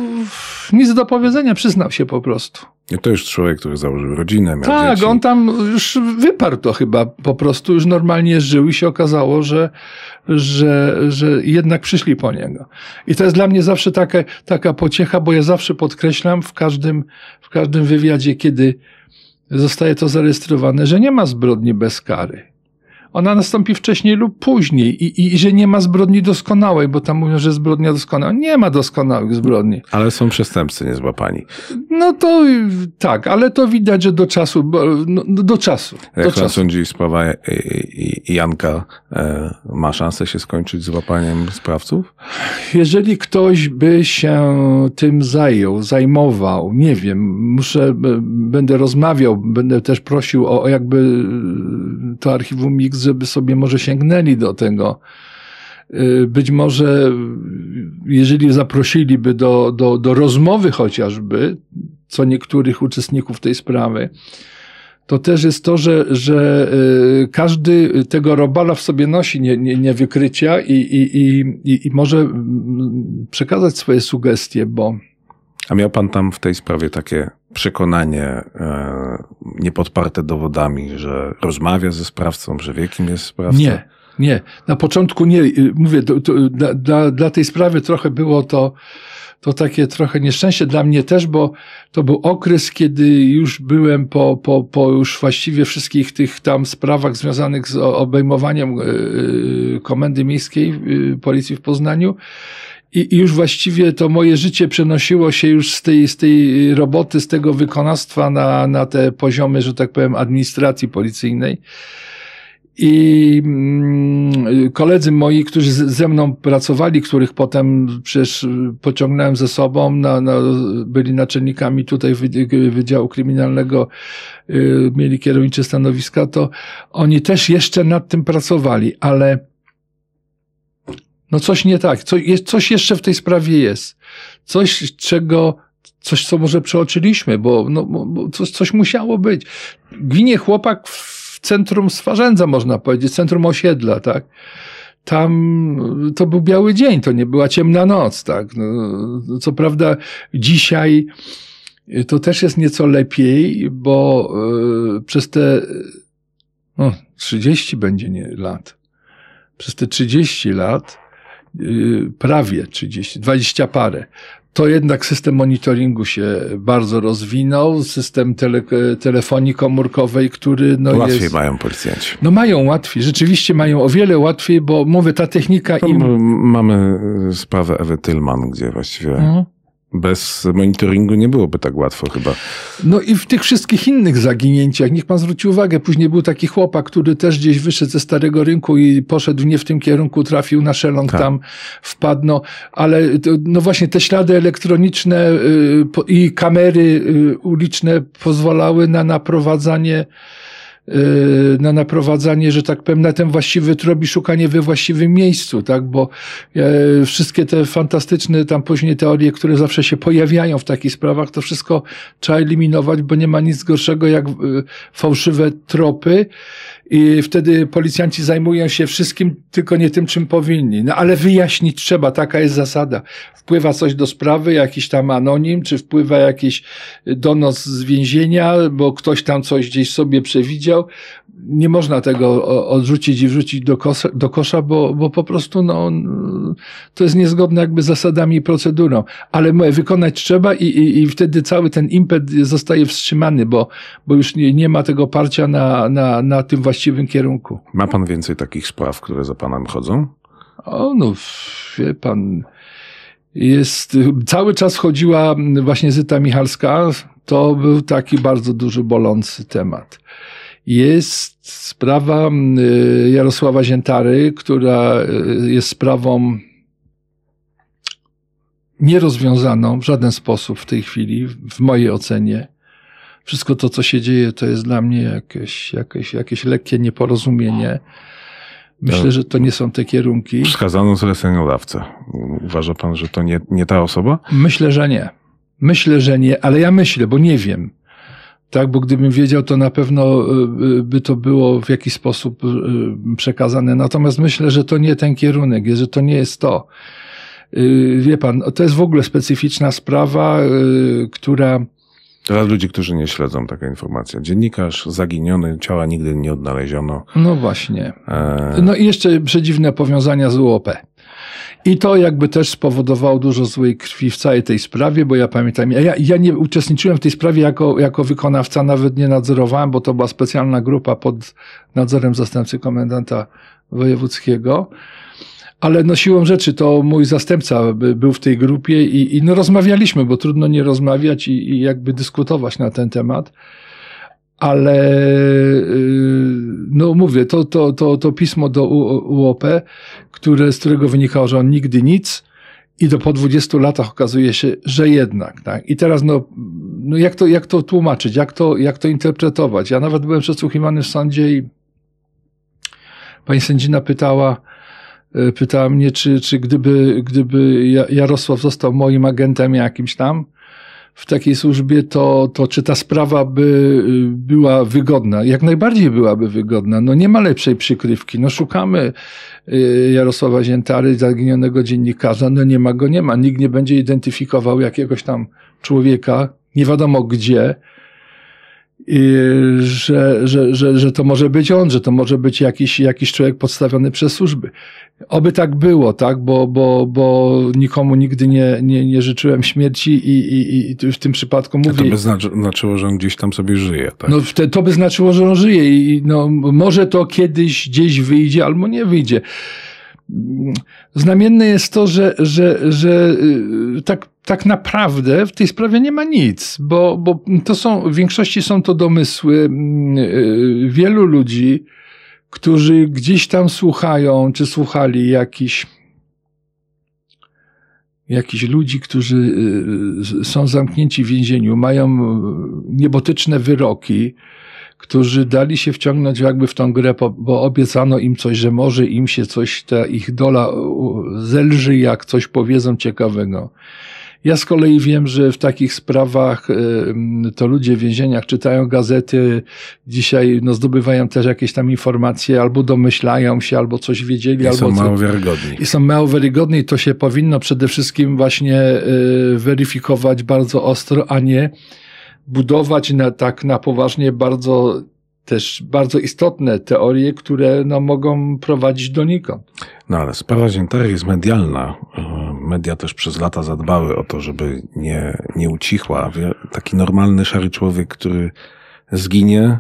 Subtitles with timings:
[0.74, 2.66] nic do powiedzenia, przyznał się po prostu.
[2.92, 5.10] I to już człowiek, który założył rodzinę, miał Tak, dzieci.
[5.10, 9.70] on tam już wyparł to chyba, po prostu już normalnie żył i się okazało, że,
[10.28, 12.66] że, że jednak przyszli po niego.
[13.08, 17.04] I to jest dla mnie zawsze taka, taka pociecha, bo ja zawsze podkreślam w każdym,
[17.42, 18.80] w każdym wywiadzie, kiedy
[19.52, 22.55] zostaje to zarejestrowane, że nie ma zbrodni bez kary.
[23.16, 27.18] Ona nastąpi wcześniej lub później i, i, i że nie ma zbrodni doskonałej, bo tam
[27.18, 28.32] mówią, że zbrodnia doskonała.
[28.34, 29.82] Nie ma doskonałych zbrodni.
[29.92, 31.46] Ale są przestępcy niezłapani.
[31.90, 32.44] No to
[33.00, 34.72] tak, ale to widać, że do czasu,
[35.08, 35.96] no, no, do czasu.
[36.16, 36.56] Do Jak pan czasu.
[36.56, 37.36] sądzi, sprawa e,
[37.94, 42.14] i- i- Janka e, ma szansę się skończyć z łapaniem sprawców?
[42.74, 44.56] Jeżeli ktoś by się
[44.96, 51.26] tym zajął, zajmował, nie wiem, muszę, b- będę rozmawiał, będę też prosił o, o jakby
[52.20, 55.00] to archiwum Mix, żeby sobie może sięgnęli do tego.
[55.94, 57.12] Y, Być może,
[58.06, 61.58] jeżeli zaprosiliby do, do, do rozmowy chociażby,
[62.08, 64.10] co niektórych uczestników tej sprawy,
[65.08, 66.72] to też jest to, że, że
[67.24, 71.92] y, każdy tego robala w sobie nosi nie, nie, niewykrycia i, i, i, i, i
[71.92, 74.98] może mm, przekazać swoje sugestie, bo
[75.70, 79.24] A miał pan tam w tej sprawie takie przekonanie e,
[79.60, 83.60] niepodparte dowodami, że rozmawia ze sprawcą, że wie kim jest sprawca?
[83.60, 83.88] nie,
[84.20, 84.42] nie.
[84.68, 85.42] Na początku nie.
[85.42, 88.74] Y, Mówię, to, to, dla, dla, tej sprawy trochę było to,
[89.42, 91.52] to takie trochę nieszczęście dla mnie też, bo
[91.92, 97.16] to był okres, kiedy już byłem po, po, po już właściwie wszystkich tych tam sprawach
[97.16, 100.74] związanych z obejmowaniem y, Komendy Miejskiej
[101.14, 102.16] y, Policji w Poznaniu.
[102.96, 107.28] I, już właściwie to moje życie przenosiło się już z tej, z tej roboty, z
[107.28, 111.62] tego wykonawstwa na, na te poziomy, że tak powiem, administracji policyjnej.
[112.78, 118.48] I mm, koledzy moi, którzy ze mną pracowali, których potem przecież
[118.82, 120.34] pociągnąłem ze sobą, na, na,
[120.86, 123.88] byli naczelnikami tutaj Wy- Wydziału Kryminalnego,
[124.50, 126.50] y, mieli kierownicze stanowiska, to
[126.92, 129.40] oni też jeszcze nad tym pracowali, ale
[131.36, 133.98] no coś nie tak, co, jest, coś jeszcze w tej sprawie jest.
[134.46, 135.58] Coś, czego,
[136.00, 139.46] coś, co może przeoczyliśmy, bo, no, bo coś, coś musiało być.
[140.08, 144.26] Ginie chłopak w centrum Swarzędza, można powiedzieć, centrum osiedla, tak?
[145.04, 148.48] Tam to był biały dzień, to nie była ciemna noc, tak?
[148.56, 149.98] No, co prawda
[150.34, 151.06] dzisiaj
[152.08, 154.32] to też jest nieco lepiej, bo
[154.98, 155.62] y, przez te
[156.78, 158.78] no, 30 będzie nie lat.
[159.58, 161.05] Przez te 30 lat,
[162.20, 164.06] prawie 30, 20 parę,
[164.54, 166.26] to jednak system monitoringu się
[166.58, 168.62] bardzo rozwinął, system tele,
[169.00, 171.34] telefonii komórkowej, który no Łatwiej jest...
[171.34, 172.18] mają policjanci.
[172.22, 176.20] No mają łatwiej, rzeczywiście mają o wiele łatwiej, bo mówię, ta technika No, im...
[176.52, 179.46] Mamy y, sprawę Ewy Tylman, gdzie właściwie Mhm.
[180.00, 182.36] Bez monitoringu nie byłoby tak łatwo chyba.
[182.84, 186.86] No i w tych wszystkich innych zaginięciach, niech pan zwróci uwagę, później był taki chłopak,
[186.86, 190.74] który też gdzieś wyszedł ze Starego Rynku i poszedł nie w tym kierunku, trafił na
[190.74, 191.22] szeląg, Tak.
[191.22, 191.40] tam
[191.82, 198.02] wpadł, no, ale to, no właśnie te ślady elektroniczne y, po- i kamery y, uliczne
[198.24, 200.06] pozwalały na naprowadzanie
[201.60, 205.84] na naprowadzanie, że tak powiem, na ten właściwy trop i szukanie we właściwym miejscu, tak,
[205.84, 206.10] bo
[206.56, 211.42] e, wszystkie te fantastyczne tam później teorie, które zawsze się pojawiają w takich sprawach, to
[211.42, 211.84] wszystko
[212.20, 214.32] trzeba eliminować, bo nie ma nic gorszego jak e,
[214.94, 216.26] fałszywe tropy
[216.90, 220.84] i wtedy policjanci zajmują się wszystkim, tylko nie tym, czym powinni.
[220.84, 223.02] No ale wyjaśnić trzeba, taka jest zasada.
[223.36, 226.64] Wpływa coś do sprawy, jakiś tam anonim, czy wpływa jakiś
[227.06, 230.88] donos z więzienia, bo ktoś tam coś gdzieś sobie przewidział.
[231.48, 235.92] Nie można tego odrzucić i wrzucić do kosza, do kosza bo, bo po prostu no,
[236.94, 239.04] to jest niezgodne jakby z zasadami i procedurą.
[239.32, 243.68] Ale mówię, wykonać trzeba i, i, i wtedy cały ten impet zostaje wstrzymany, bo,
[244.08, 247.60] bo już nie, nie ma tego parcia na, na, na tym właściwym kierunku.
[247.74, 250.08] Ma pan więcej takich spraw, które za panem chodzą?
[250.66, 251.14] O, no,
[251.78, 252.44] wie pan,
[253.36, 256.90] jest, cały czas chodziła właśnie Zyta Michalska,
[257.26, 260.00] to był taki bardzo duży, bolący temat.
[260.66, 266.38] Jest sprawa y, Jarosława Ziętary, która y, jest sprawą
[268.80, 272.55] nierozwiązaną w żaden sposób w tej chwili, w mojej ocenie.
[273.26, 277.80] Wszystko to, co się dzieje, to jest dla mnie jakieś, jakieś, jakieś lekkie nieporozumienie.
[278.82, 280.44] Myślę, że to nie są te kierunki.
[280.44, 281.82] Wskazano zleceniodawcę.
[282.46, 284.20] Uważa pan, że to nie, nie ta osoba?
[284.32, 285.10] Myślę, że nie.
[285.62, 287.72] Myślę, że nie, ale ja myślę, bo nie wiem.
[288.50, 292.44] Tak, bo gdybym wiedział, to na pewno y, y, by to było w jakiś sposób
[292.44, 292.48] y,
[293.18, 293.76] przekazane.
[293.76, 296.68] Natomiast myślę, że to nie ten kierunek, że to nie jest to.
[298.00, 300.40] Wie pan, to jest w ogóle specyficzna sprawa,
[301.12, 301.66] która
[302.28, 304.22] Dla ludzi, którzy nie śledzą taka informacja.
[304.22, 307.06] Dziennikarz zaginiony, ciała nigdy nie odnaleziono.
[307.16, 307.94] No właśnie.
[308.08, 310.70] E, No i jeszcze przedziwne powiązania z UOP.
[311.66, 315.72] I to jakby też spowodowało dużo złej krwi w całej tej sprawie, bo ja pamiętam,
[315.72, 319.94] ja, ja nie uczestniczyłem w tej sprawie jako, jako wykonawca, nawet nie nadzorowałem, bo to
[319.94, 321.16] była specjalna grupa pod
[321.76, 323.28] nadzorem zastępcy komendanta
[323.72, 324.70] wojewódzkiego.
[325.66, 329.36] Ale no siłą rzeczy to mój zastępca by- był w tej grupie i, i no
[329.36, 333.34] rozmawialiśmy, bo trudno nie rozmawiać i, i jakby dyskutować na ten temat.
[334.38, 334.76] Ale
[335.70, 339.44] yy, no mówię, to, to, to, to pismo do UOP,
[340.12, 342.24] które, z którego wynikało, że on nigdy nic
[342.80, 345.42] i do po 20 latach okazuje się, że jednak.
[345.42, 345.70] Tak?
[345.70, 346.28] I teraz no,
[346.84, 349.72] no jak, to, jak to tłumaczyć, jak to, jak to interpretować?
[349.72, 351.44] Ja nawet byłem przesłuchiwany w sądzie i
[353.26, 354.42] pani sędzina pytała,
[355.36, 360.26] pytała mnie, czy, czy gdyby, gdyby Ja- Jarosław został moim agentem jakimś tam
[360.96, 365.24] w takiej służbie, to, to czy ta sprawa by y, była wygodna?
[365.24, 366.82] Jak najbardziej byłaby wygodna.
[366.82, 368.20] No nie ma lepszej przykrywki.
[368.20, 368.94] No szukamy
[369.54, 372.30] y, Jarosława Ziętary, zaginionego dziennikarza.
[372.30, 373.16] No nie ma go, nie ma.
[373.16, 375.28] Nikt nie będzie identyfikował jakiegoś tam
[375.62, 377.56] człowieka, nie wiadomo gdzie,
[379.60, 383.38] że, że, że, że to może być on, że to może być jakiś, jakiś człowiek
[383.38, 384.52] podstawiony przez służby.
[385.10, 390.34] Oby tak było, tak, bo, bo, bo nikomu nigdy nie, nie, nie życzyłem śmierci i,
[390.34, 391.90] i, i w tym przypadku to mówię.
[391.90, 393.92] by znaczy, znaczyło, że on gdzieś tam sobie żyje.
[393.98, 394.10] Tak?
[394.10, 398.46] No wtedy to by znaczyło, że on żyje i no, może to kiedyś gdzieś wyjdzie
[398.46, 399.22] albo nie wyjdzie.
[400.96, 403.16] Znamienne jest to, że, że, że
[403.78, 407.96] y, tak, tak naprawdę w tej sprawie nie ma nic, bo, bo to są, w
[407.96, 411.66] większości są to domysły mm, y, wielu ludzi,
[412.30, 415.68] którzy gdzieś tam słuchają, czy słuchali jakiś
[418.10, 419.18] jakichś ludzi, którzy
[420.22, 421.98] y, są zamknięci w więzieniu, mają
[422.70, 424.16] niebotyczne wyroki,
[424.88, 429.08] którzy dali się wciągnąć jakby w tą grę, bo obiecano im coś, że może im
[429.08, 430.50] się coś, ta ich dola
[431.18, 433.50] zelży, jak coś powiedzą ciekawego.
[434.24, 436.48] Ja z kolei wiem, że w takich sprawach
[437.36, 439.44] to ludzie w więzieniach czytają gazety,
[439.88, 444.58] dzisiaj no, zdobywają też jakieś tam informacje, albo domyślają się, albo coś wiedzieli, I albo
[444.58, 445.58] są mało wiarygodni.
[445.60, 448.62] I są mało wiarygodni i to się powinno przede wszystkim właśnie
[449.34, 451.50] y, weryfikować bardzo ostro, a nie
[452.28, 454.82] budować na tak na poważnie bardzo
[455.26, 459.52] też bardzo istotne teorie, które no, mogą prowadzić donikąd.
[459.90, 461.76] No ale sprawa Ziętary jest medialna.
[462.42, 466.12] Media też przez lata zadbały o to, żeby nie, nie ucichła.
[466.52, 468.32] Taki normalny, szary człowiek, który
[468.92, 469.60] zginie,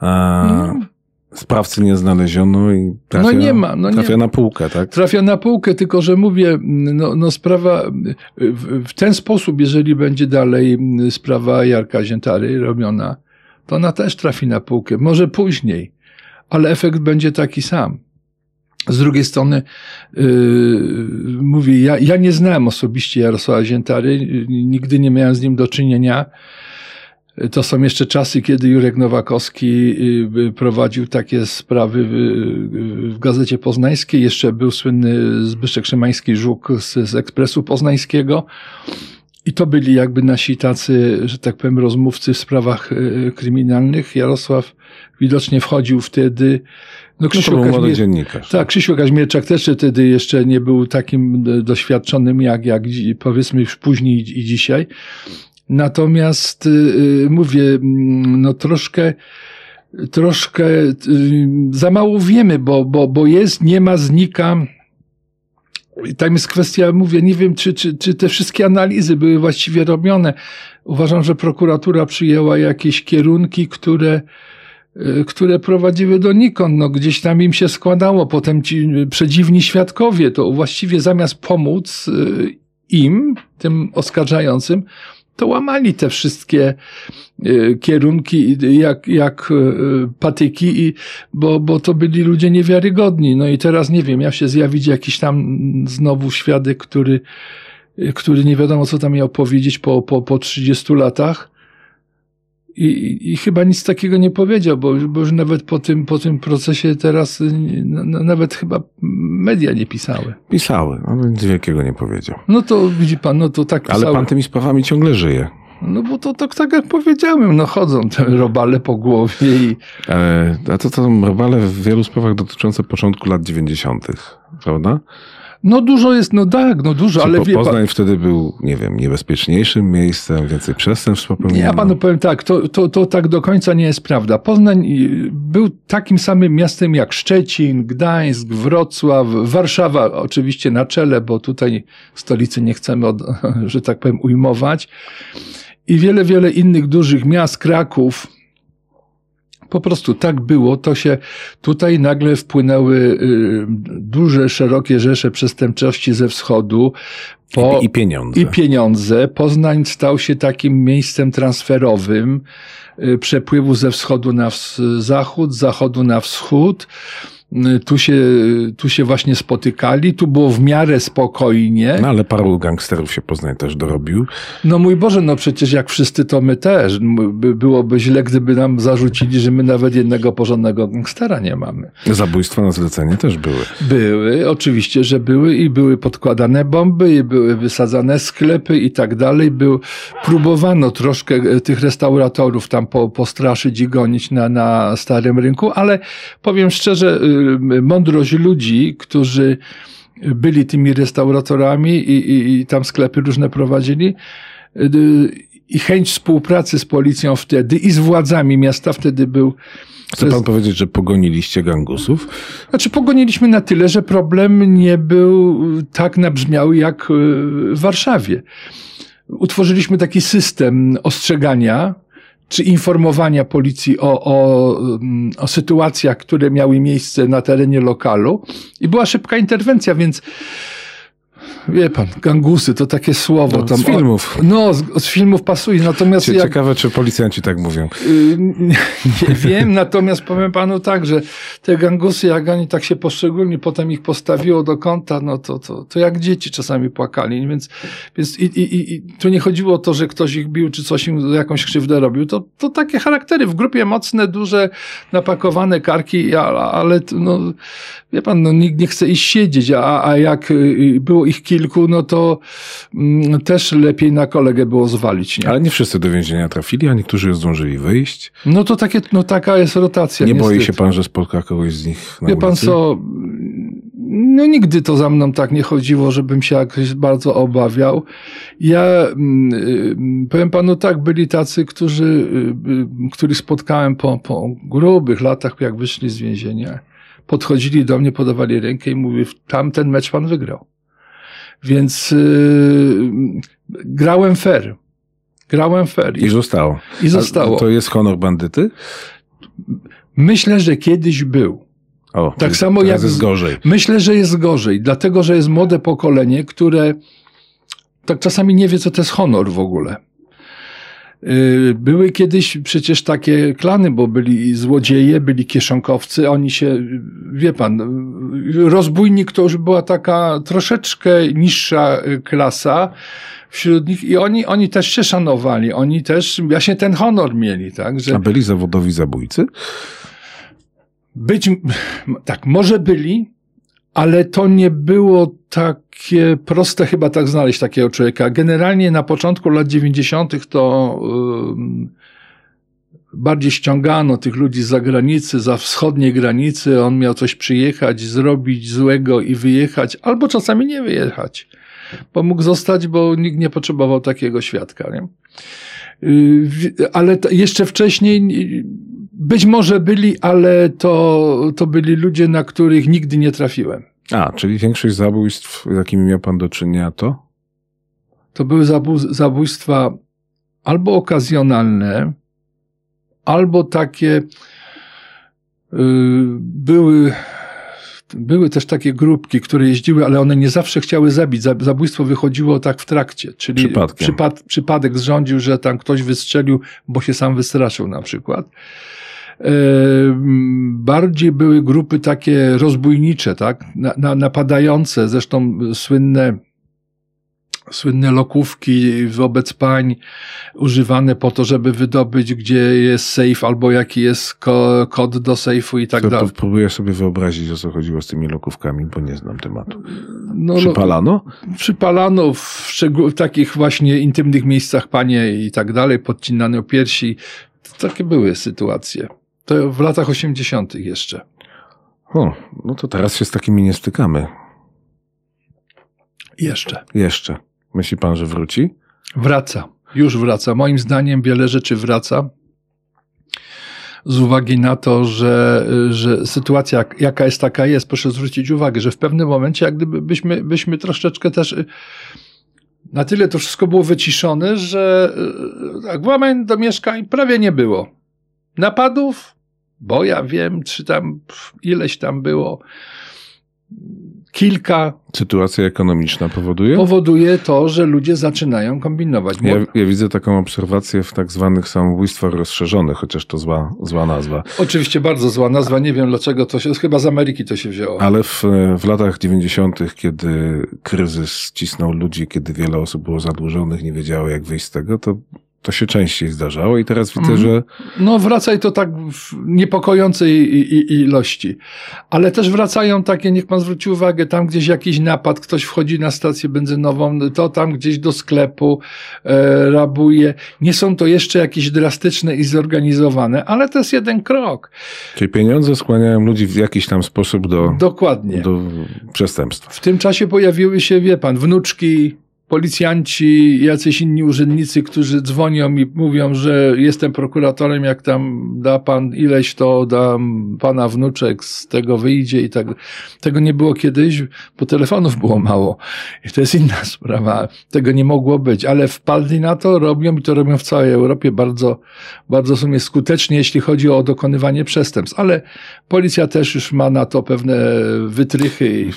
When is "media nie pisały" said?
109.02-110.34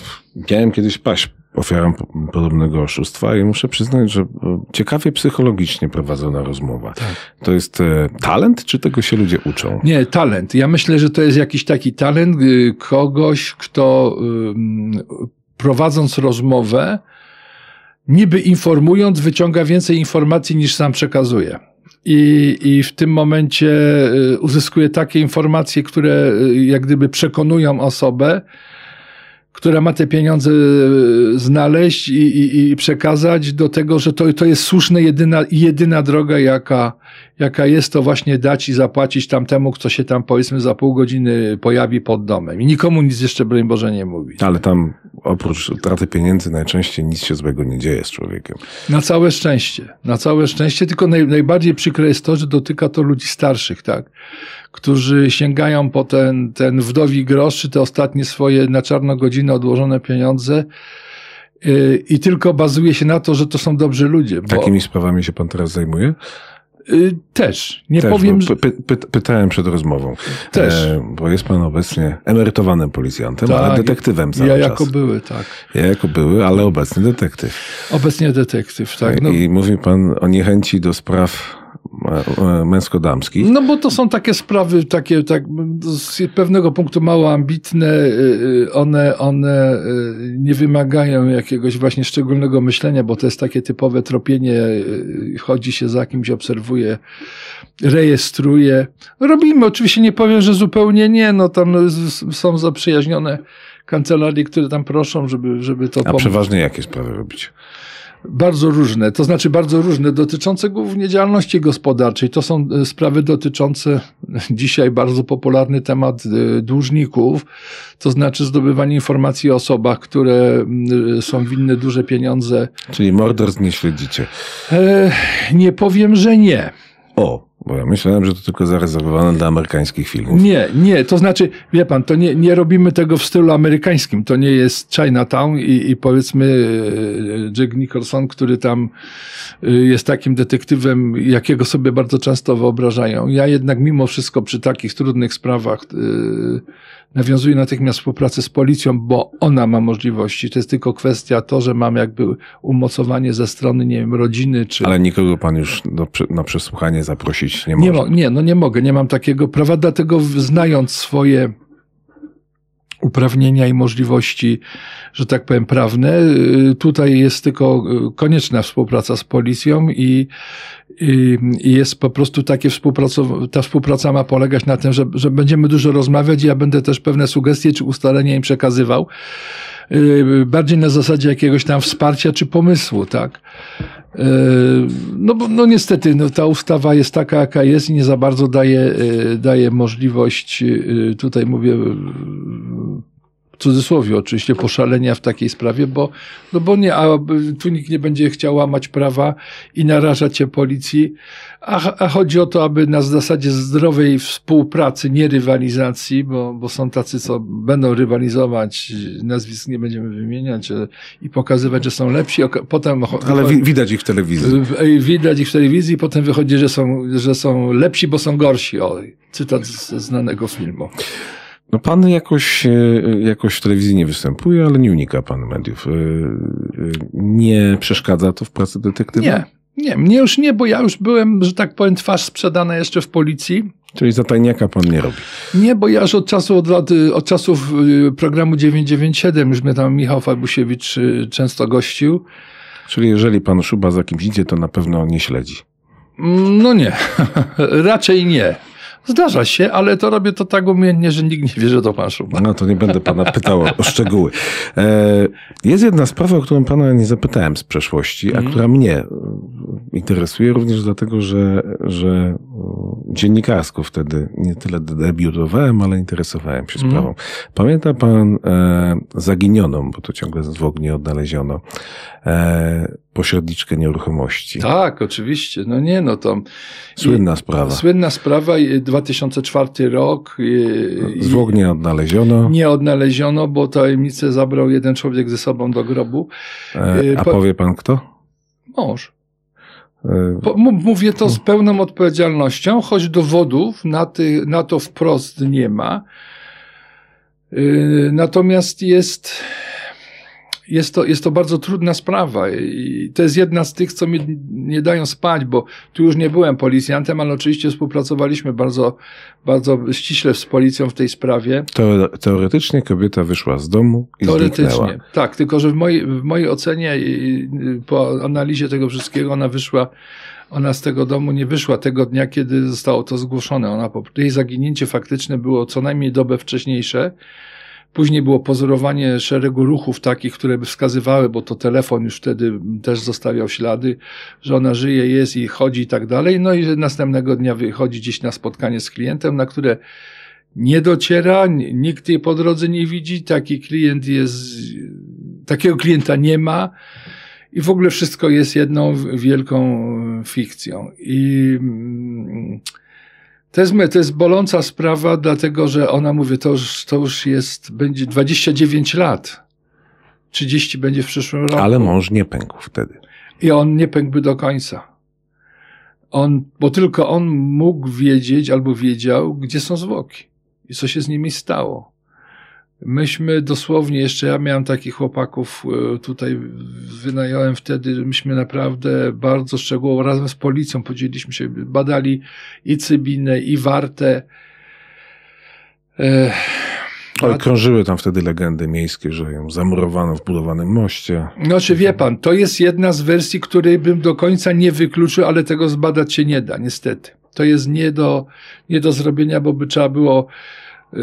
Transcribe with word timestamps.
Miałem 0.51 0.71
kiedyś 0.71 0.97
paść 0.97 1.29
ofiarą 1.55 1.93
po- 1.93 2.07
podobnego 2.33 2.81
oszustwa 2.81 3.37
i 3.37 3.43
muszę 3.43 3.67
przyznać, 3.67 4.11
że 4.11 4.21
e, 4.21 4.25
ciekawie 4.73 5.11
psychologicznie 5.11 5.89
prowadzona 5.89 6.43
rozmowa. 6.43 6.93
To 7.43 7.51
jest 7.51 7.81
e, 7.81 8.09
talent, 8.21 8.65
czy 8.65 8.79
tego 8.79 9.01
się 9.01 9.17
ludzie 9.17 9.39
uczą? 9.45 9.79
Nie, 9.83 10.05
talent. 10.05 10.55
Ja 10.55 10.67
myślę, 10.67 10.99
że 10.99 11.09
to 11.09 11.21
jest 11.21 11.37
jakiś 11.37 11.65
taki 11.65 11.93
talent 11.93 12.41
y, 12.41 12.75
kogoś, 12.79 13.53
kto 13.57 14.17
prowadząc 15.57 16.17
rozmowę, 16.17 16.99
niby 18.07 18.39
informując, 18.39 19.19
wyciąga 19.19 19.65
więcej 19.65 19.97
informacji 19.97 20.55
niż 20.55 20.75
sam 20.75 20.91
przekazuje. 20.91 21.59
I, 22.05 22.57
I 22.61 22.83
w 22.83 22.91
tym 22.95 23.09
momencie 23.09 23.67
y, 24.33 24.39
uzyskuje 24.39 24.89
takie 24.89 25.19
informacje, 25.19 25.83
które 25.83 26.31
y, 26.41 26.65
jak 26.65 26.81
gdyby 26.81 27.09
przekonują 27.09 27.79
osobę, 27.79 28.41
która 29.55 29.81
ma 29.81 29.93
te 29.93 30.07
pieniądze 30.07 30.51
e, 30.51 31.39
znaleźć 31.39 32.09
i, 32.09 32.21
i, 32.21 32.71
i 32.71 32.75
przekazać 32.75 33.53
do 33.53 33.69
tego, 33.69 33.99
że 33.99 34.13
to, 34.13 34.33
to 34.33 34.45
jest 34.45 34.63
słuszna 34.63 34.99
jedyna, 34.99 35.45
jedyna 35.51 36.01
droga, 36.01 36.39
jaka, 36.39 36.93
jaka 37.39 37.65
jest, 37.65 37.93
to 37.93 38.01
właśnie 38.01 38.37
dać 38.37 38.69
i 38.69 38.73
zapłacić 38.73 39.27
tamtemu, 39.27 39.71
kto 39.71 39.89
się 39.89 40.03
tam 40.03 40.23
powiedzmy 40.23 40.61
za 40.61 40.75
pół 40.75 40.93
godziny 40.93 41.57
pojawi 41.61 42.01
pod 42.01 42.25
domem. 42.25 42.61
I 42.61 42.65
nikomu 42.65 43.01
nic 43.01 43.21
jeszcze, 43.21 43.45
broń 43.45 43.67
Boże, 43.67 43.91
nie 43.91 44.05
mówić. 44.05 44.43
Ale 44.43 44.59
tam 44.59 44.93
oprócz 45.23 45.69
utraty 45.69 46.07
pieniędzy 46.07 46.51
najczęściej 46.51 47.05
nic 47.05 47.23
się 47.23 47.35
złego 47.35 47.63
nie 47.63 47.79
dzieje 47.79 48.03
z 48.03 48.11
człowiekiem. 48.11 48.57
Na 48.89 49.01
całe 49.01 49.31
szczęście. 49.31 49.89
Na 50.03 50.17
całe 50.17 50.47
szczęście, 50.47 50.85
tylko 50.85 51.07
naj, 51.07 51.27
najbardziej 51.27 51.75
przykre 51.75 52.07
jest 52.07 52.25
to, 52.25 52.35
że 52.35 52.47
dotyka 52.47 52.89
to 52.89 53.01
ludzi 53.01 53.27
starszych, 53.27 53.81
tak? 53.81 54.05
Którzy 54.75 55.31
sięgają 55.31 55.89
po 55.89 56.03
ten, 56.03 56.53
ten 56.53 56.81
wdowi 56.81 57.25
grosz, 57.25 57.55
czy 57.55 57.69
te 57.69 57.81
ostatnie 57.81 58.25
swoje 58.25 58.67
na 58.67 58.81
czarno 58.81 59.15
godziny 59.15 59.53
odłożone 59.53 59.99
pieniądze 59.99 60.63
yy, 61.65 62.03
i 62.09 62.19
tylko 62.19 62.53
bazuje 62.53 62.93
się 62.93 63.05
na 63.05 63.19
to, 63.19 63.35
że 63.35 63.47
to 63.47 63.57
są 63.57 63.77
dobrzy 63.77 64.07
ludzie. 64.07 64.41
Bo, 64.41 64.47
Takimi 64.47 64.81
sprawami 64.81 65.23
się 65.23 65.33
pan 65.33 65.47
teraz 65.47 65.71
zajmuje? 65.71 66.13
yy, 66.87 67.11
też. 67.33 67.83
Nie 67.89 68.01
Też, 68.01 68.11
powiem, 68.11 68.41
że... 68.41 68.55
py, 68.55 68.71
py, 68.71 68.97
pytałem 68.97 69.49
przed 69.49 69.67
rozmową. 69.67 70.15
Też. 70.51 70.73
E, 70.85 71.05
bo 71.11 71.29
jest 71.29 71.43
pan 71.43 71.61
obecnie 71.61 72.17
emerytowanym 72.25 72.89
policjantem, 72.91 73.49
Tak, 73.49 73.61
ale 73.61 73.77
detektywem 73.77 74.33
cały 74.33 74.49
Ja 74.49 74.55
czas. 74.59 74.69
jako 74.69 74.85
były, 74.85 75.21
tak. 75.21 75.45
Ja 75.75 75.85
jako 75.85 76.07
były, 76.07 76.45
ale 76.45 76.63
obecny 76.63 77.03
detektyw. 77.03 77.87
Obecnie 77.91 78.31
detektyw, 78.31 78.97
tak. 78.97 79.21
No, 79.21 79.29
I 79.29 79.49
mówi 79.49 79.77
pan 79.77 80.15
o 80.21 80.27
niechęci 80.27 80.79
do 80.81 80.93
spraw 80.93 81.55
e, 81.55 81.61
e, 81.61 81.64
męsko-damskich. 82.65 83.49
No 83.51 83.61
bo 83.61 83.77
to 83.77 83.91
są 83.91 84.09
takie 84.09 84.33
sprawy, 84.33 84.83
takie 84.83 85.23
tak, 85.23 85.43
z 85.81 86.21
pewnego 86.35 86.71
punktu 86.71 87.01
mało 87.01 87.33
ambitne, 87.33 87.87
y, 87.87 88.67
y, 88.67 88.73
one, 88.73 89.17
one 89.17 89.73
y, 89.73 90.35
nie 90.39 90.53
wymagają 90.53 91.27
jakiegoś 91.27 91.77
właśnie 91.77 92.03
szczególnego 92.03 92.61
myślenia, 92.61 93.03
bo 93.03 93.15
to 93.15 93.27
jest 93.27 93.39
takie 93.39 93.61
typowe 93.61 94.01
tropienie, 94.01 94.61
chodzi 95.39 95.71
się 95.71 95.89
za 95.89 96.05
kimś, 96.05 96.29
obserwuje, 96.29 96.97
rejestruje. 97.81 98.87
Robimy, 99.19 99.65
oczywiście 99.65 100.01
nie 100.01 100.11
powiem, 100.11 100.41
że 100.41 100.53
zupełnie 100.53 101.09
nie, 101.09 101.33
no 101.33 101.49
tam 101.49 101.89
są 102.31 102.57
zaprzyjaźnione 102.57 103.37
kancelarie, 103.85 104.43
które 104.43 104.69
tam 104.69 104.83
proszą, 104.83 105.27
żeby, 105.27 105.63
żeby 105.63 105.89
to 105.89 105.99
A 105.99 106.03
pomóc. 106.03 106.21
przeważnie 106.21 106.59
jakie 106.59 106.81
sprawy 106.81 107.13
robić? 107.13 107.53
Bardzo 108.29 108.69
różne, 108.69 109.11
to 109.11 109.23
znaczy 109.23 109.49
bardzo 109.49 109.81
różne, 109.81 110.11
dotyczące 110.11 110.69
głównie 110.69 111.09
działalności 111.09 111.61
gospodarczej. 111.61 112.29
To 112.29 112.41
są 112.41 112.67
e, 112.81 112.85
sprawy 112.85 113.23
dotyczące 113.23 113.99
dzisiaj 114.51 114.91
bardzo 114.91 115.23
popularny 115.23 115.81
temat 115.81 116.23
e, 116.25 116.61
dłużników, 116.61 117.45
to 117.99 118.11
znaczy 118.11 118.45
zdobywanie 118.45 118.95
informacji 118.95 119.51
o 119.51 119.55
osobach, 119.55 119.99
które 119.99 120.33
mm, 120.35 121.21
są 121.21 121.45
winne 121.45 121.75
duże 121.75 122.03
pieniądze. 122.03 122.67
Czyli 122.91 123.11
morderstw 123.11 123.61
nie 123.61 123.71
śledzicie. 123.71 124.27
E, 124.71 125.11
nie 125.53 125.71
powiem, 125.71 126.15
że 126.15 126.37
nie. 126.37 126.71
O, 127.15 127.47
bo 127.65 127.77
ja 127.77 127.85
myślałem, 127.85 128.25
że 128.25 128.33
to 128.33 128.41
tylko 128.41 128.65
zarezerwowane 128.65 129.37
dla 129.37 129.47
amerykańskich 129.47 130.09
filmów. 130.09 130.41
Nie, 130.41 130.67
nie, 130.75 131.05
to 131.05 131.17
znaczy, 131.17 131.49
wie 131.73 131.85
pan, 131.85 132.03
to 132.03 132.15
nie, 132.15 132.35
nie 132.35 132.55
robimy 132.55 132.91
tego 132.91 133.17
w 133.17 133.23
stylu 133.23 133.51
amerykańskim. 133.51 134.23
To 134.23 134.35
nie 134.35 134.51
jest 134.51 134.95
Chinatown 134.95 135.59
i, 135.59 135.89
i 135.89 135.95
powiedzmy 135.95 136.45
e, 137.55 137.61
Jack 137.61 137.75
Nicholson, 137.75 138.27
który 138.27 138.57
tam 138.57 138.89
e, 139.63 139.71
jest 139.71 140.07
takim 140.07 140.35
detektywem, 140.35 141.13
jakiego 141.17 141.65
sobie 141.65 141.91
bardzo 141.91 142.19
często 142.19 142.55
wyobrażają. 142.55 143.27
Ja 143.27 143.47
jednak 143.47 143.79
mimo 143.79 144.07
wszystko 144.07 144.41
przy 144.41 144.59
takich 144.59 144.93
trudnych 144.93 145.33
sprawach 145.33 145.79
e, 145.93 146.85
nawiązuję 147.15 147.55
natychmiast 147.55 147.99
współpracę 147.99 148.41
z 148.41 148.49
policją, 148.49 148.99
bo 148.99 149.31
ona 149.39 149.67
ma 149.67 149.81
możliwości. 149.81 150.49
To 150.49 150.59
jest 150.59 150.69
tylko 150.69 150.93
kwestia 150.93 151.41
to, 151.41 151.61
że 151.61 151.73
mam 151.73 151.95
jakby 151.95 152.25
umocowanie 152.61 153.33
ze 153.33 153.47
strony, 153.47 153.85
nie 153.85 153.99
wiem, 153.99 154.13
rodziny 154.13 154.65
czy... 154.65 154.85
Ale 154.85 154.99
nikogo 154.99 155.37
pan 155.37 155.55
już 155.55 155.81
do, 155.85 156.07
na 156.29 156.43
przesłuchanie 156.43 157.03
zaprosić 157.03 157.54
nie 157.67 157.75
może. 157.75 157.91
Nie, 157.91 157.97
mo- 157.97 158.07
nie, 158.07 158.29
no 158.29 158.41
nie 158.41 158.55
mogę, 158.55 158.81
nie 158.81 158.93
mam 158.93 159.07
takiego 159.07 159.47
prawa, 159.47 159.77
dlatego 159.77 160.19
znając 160.19 160.91
swoje 160.91 161.53
uprawnienia 163.01 163.67
i 163.67 163.73
możliwości, 163.73 164.59
że 165.13 165.25
tak 165.25 165.45
powiem, 165.45 165.65
prawne, 165.65 166.19
y, 166.71 166.75
tutaj 166.75 167.19
jest 167.19 167.43
tylko 167.43 167.83
y, 168.09 168.15
konieczna 168.15 168.61
współpraca 168.61 169.17
z 169.17 169.23
policją 169.23 169.89
i, 169.89 170.27
i, 171.01 171.37
i 171.59 171.71
jest 171.71 171.99
po 171.99 172.09
prostu 172.09 172.43
takie 172.43 172.69
współpraca, 172.69 173.21
ta 173.51 173.61
współpraca 173.61 174.11
ma 174.11 174.23
polegać 174.23 174.65
na 174.65 174.77
tym, 174.77 174.93
że, 174.93 175.05
że 175.13 175.31
będziemy 175.31 175.67
dużo 175.67 175.91
rozmawiać 175.91 176.43
i 176.43 176.47
ja 176.47 176.55
będę 176.55 176.81
też 176.81 176.99
pewne 176.99 177.27
sugestie 177.27 177.73
czy 177.73 177.83
ustalenia 177.83 178.35
im 178.35 178.41
przekazywał 178.41 179.01
y, 179.01 179.05
bardziej 180.45 180.77
na 180.77 180.89
zasadzie 180.89 181.29
jakiegoś 181.29 181.63
tam 181.63 181.81
wsparcia 181.81 182.33
czy 182.33 182.45
pomysłu, 182.45 183.05
tak. 183.05 183.41
Y, 184.15 184.21
No 185.17 185.33
no 185.49 185.65
niestety 185.65 186.15
no, 186.15 186.29
ta 186.29 186.45
ustawa 186.45 186.93
jest 186.93 187.13
taka, 187.13 187.39
jaka 187.39 187.63
jest 187.63 187.89
i 187.89 187.93
nie 187.93 188.03
za 188.03 188.17
bardzo 188.17 188.47
daje, 188.47 188.79
y, 188.81 189.37
daje 189.37 189.71
możliwość, 189.71 190.63
y, 190.63 191.15
tutaj 191.17 191.45
mówię 191.45 191.73
y, 191.73 193.14
w 193.59 193.63
cudzysłowie 193.63 194.17
oczywiście, 194.17 194.55
poszalenia 194.55 195.15
w 195.15 195.21
takiej 195.21 195.49
sprawie, 195.49 195.87
bo, 195.87 196.09
no 196.53 196.59
bo 196.59 196.75
nie, 196.75 196.95
a 196.95 197.05
tu 197.59 197.69
nikt 197.69 197.89
nie 197.89 197.99
będzie 197.99 198.29
chciał 198.29 198.55
łamać 198.55 198.87
prawa 198.87 199.35
i 199.75 199.85
narażać 199.85 200.37
się 200.37 200.47
policji, 200.47 201.13
a, 201.61 201.97
a 201.97 202.07
chodzi 202.07 202.39
o 202.39 202.45
to, 202.45 202.63
aby 202.63 202.87
na 202.87 203.01
zasadzie 203.01 203.51
zdrowej 203.51 204.19
współpracy, 204.19 205.09
nie 205.09 205.27
rywalizacji, 205.27 206.23
bo, 206.23 206.53
bo 206.53 206.69
są 206.69 206.89
tacy, 206.89 207.19
co 207.19 207.39
będą 207.39 207.93
rywalizować, 207.93 208.93
nazwisk 209.23 209.67
nie 209.67 209.79
będziemy 209.79 210.09
wymieniać 210.09 210.71
e, 210.71 210.87
i 211.21 211.29
pokazywać, 211.29 211.83
że 211.83 211.91
są 211.91 212.09
lepsi, 212.09 212.41
potem 212.69 213.03
Ale 213.27 213.45
wi- 213.45 213.63
widać 213.63 213.91
ich 213.91 214.01
w 214.01 214.03
telewizji. 214.03 214.61
w- 214.61 215.03
widać 215.03 215.39
ich 215.39 215.49
w 215.49 215.51
telewizji, 215.51 215.97
potem 215.97 216.23
wychodzi, 216.23 216.57
że 216.57 216.69
są, 216.69 217.03
że 217.15 217.35
są 217.35 217.73
lepsi, 217.73 218.07
bo 218.07 218.19
są 218.19 218.37
gorsi. 218.37 218.79
O, 218.79 219.01
cytat 219.31 219.65
ze 219.65 219.99
znanego 219.99 220.47
filmu. 220.47 220.89
No 221.75 221.79
pan 221.79 222.09
jakoś, 222.09 222.65
e, 222.65 222.71
jakoś 223.19 223.55
w 223.55 223.61
telewizji 223.61 223.95
nie 223.95 224.05
występuje, 224.05 224.65
ale 224.65 224.79
nie 224.79 224.91
unika 224.91 225.21
pan 225.21 225.45
mediów. 225.45 225.87
E, 225.87 225.91
e, 225.91 225.95
Nie 227.13 227.77
przeszkadza 227.79 228.33
to 228.33 228.45
w 228.45 228.51
pracy 228.51 228.79
detektywa? 228.81 229.25
Nie, 229.25 229.43
nie, 229.77 229.97
mnie 229.97 230.17
już 230.17 230.37
nie, 230.37 230.53
bo 230.53 230.65
ja 230.65 230.81
już 230.81 230.97
byłem, 230.97 231.43
że 231.43 231.53
tak 231.53 231.75
powiem, 231.75 231.95
twarz 231.95 232.23
sprzedana 232.23 232.77
jeszcze 232.77 233.01
w 233.01 233.07
policji. 233.07 233.71
Czyli 233.93 234.11
zatajniaka 234.11 234.67
pan 234.67 234.83
nie 234.91 235.01
robi. 235.01 235.17
Nie, 235.53 235.75
bo 235.75 235.87
ja 235.87 236.01
już 236.01 236.15
od 236.15 236.27
czasu, 236.27 236.57
od, 236.57 236.67
lat, 236.67 236.91
y, 236.91 237.13
od 237.13 237.25
czasów 237.25 237.73
y, 238.07 238.11
programu 238.11 238.55
997 238.55 239.49
już 239.49 239.63
mnie 239.63 239.73
tam 239.73 239.95
Michał 239.95 240.21
Fabusiewicz 240.21 240.97
y, 240.97 241.27
często 241.31 241.67
gościł. 241.67 242.25
Czyli 242.87 243.09
jeżeli 243.09 243.41
pan 243.41 243.63
szuba 243.63 243.91
za 243.91 244.03
kimś 244.03 244.23
idzie, 244.23 244.45
to 244.45 244.55
na 244.55 244.67
pewno 244.67 245.05
nie 245.05 245.19
śledzi. 245.19 245.55
Mm, 246.19 246.57
No 246.57 246.73
nie, 246.73 246.91
raczej 247.91 248.25
nie. 248.25 248.55
Zdarza 249.05 249.45
się, 249.45 249.71
ale 249.71 249.97
to 249.97 250.09
robię 250.09 250.33
to 250.33 250.45
tak 250.45 250.67
umiejętnie, 250.67 251.11
że 251.11 251.23
nikt 251.23 251.57
nie 251.57 251.63
wie, 251.63 251.69
że 251.69 251.81
to 251.81 251.93
pan. 251.93 252.09
No 252.43 252.53
to 252.53 252.65
nie 252.65 252.75
będę 252.75 252.99
pana 252.99 253.31
pytał 253.31 253.61
o 253.77 253.83
szczegóły. 253.83 254.31
E, 254.77 255.27
Jest 255.63 255.83
jedna 255.83 256.05
sprawa, 256.05 256.37
o 256.37 256.41
którą 256.41 256.65
pana 256.65 256.93
nie 256.93 257.05
zapytałem 257.05 257.57
z 257.57 257.63
przeszłości, 257.63 258.27
a 258.27 258.37
Mhm. 258.37 258.47
która 258.51 258.67
mnie 258.67 258.97
e, 258.97 259.05
interesuje 259.93 260.53
również 260.53 260.83
dlatego, 260.83 261.21
że, 261.21 261.63
że 261.79 262.07
e, 262.07 262.37
dziennikarsko 263.07 263.83
wtedy 263.83 264.29
nie 264.37 264.55
tyle 264.55 264.79
debiutowałem, 264.79 265.81
ale 265.81 265.97
interesowałem 265.97 266.67
się 266.69 266.75
Mhm. 266.75 266.91
sprawą. 266.91 267.15
Pamięta 267.53 267.93
pan 267.93 268.37
zaginioną, 269.15 269.91
bo 269.91 270.01
to 270.01 270.13
ciągle 270.13 270.43
zwłok 270.43 270.79
nie 270.79 270.95
odnaleziono, 270.95 271.61
pośredniczkę 273.15 273.77
nieruchomości. 273.77 274.59
Tak, 274.59 275.01
oczywiście. 275.01 275.63
No 275.67 275.79
nie, 275.79 276.01
no 276.01 276.17
to... 276.17 276.41
Słynna 276.95 277.35
sprawa. 277.35 277.71
Słynna 277.71 278.09
sprawa, 278.09 278.57
y, 278.57 278.81
2004 278.81 279.89
rok. 279.89 280.37
i- 280.39 281.23
Zwłok 281.23 281.53
nie 281.53 281.71
odnaleziono, 281.71 282.49
Nie 282.49 282.69
odnaleziono, 282.69 283.47
bo 283.47 283.67
tajemnicę 283.67 284.31
zabrał 284.31 284.69
jeden 284.69 284.95
człowiek 284.95 285.29
ze 285.29 285.37
sobą 285.37 285.71
do 285.71 285.83
grobu. 285.83 286.29
e, 286.75 287.01
a 287.17 287.23
po- 287.23 287.31
powie 287.31 287.53
pan 287.53 287.75
kto? 287.75 287.99
Mąż. 288.77 289.13
E, 290.05 290.39
Po, 290.43 290.53
mówię 290.57 291.13
to 291.13 291.29
z 291.29 291.39
pełną 291.39 291.79
odpowiedzialnością, 291.79 292.81
choć 292.81 293.09
dowodów 293.09 293.85
na, 293.85 294.05
ty, 294.05 294.43
na 294.47 294.63
to 294.63 294.79
wprost 294.79 295.41
nie 295.41 295.69
ma. 295.69 296.03
Yy, 297.51 298.09
natomiast 298.13 298.81
jest, 298.81 299.43
jest, 300.67 300.95
to, 300.95 301.05
jest 301.05 301.23
to 301.23 301.31
bardzo 301.31 301.57
trudna 301.57 301.93
sprawa 301.93 302.49
i 302.49 303.11
to 303.15 303.23
jest 303.23 303.37
jedna 303.37 303.63
z 303.63 303.73
tych, 303.73 303.93
co 303.93 304.07
mi 304.07 304.19
nie 304.51 304.81
dają 304.81 305.05
spać, 305.05 305.45
bo 305.45 305.65
tu 305.93 306.03
już 306.03 306.15
nie 306.15 306.29
byłem 306.29 306.57
policjantem, 306.57 307.19
ale 307.19 307.33
oczywiście 307.33 307.69
współpracowaliśmy 307.69 308.53
bardzo, 308.53 308.97
bardzo 309.45 309.93
ściśle 309.93 310.33
z 310.33 310.45
policją 310.45 310.89
w 310.89 310.93
tej 310.93 311.09
sprawie. 311.09 311.63
Teore- 311.75 312.17
teoretycznie 312.17 312.81
kobieta 312.81 313.23
wyszła 313.23 313.57
z 313.59 313.69
domu 313.69 314.07
i 314.21 314.25
zniknęła. 314.25 314.49
Teoretycznie. 314.49 314.99
Tak, 315.13 315.35
tylko 315.35 315.59
że 315.59 315.69
w 315.69 315.73
mojej, 315.73 316.05
w 316.05 316.23
mojej 316.23 316.49
ocenie, 316.49 316.99
po 317.85 318.23
analizie 318.23 318.69
tego 318.69 318.89
wszystkiego, 318.89 319.33
ona 319.33 319.47
wyszła, 319.47 319.87
ona 320.49 320.73
z 320.73 320.81
tego 320.81 321.05
domu 321.05 321.31
nie 321.31 321.45
wyszła 321.45 321.77
tego 321.77 322.05
dnia, 322.05 322.27
kiedy 322.27 322.67
zostało 322.67 323.03
to 323.03 323.17
zgłoszone. 323.17 323.69
Ona 323.69 323.89
po, 323.89 324.03
jej 324.17 324.29
zaginięcie 324.29 324.85
faktyczne 324.85 325.37
było 325.37 325.65
co 325.65 325.81
najmniej 325.81 326.11
dobę 326.11 326.37
wcześniejsze. 326.37 327.11
Później 327.95 328.21
było 328.21 328.39
pozorowanie 328.39 329.19
szeregu 329.19 329.65
ruchów 329.65 329.99
takich, 329.99 330.33
które 330.33 330.57
by 330.57 330.65
wskazywały, 330.65 331.29
bo 331.29 331.41
to 331.41 331.55
telefon 331.55 332.03
już 332.03 332.17
wtedy 332.17 332.59
też 332.83 332.99
zostawiał 332.99 333.49
ślady, 333.49 333.97
że 334.41 334.55
ona 334.55 334.73
żyje, 334.73 335.07
jest 335.07 335.37
i 335.37 335.47
chodzi 335.47 335.81
i 335.81 335.87
tak 335.87 336.07
dalej. 336.07 336.39
No 336.39 336.53
i 336.53 336.77
następnego 336.77 337.35
dnia 337.35 337.55
wychodzi 337.55 337.99
gdzieś 337.99 338.21
na 338.21 338.31
spotkanie 338.31 338.79
z 338.79 338.91
klientem, 338.91 339.35
na 339.35 339.45
które 339.45 339.77
nie 340.55 340.81
dociera, 340.81 341.47
nikt 341.73 342.09
jej 342.09 342.19
po 342.19 342.35
drodze 342.35 342.69
nie 342.69 342.87
widzi, 342.87 343.23
taki 343.23 343.59
klient 343.59 344.07
jest, 344.07 344.57
takiego 345.45 345.75
klienta 345.75 346.15
nie 346.15 346.37
ma 346.37 346.69
i 347.53 347.61
w 347.61 347.69
ogóle 347.69 347.89
wszystko 347.89 348.29
jest 348.29 348.55
jedną 348.55 348.95
wielką 349.17 349.87
fikcją. 350.25 350.91
I 350.99 351.57
mm, 351.59 352.59
to 353.55 353.61
jest, 353.61 353.73
to 353.91 353.97
jest 353.97 354.15
boląca 354.15 354.61
sprawa, 354.61 355.17
dlatego 355.17 355.67
że 355.67 355.89
ona 355.89 356.13
mówi, 356.13 356.37
to 356.37 356.49
już, 356.49 356.85
to 356.85 356.95
już 356.95 357.25
jest, 357.25 357.71
będzie 357.71 358.05
29 358.05 358.93
lat. 358.93 359.43
30 360.31 360.77
będzie 360.77 361.03
w 361.03 361.05
przyszłym 361.05 361.45
roku. 361.45 361.63
Ale 361.63 361.79
mąż 361.79 362.11
nie 362.11 362.25
pękł 362.25 362.61
wtedy. 362.61 362.99
I 363.41 363.51
on 363.51 363.75
nie 363.75 363.87
pękłby 363.87 364.21
do 364.21 364.35
końca. 364.35 364.87
On, 366.11 366.43
bo 366.59 366.69
tylko 366.69 367.09
on 367.09 367.27
mógł 367.27 367.89
wiedzieć 367.89 368.49
albo 368.49 368.75
wiedział, 368.75 369.35
gdzie 369.35 369.59
są 369.59 369.77
zwłoki 369.77 370.23
i 370.69 370.75
co 370.75 370.87
się 370.87 371.01
z 371.01 371.07
nimi 371.07 371.31
stało. 371.31 371.91
Myśmy 372.85 373.41
dosłownie, 373.41 373.99
jeszcze 373.99 374.27
ja 374.27 374.37
miałem 374.37 374.63
takich 374.63 374.93
chłopaków 374.93 375.65
e, 375.95 375.99
tutaj, 375.99 376.39
wynająłem 377.03 377.55
wtedy, 377.55 378.05
myśmy 378.05 378.35
naprawdę 378.35 379.11
bardzo 379.11 379.57
szczegółowo 379.57 380.03
razem 380.03 380.29
z 380.29 380.35
policją 380.35 380.83
podzieliliśmy 380.83 381.33
się, 381.33 381.49
badali 381.49 382.21
i 382.65 382.77
Cybinę, 382.77 383.39
i 383.39 383.57
Wartę. 383.57 384.21
Ale 387.21 387.37
krążyły 387.37 387.83
tam 387.83 387.97
wtedy 387.97 388.21
legendy 388.21 388.67
miejskie, 388.67 389.11
że 389.11 389.31
ją 389.31 389.49
zamurowano 389.49 390.15
w 390.15 390.23
budowanym 390.23 390.67
moście. 390.67 391.27
No 391.37 391.59
czy 391.59 391.75
wie 391.75 391.93
pan, 391.93 392.17
to 392.17 392.33
jest 392.33 392.59
jedna 392.59 392.91
z 392.91 393.01
wersji, 393.01 393.39
której 393.39 393.79
bym 393.79 394.01
do 394.01 394.15
końca 394.15 394.51
nie 394.51 394.71
wykluczył, 394.71 395.25
ale 395.25 395.43
tego 395.43 395.69
zbadać 395.69 396.13
się 396.13 396.25
nie 396.25 396.41
da, 396.41 396.57
niestety. 396.57 397.11
To 397.33 397.43
jest 397.43 397.67
nie 397.67 397.91
do, 397.91 398.25
nie 398.69 398.79
do 398.79 398.91
zrobienia, 398.91 399.39
bo 399.39 399.53
by 399.53 399.67
trzeba 399.67 399.89
było 399.89 400.27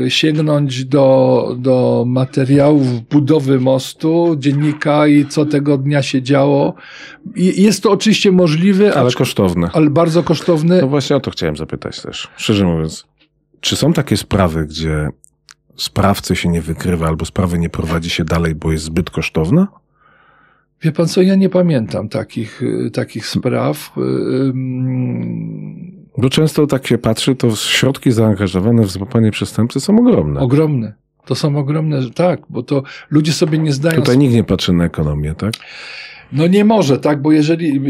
sięgnąć 0.09 0.85
do, 0.85 1.57
do 1.59 2.05
materiałów 2.07 3.09
budowy 3.09 3.61
mostu, 3.61 4.37
dziennika 4.39 5.07
i 5.07 5.27
co 5.27 5.47
tego 5.47 5.79
dnia 5.79 6.03
się 6.03 6.23
działo. 6.23 6.75
I 7.37 7.63
jest 7.63 7.83
to 7.83 7.91
oczywiście 7.91 8.33
możliwe. 8.33 8.95
Ale 8.95 9.13
kosztowne. 9.13 9.71
Ale 9.73 9.91
bardzo 9.91 10.23
kosztowne. 10.23 10.81
No 10.81 10.89
właśnie 10.89 11.17
o 11.17 11.21
to 11.21 11.31
chciałem 11.31 11.57
zapytać 11.57 12.03
też. 12.03 12.29
Szczerze 12.37 12.65
mówiąc, 12.65 13.07
czy 13.61 13.77
są 13.77 13.93
takie 13.93 14.17
sprawy, 14.17 14.67
gdzie 14.67 15.09
sprawcy 15.77 16.37
się 16.37 16.49
nie 16.49 16.63
wykrywa 16.63 17.07
albo 17.07 17.25
sprawy 17.25 17.59
nie 17.59 17.69
prowadzi 17.69 18.11
się 18.11 18.25
dalej, 18.25 18.55
bo 18.55 18.73
jest 18.73 18.85
zbyt 18.85 19.11
kosztowna? 19.11 19.69
Wie 20.83 20.93
pan 20.93 21.09
co, 21.09 21.23
ja 21.23 21.35
nie 21.35 21.49
pamiętam 21.49 22.09
takich, 22.09 22.63
y, 22.63 22.91
takich 22.91 23.27
spraw. 23.27 23.93
Bo 26.19 26.31
często 26.31 26.67
tak 26.67 26.87
się 26.87 26.99
patrzy, 26.99 27.35
to 27.35 27.57
środki 27.57 28.13
zaangażowane 28.13 28.83
w 28.83 28.91
złapanie 28.91 29.31
przestępcy 29.31 29.81
są 29.81 29.99
ogromne. 29.99 30.41
Ogromne. 30.41 30.95
To 31.25 31.35
są 31.35 31.57
ogromne, 31.57 32.11
tak, 32.15 32.41
bo 32.51 32.63
to 32.63 32.83
ludzie 33.11 33.33
sobie 33.33 33.59
nie 33.59 33.73
zdają. 33.73 33.97
Tutaj 33.97 34.19
nikt 34.19 34.35
nie 34.35 34.45
patrzy 34.45 34.73
na 34.73 34.85
ekonomię, 34.85 35.35
tak? 35.35 35.55
No 36.33 36.47
nie 36.47 36.65
może, 36.65 36.99
tak, 36.99 37.23
bo 37.23 37.33
jeżeli, 37.33 37.81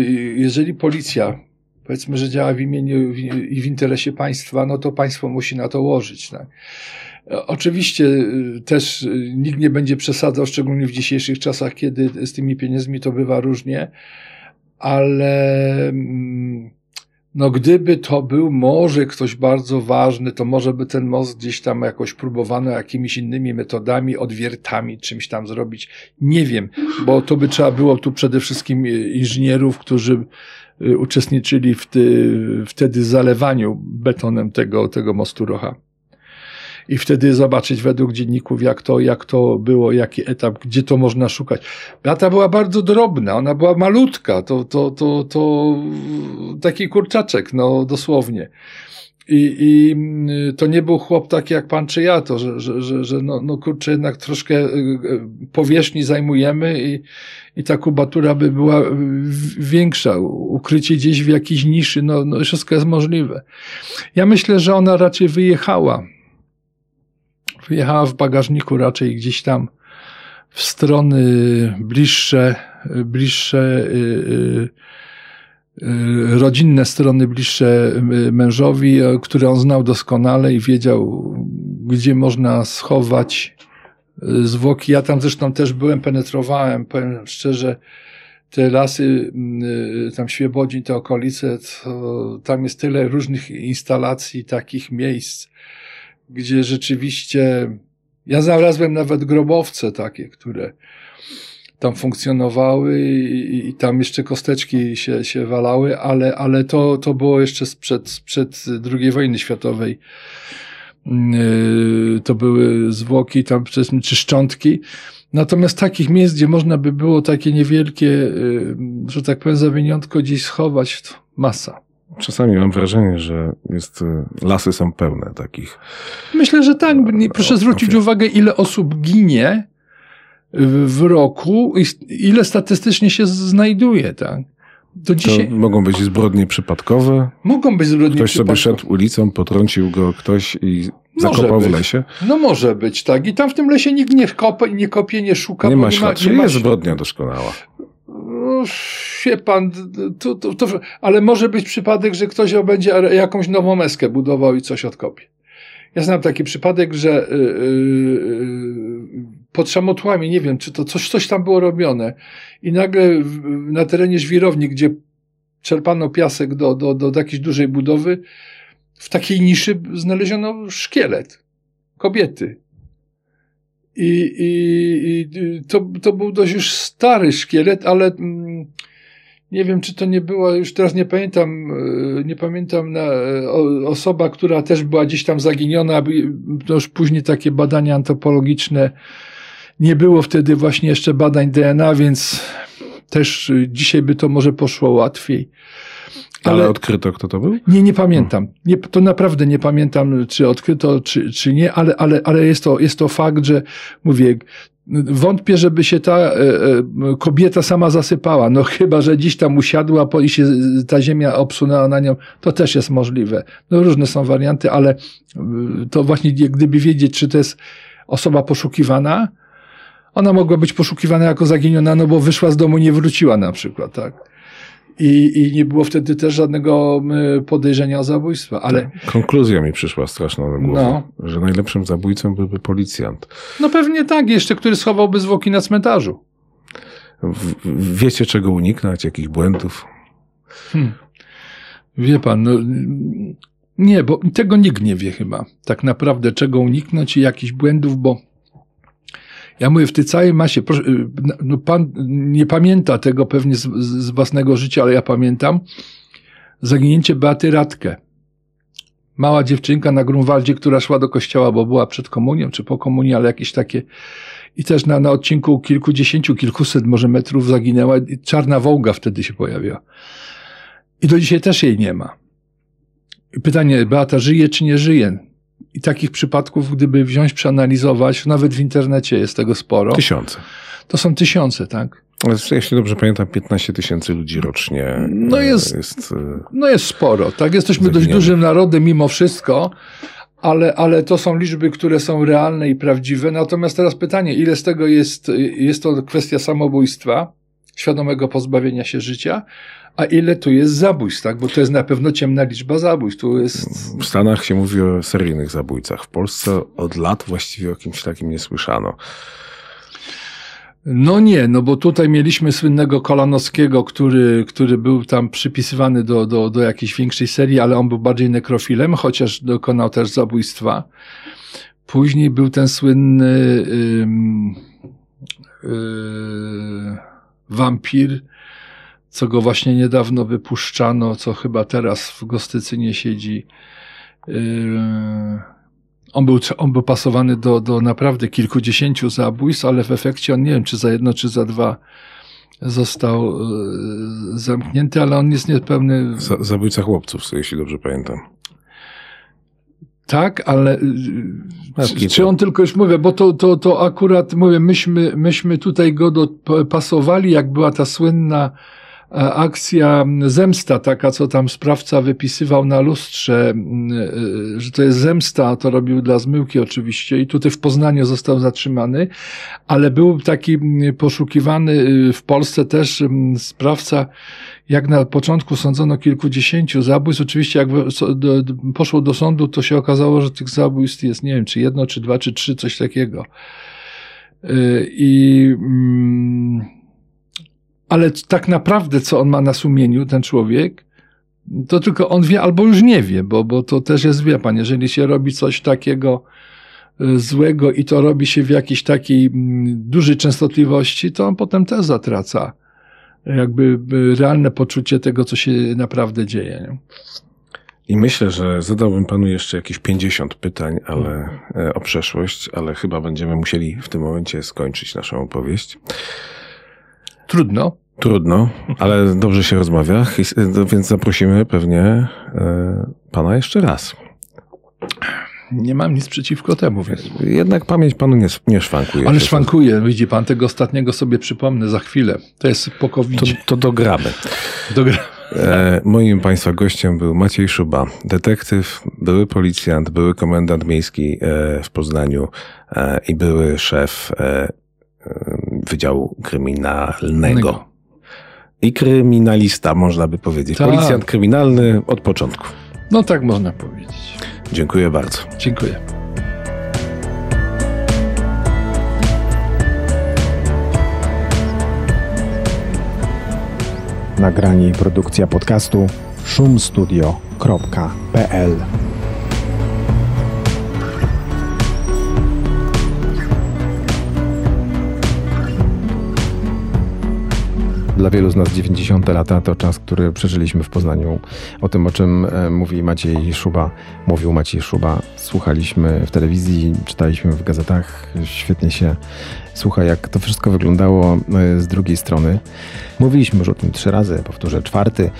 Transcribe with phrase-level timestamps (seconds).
[0.40, 1.38] jeżeli policja,
[1.84, 3.12] powiedzmy, że działa w imieniu
[3.50, 6.30] i w interesie państwa, no to państwo musi na to łożyć.
[6.30, 6.46] Tak?
[7.46, 12.56] Oczywiście y, też y, nikt nie będzie przesadzał, szczególnie w dzisiejszych czasach, kiedy z tymi
[12.56, 13.90] pieniędzmi to bywa różnie,
[14.78, 16.70] ale mm,
[17.34, 21.82] no gdyby to był może ktoś bardzo ważny, to może by ten most gdzieś tam
[21.82, 25.88] jakoś próbowano jakimiś innymi metodami, odwiertami, czymś tam zrobić.
[26.20, 26.68] Nie wiem,
[27.06, 30.24] bo to by trzeba było tu przede wszystkim inżynierów, którzy
[30.82, 35.91] y, uczestniczyli w ty, wtedy zalewaniu betonem tego, tego mostu Rocha
[36.88, 41.28] i wtedy zobaczyć według dzienników, jak to, jak to było, jaki etap, gdzie to można
[41.28, 41.62] szukać.
[42.02, 45.74] Beata była bardzo drobna, ona była malutka, to, to, to, to
[46.60, 48.48] taki kurczaczek, no dosłownie.
[49.28, 49.96] I, I
[50.56, 53.40] to nie był chłop taki jak pan czy ja, to, że, że, że, że no,
[53.42, 55.20] no kurczę, jednak troszkę y, y,
[55.52, 57.02] powierzchni zajmujemy i,
[57.60, 58.82] i ta kubatura by była
[59.58, 63.42] większa, ukrycie gdzieś w jakiejś niszy, no, no wszystko jest możliwe.
[64.16, 66.06] Ja myślę, że ona raczej wyjechała
[67.72, 69.68] Wyjechała w bagażniku raczej gdzieś tam
[70.50, 71.24] w strony
[71.80, 72.54] bliższe,
[73.04, 74.68] bliższe yy,
[75.80, 77.92] yy, rodzinne strony bliższe
[78.32, 81.34] mężowi, które on znał doskonale i wiedział,
[81.86, 83.56] gdzie można schować
[84.42, 84.92] zwłoki.
[84.92, 87.76] Ja tam zresztą też byłem, penetrowałem, powiem szczerze,
[88.50, 89.32] te lasy,
[90.16, 95.48] tam Świebodzin, te okolice, to tam jest tyle różnych instalacji, takich miejsc,
[96.32, 97.70] gdzie rzeczywiście
[98.26, 100.72] ja znalazłem nawet grobowce takie, które
[101.78, 107.40] tam funkcjonowały i, i, tam jeszcze kosteczki się, się walały, ale, ale to, to było
[107.40, 109.98] jeszcze sprzed, sprzed II wojny światowej.
[111.06, 113.64] Yy, to były zwłoki tam,
[114.02, 114.80] czy szczątki.
[115.32, 118.76] Natomiast takich miejsc, gdzie można by było takie niewielkie, yy,
[119.08, 121.02] że tak powiem, zawiniątko gdzieś schować,
[121.36, 121.80] masa.
[122.18, 125.78] Czasami mam wrażenie, że jest, y, lasy są pełne takich.
[126.34, 126.96] Myślę, że tak.
[127.34, 129.66] Proszę zwrócić uwagę, ile osób ginie
[130.86, 134.40] w roku i ile statystycznie się znajduje, tak?
[135.06, 135.48] To, dzisiaj...
[135.48, 137.30] to mogą być zbrodnie przypadkowe.
[137.44, 138.52] Mogą być zbrodnie ktoś przypadkowe.
[138.52, 142.04] Ktoś sobie szedł ulicą, potrącił go ktoś i zakopał w lesie.
[142.28, 143.26] No może być, tak.
[143.26, 145.68] I tam w tym lesie nikt nie kopie, nie, kopie, nie szuka.
[145.68, 146.24] Nie ma śladu.
[146.26, 146.42] Nie, ma...
[146.42, 147.52] jest zbrodnia doskonała.
[148.42, 148.64] No,
[149.24, 149.72] wie pan,
[150.18, 154.60] to, to, to, ale może być przypadek, że ktoś będzie jakąś nową meskę budował i
[154.60, 155.24] coś odkopie.
[155.94, 161.28] Ja znam taki przypadek, że yy, yy, pod szamotłami, nie wiem, czy to coś, coś
[161.28, 162.14] tam było robione
[162.62, 164.90] i nagle na terenie żwirowni, gdzie
[165.62, 168.22] czerpano piasek do, do, do jakiejś dużej budowy,
[168.94, 171.44] w takiej niszy znaleziono szkielet
[171.98, 172.61] kobiety.
[173.96, 178.66] I, i, i to, to był dość już stary szkielet, ale mm,
[179.52, 181.70] nie wiem, czy to nie było, już teraz nie pamiętam,
[182.18, 183.50] e, nie pamiętam, na, e,
[183.86, 186.02] osoba, która też była gdzieś tam zaginiona,
[186.66, 188.90] to już później takie badania antropologiczne,
[189.80, 192.40] nie było wtedy właśnie jeszcze badań DNA, więc
[193.10, 195.48] też dzisiaj by to może poszło łatwiej.
[196.44, 197.58] Ale, ale odkryto, kto to był?
[197.68, 198.48] Nie, nie pamiętam.
[198.64, 202.78] Nie, to naprawdę nie pamiętam, czy odkryto, czy, czy nie, ale, ale, ale jest, to,
[202.78, 203.62] jest to fakt, że
[204.04, 204.36] mówię,
[204.86, 208.50] Wątpię, żeby się ta e, e, kobieta sama zasypała.
[208.50, 210.46] No chyba, że dziś tam usiadła i się
[210.88, 213.44] ta ziemia obsunęła na nią, to też jest możliwe.
[213.70, 214.96] No różne są warianty, ale e,
[215.90, 217.56] to właśnie gdyby wiedzieć, czy to jest
[218.06, 219.28] osoba poszukiwana,
[220.14, 223.92] ona mogła być poszukiwana jako zaginiona, no bo wyszła z domu, nie wróciła na przykład,
[223.92, 224.31] tak.
[224.98, 227.02] I, I nie było wtedy też żadnego
[227.46, 228.90] podejrzenia o zabójstwo, ale...
[229.06, 231.02] Konkluzja mi przyszła straszna do głowy, no.
[231.18, 233.28] że najlepszym zabójcą byłby policjant.
[233.60, 236.20] No pewnie tak, jeszcze który schowałby zwłoki na cmentarzu.
[237.22, 239.86] W, wiecie czego uniknąć, jakich błędów?
[240.46, 240.92] Hmm.
[241.98, 242.50] Wie pan, no,
[243.78, 245.44] nie, bo tego nikt nie wie chyba.
[245.64, 248.20] Tak naprawdę czego uniknąć i jakichś błędów, bo
[249.60, 251.06] ja mówię, w tej całej masie, proszę, y,
[251.42, 255.60] no pan nie pamięta tego pewnie z, z własnego życia, ale ja pamiętam
[256.62, 257.96] zaginięcie Beaty Radkę.
[259.16, 263.14] Mała dziewczynka na Grunwaldzie, która szła do kościoła, bo była przed komunią, czy po komunii,
[263.14, 263.82] ale jakieś takie
[264.56, 269.34] i też na, na odcinku kilkudziesięciu, kilkuset może metrów zaginęła i czarna wołga wtedy się
[269.34, 269.80] pojawiła.
[271.02, 272.16] I do dzisiaj też jej nie ma.
[273.36, 275.18] I pytanie, Beata żyje czy nie żyje?
[275.74, 279.92] I takich przypadków, gdyby wziąć, przeanalizować, nawet w internecie jest tego sporo.
[279.92, 280.38] Tysiące.
[280.88, 282.02] To są tysiące, tak?
[282.50, 285.08] Jeśli dobrze pamiętam, 15 tysięcy ludzi rocznie.
[285.08, 287.54] No e, jest, jest, e, no jest sporo, tak?
[287.54, 289.70] Jesteśmy dość dużym narodem mimo wszystko,
[290.42, 293.30] ale, ale to są liczby, które są realne i prawdziwe.
[293.30, 297.32] Natomiast teraz pytanie, ile z tego jest, jest to kwestia samobójstwa,
[297.76, 299.42] świadomego pozbawienia się życia,
[299.96, 301.38] a ile tu jest zabójstw, tak?
[301.38, 303.20] Bo to jest na pewno ciemna liczba zabójstw.
[303.20, 303.68] Tu jest...
[303.98, 306.04] W Stanach się mówi o seryjnych zabójcach.
[306.04, 308.96] W Polsce od lat właściwie o kimś takim nie słyszano.
[310.86, 316.50] No nie, no bo tutaj mieliśmy słynnego Kolanowskiego, który, który był tam przypisywany do, do,
[316.50, 320.84] do jakiejś większej serii, ale on był bardziej nekrofilem, chociaż dokonał też zabójstwa.
[321.86, 324.06] Później był ten słynny yy,
[325.70, 326.96] yy,
[327.50, 328.22] wampir,
[329.12, 333.46] co go właśnie niedawno wypuszczano, co chyba teraz w Gostycy nie siedzi.
[334.28, 334.34] Yy,
[336.12, 340.50] on był, on był pasowany do, do naprawdę kilkudziesięciu zabójstw, ale w efekcie on nie
[340.50, 341.76] wiem, czy za jedno, czy za dwa
[342.62, 346.14] został yy, zamknięty, ale on jest niepełny.
[346.40, 348.18] Zabójca chłopców, jeśli dobrze pamiętam.
[350.06, 350.78] Tak, ale
[351.98, 355.94] czy, czy on tylko już mówię, bo to, to, to akurat mówię, myśmy, myśmy tutaj
[355.94, 356.28] go do,
[356.70, 358.50] pasowali, jak była ta słynna
[359.14, 363.54] akcja zemsta, taka co tam sprawca wypisywał na lustrze,
[364.56, 368.38] e, że to jest zemsta, to robił dla zmyłki oczywiście i tutaj w Poznaniu został
[368.38, 369.08] zatrzymany,
[369.66, 370.58] ale był taki
[370.98, 373.02] poszukiwany y, w Polsce też
[373.36, 374.06] sprawca,
[374.68, 377.68] jak na początku sądzono kilkudziesięciu zabójstw, oczywiście jak
[378.74, 382.00] poszło do sądu, to się okazało, że tych zabójstw jest, nie wiem, czy jedno, czy
[382.00, 383.24] dwa, czy trzy, coś takiego.
[384.44, 385.54] Y, I
[387.92, 390.84] ale tak naprawdę, co on ma na sumieniu, ten człowiek,
[391.68, 394.56] to tylko on wie albo już nie wie, bo, bo to też jest, wie pan,
[394.56, 396.24] jeżeli się robi coś takiego
[397.00, 401.64] y, złego i to robi się w jakiejś takiej mm, dużej częstotliwości, to on potem
[401.64, 402.52] też zatraca
[403.26, 406.66] jakby y, realne poczucie tego, co się naprawdę dzieje.
[406.70, 406.78] Nie?
[407.88, 413.00] I myślę, że zadałbym panu jeszcze jakieś 50 pytań ale, e, o przeszłość, ale chyba
[413.00, 415.78] będziemy musieli w tym momencie skończyć naszą opowieść.
[417.32, 417.76] Trudno.
[418.00, 420.06] Trudno, ale dobrze się rozmawia,
[420.66, 423.96] więc zaprosimy pewnie e, pana jeszcze raz.
[425.52, 426.82] Nie mam nic przeciwko temu.
[426.82, 427.10] Więc...
[427.20, 429.08] Jednak pamięć panu nie, nie szwankuje.
[429.08, 432.18] Ale szwankuje, widzi pan, tego ostatniego sobie przypomnę za chwilę.
[432.38, 434.12] To jest po covid To, to dogramy.
[434.76, 434.98] dogramy.
[435.32, 441.70] E, moim państwa gościem był Maciej Szuba, detektyw, były policjant, były komendant miejski e, w
[441.70, 442.28] Poznaniu
[442.72, 444.12] e, i były szef
[445.62, 447.64] Wydziału Kryminalnego
[448.62, 450.58] i kryminalista, można by powiedzieć.
[450.58, 450.70] Tak.
[450.70, 452.44] Policjant kryminalny od początku.
[452.90, 454.18] No tak można powiedzieć.
[454.52, 455.18] Dziękuję bardzo.
[455.38, 455.80] Dziękuję.
[464.18, 465.86] Nagranie i produkcja podcastu
[466.24, 468.56] szumstudio.pl
[478.02, 479.08] Dla wielu z nas 90.
[479.08, 481.18] lata to czas, który przeżyliśmy w Poznaniu.
[481.60, 483.70] O tym, o czym e, mówi Maciej Szuba,
[484.06, 485.02] mówił Maciej Szuba.
[485.16, 488.06] Słuchaliśmy w telewizji, czytaliśmy w gazetach.
[488.24, 488.96] Świetnie się
[489.54, 492.38] słucha, jak to wszystko wyglądało e, z drugiej strony.
[492.98, 495.10] Mówiliśmy już o tym trzy razy, powtórzę czwarty.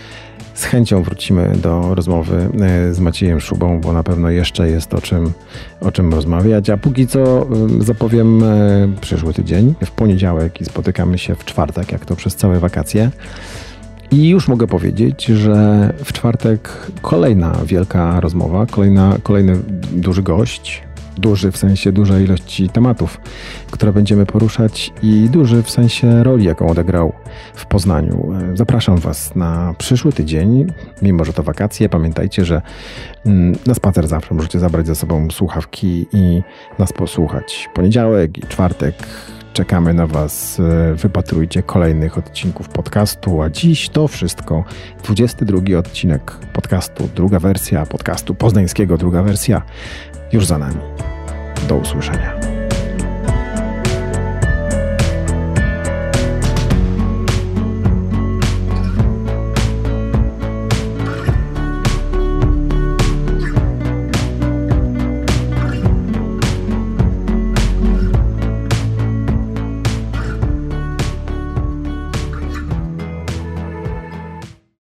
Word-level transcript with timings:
Z 0.54 0.64
chęcią 0.64 1.02
wrócimy 1.02 1.52
do 1.62 1.94
rozmowy 1.94 2.48
e, 2.60 2.94
z 2.94 3.00
Maciejem 3.00 3.40
Szubą, 3.40 3.80
bo 3.80 3.92
na 3.92 4.02
pewno 4.02 4.30
jeszcze 4.30 4.70
jest 4.70 4.94
o 4.94 5.00
czym, 5.00 5.32
o 5.80 5.92
czym 5.92 6.14
rozmawiać. 6.14 6.70
A 6.70 6.76
póki 6.76 7.06
co 7.06 7.46
zapowiem 7.78 8.42
przyszły 9.00 9.34
tydzień, 9.34 9.74
w 9.84 9.90
poniedziałek 9.90 10.60
i 10.60 10.64
spotykamy 10.64 11.18
się 11.18 11.34
w 11.34 11.44
czwartek, 11.44 11.92
jak 11.92 12.04
to 12.04 12.16
przez 12.16 12.36
całe 12.36 12.58
wakacje. 12.58 13.10
I 14.10 14.28
już 14.28 14.48
mogę 14.48 14.66
powiedzieć, 14.66 15.24
że 15.24 15.92
w 16.04 16.12
czwartek 16.12 16.68
kolejna 17.02 17.52
wielka 17.66 18.20
rozmowa, 18.20 18.66
kolejna, 18.66 19.16
kolejny 19.22 19.56
duży 19.92 20.22
gość, 20.22 20.82
duży 21.16 21.52
w 21.52 21.56
sensie 21.56 21.92
dużej 21.92 22.24
ilości 22.24 22.68
tematów, 22.68 23.20
które 23.70 23.92
będziemy 23.92 24.26
poruszać 24.26 24.92
i 25.02 25.28
duży 25.30 25.62
w 25.62 25.70
sensie 25.70 26.24
roli, 26.24 26.44
jaką 26.44 26.68
odegrał 26.68 27.12
w 27.54 27.66
Poznaniu. 27.66 28.32
Zapraszam 28.54 28.96
Was 28.96 29.34
na 29.34 29.74
przyszły 29.78 30.12
tydzień, 30.12 30.66
mimo 31.02 31.24
że 31.24 31.32
to 31.32 31.42
wakacje. 31.42 31.88
Pamiętajcie, 31.88 32.44
że 32.44 32.62
mm, 33.26 33.56
na 33.66 33.74
spacer 33.74 34.08
zawsze 34.08 34.34
możecie 34.34 34.58
zabrać 34.58 34.86
ze 34.86 34.94
sobą 34.94 35.30
słuchawki 35.30 36.06
i 36.12 36.42
nas 36.78 36.92
posłuchać. 36.92 37.68
Poniedziałek 37.74 38.38
i 38.38 38.42
czwartek 38.42 38.94
Czekamy 39.52 39.94
na 39.94 40.06
Was. 40.06 40.60
Wypatrujcie 40.94 41.62
kolejnych 41.62 42.18
odcinków 42.18 42.68
podcastu, 42.68 43.42
a 43.42 43.50
dziś 43.50 43.88
to 43.88 44.08
wszystko. 44.08 44.64
22 45.04 45.78
odcinek 45.78 46.32
podcastu, 46.52 47.08
druga 47.14 47.38
wersja 47.38 47.86
podcastu 47.86 48.34
poznańskiego, 48.34 48.98
druga 48.98 49.22
wersja 49.22 49.62
już 50.32 50.46
za 50.46 50.58
nami. 50.58 50.80
Do 51.68 51.76
usłyszenia. 51.76 52.51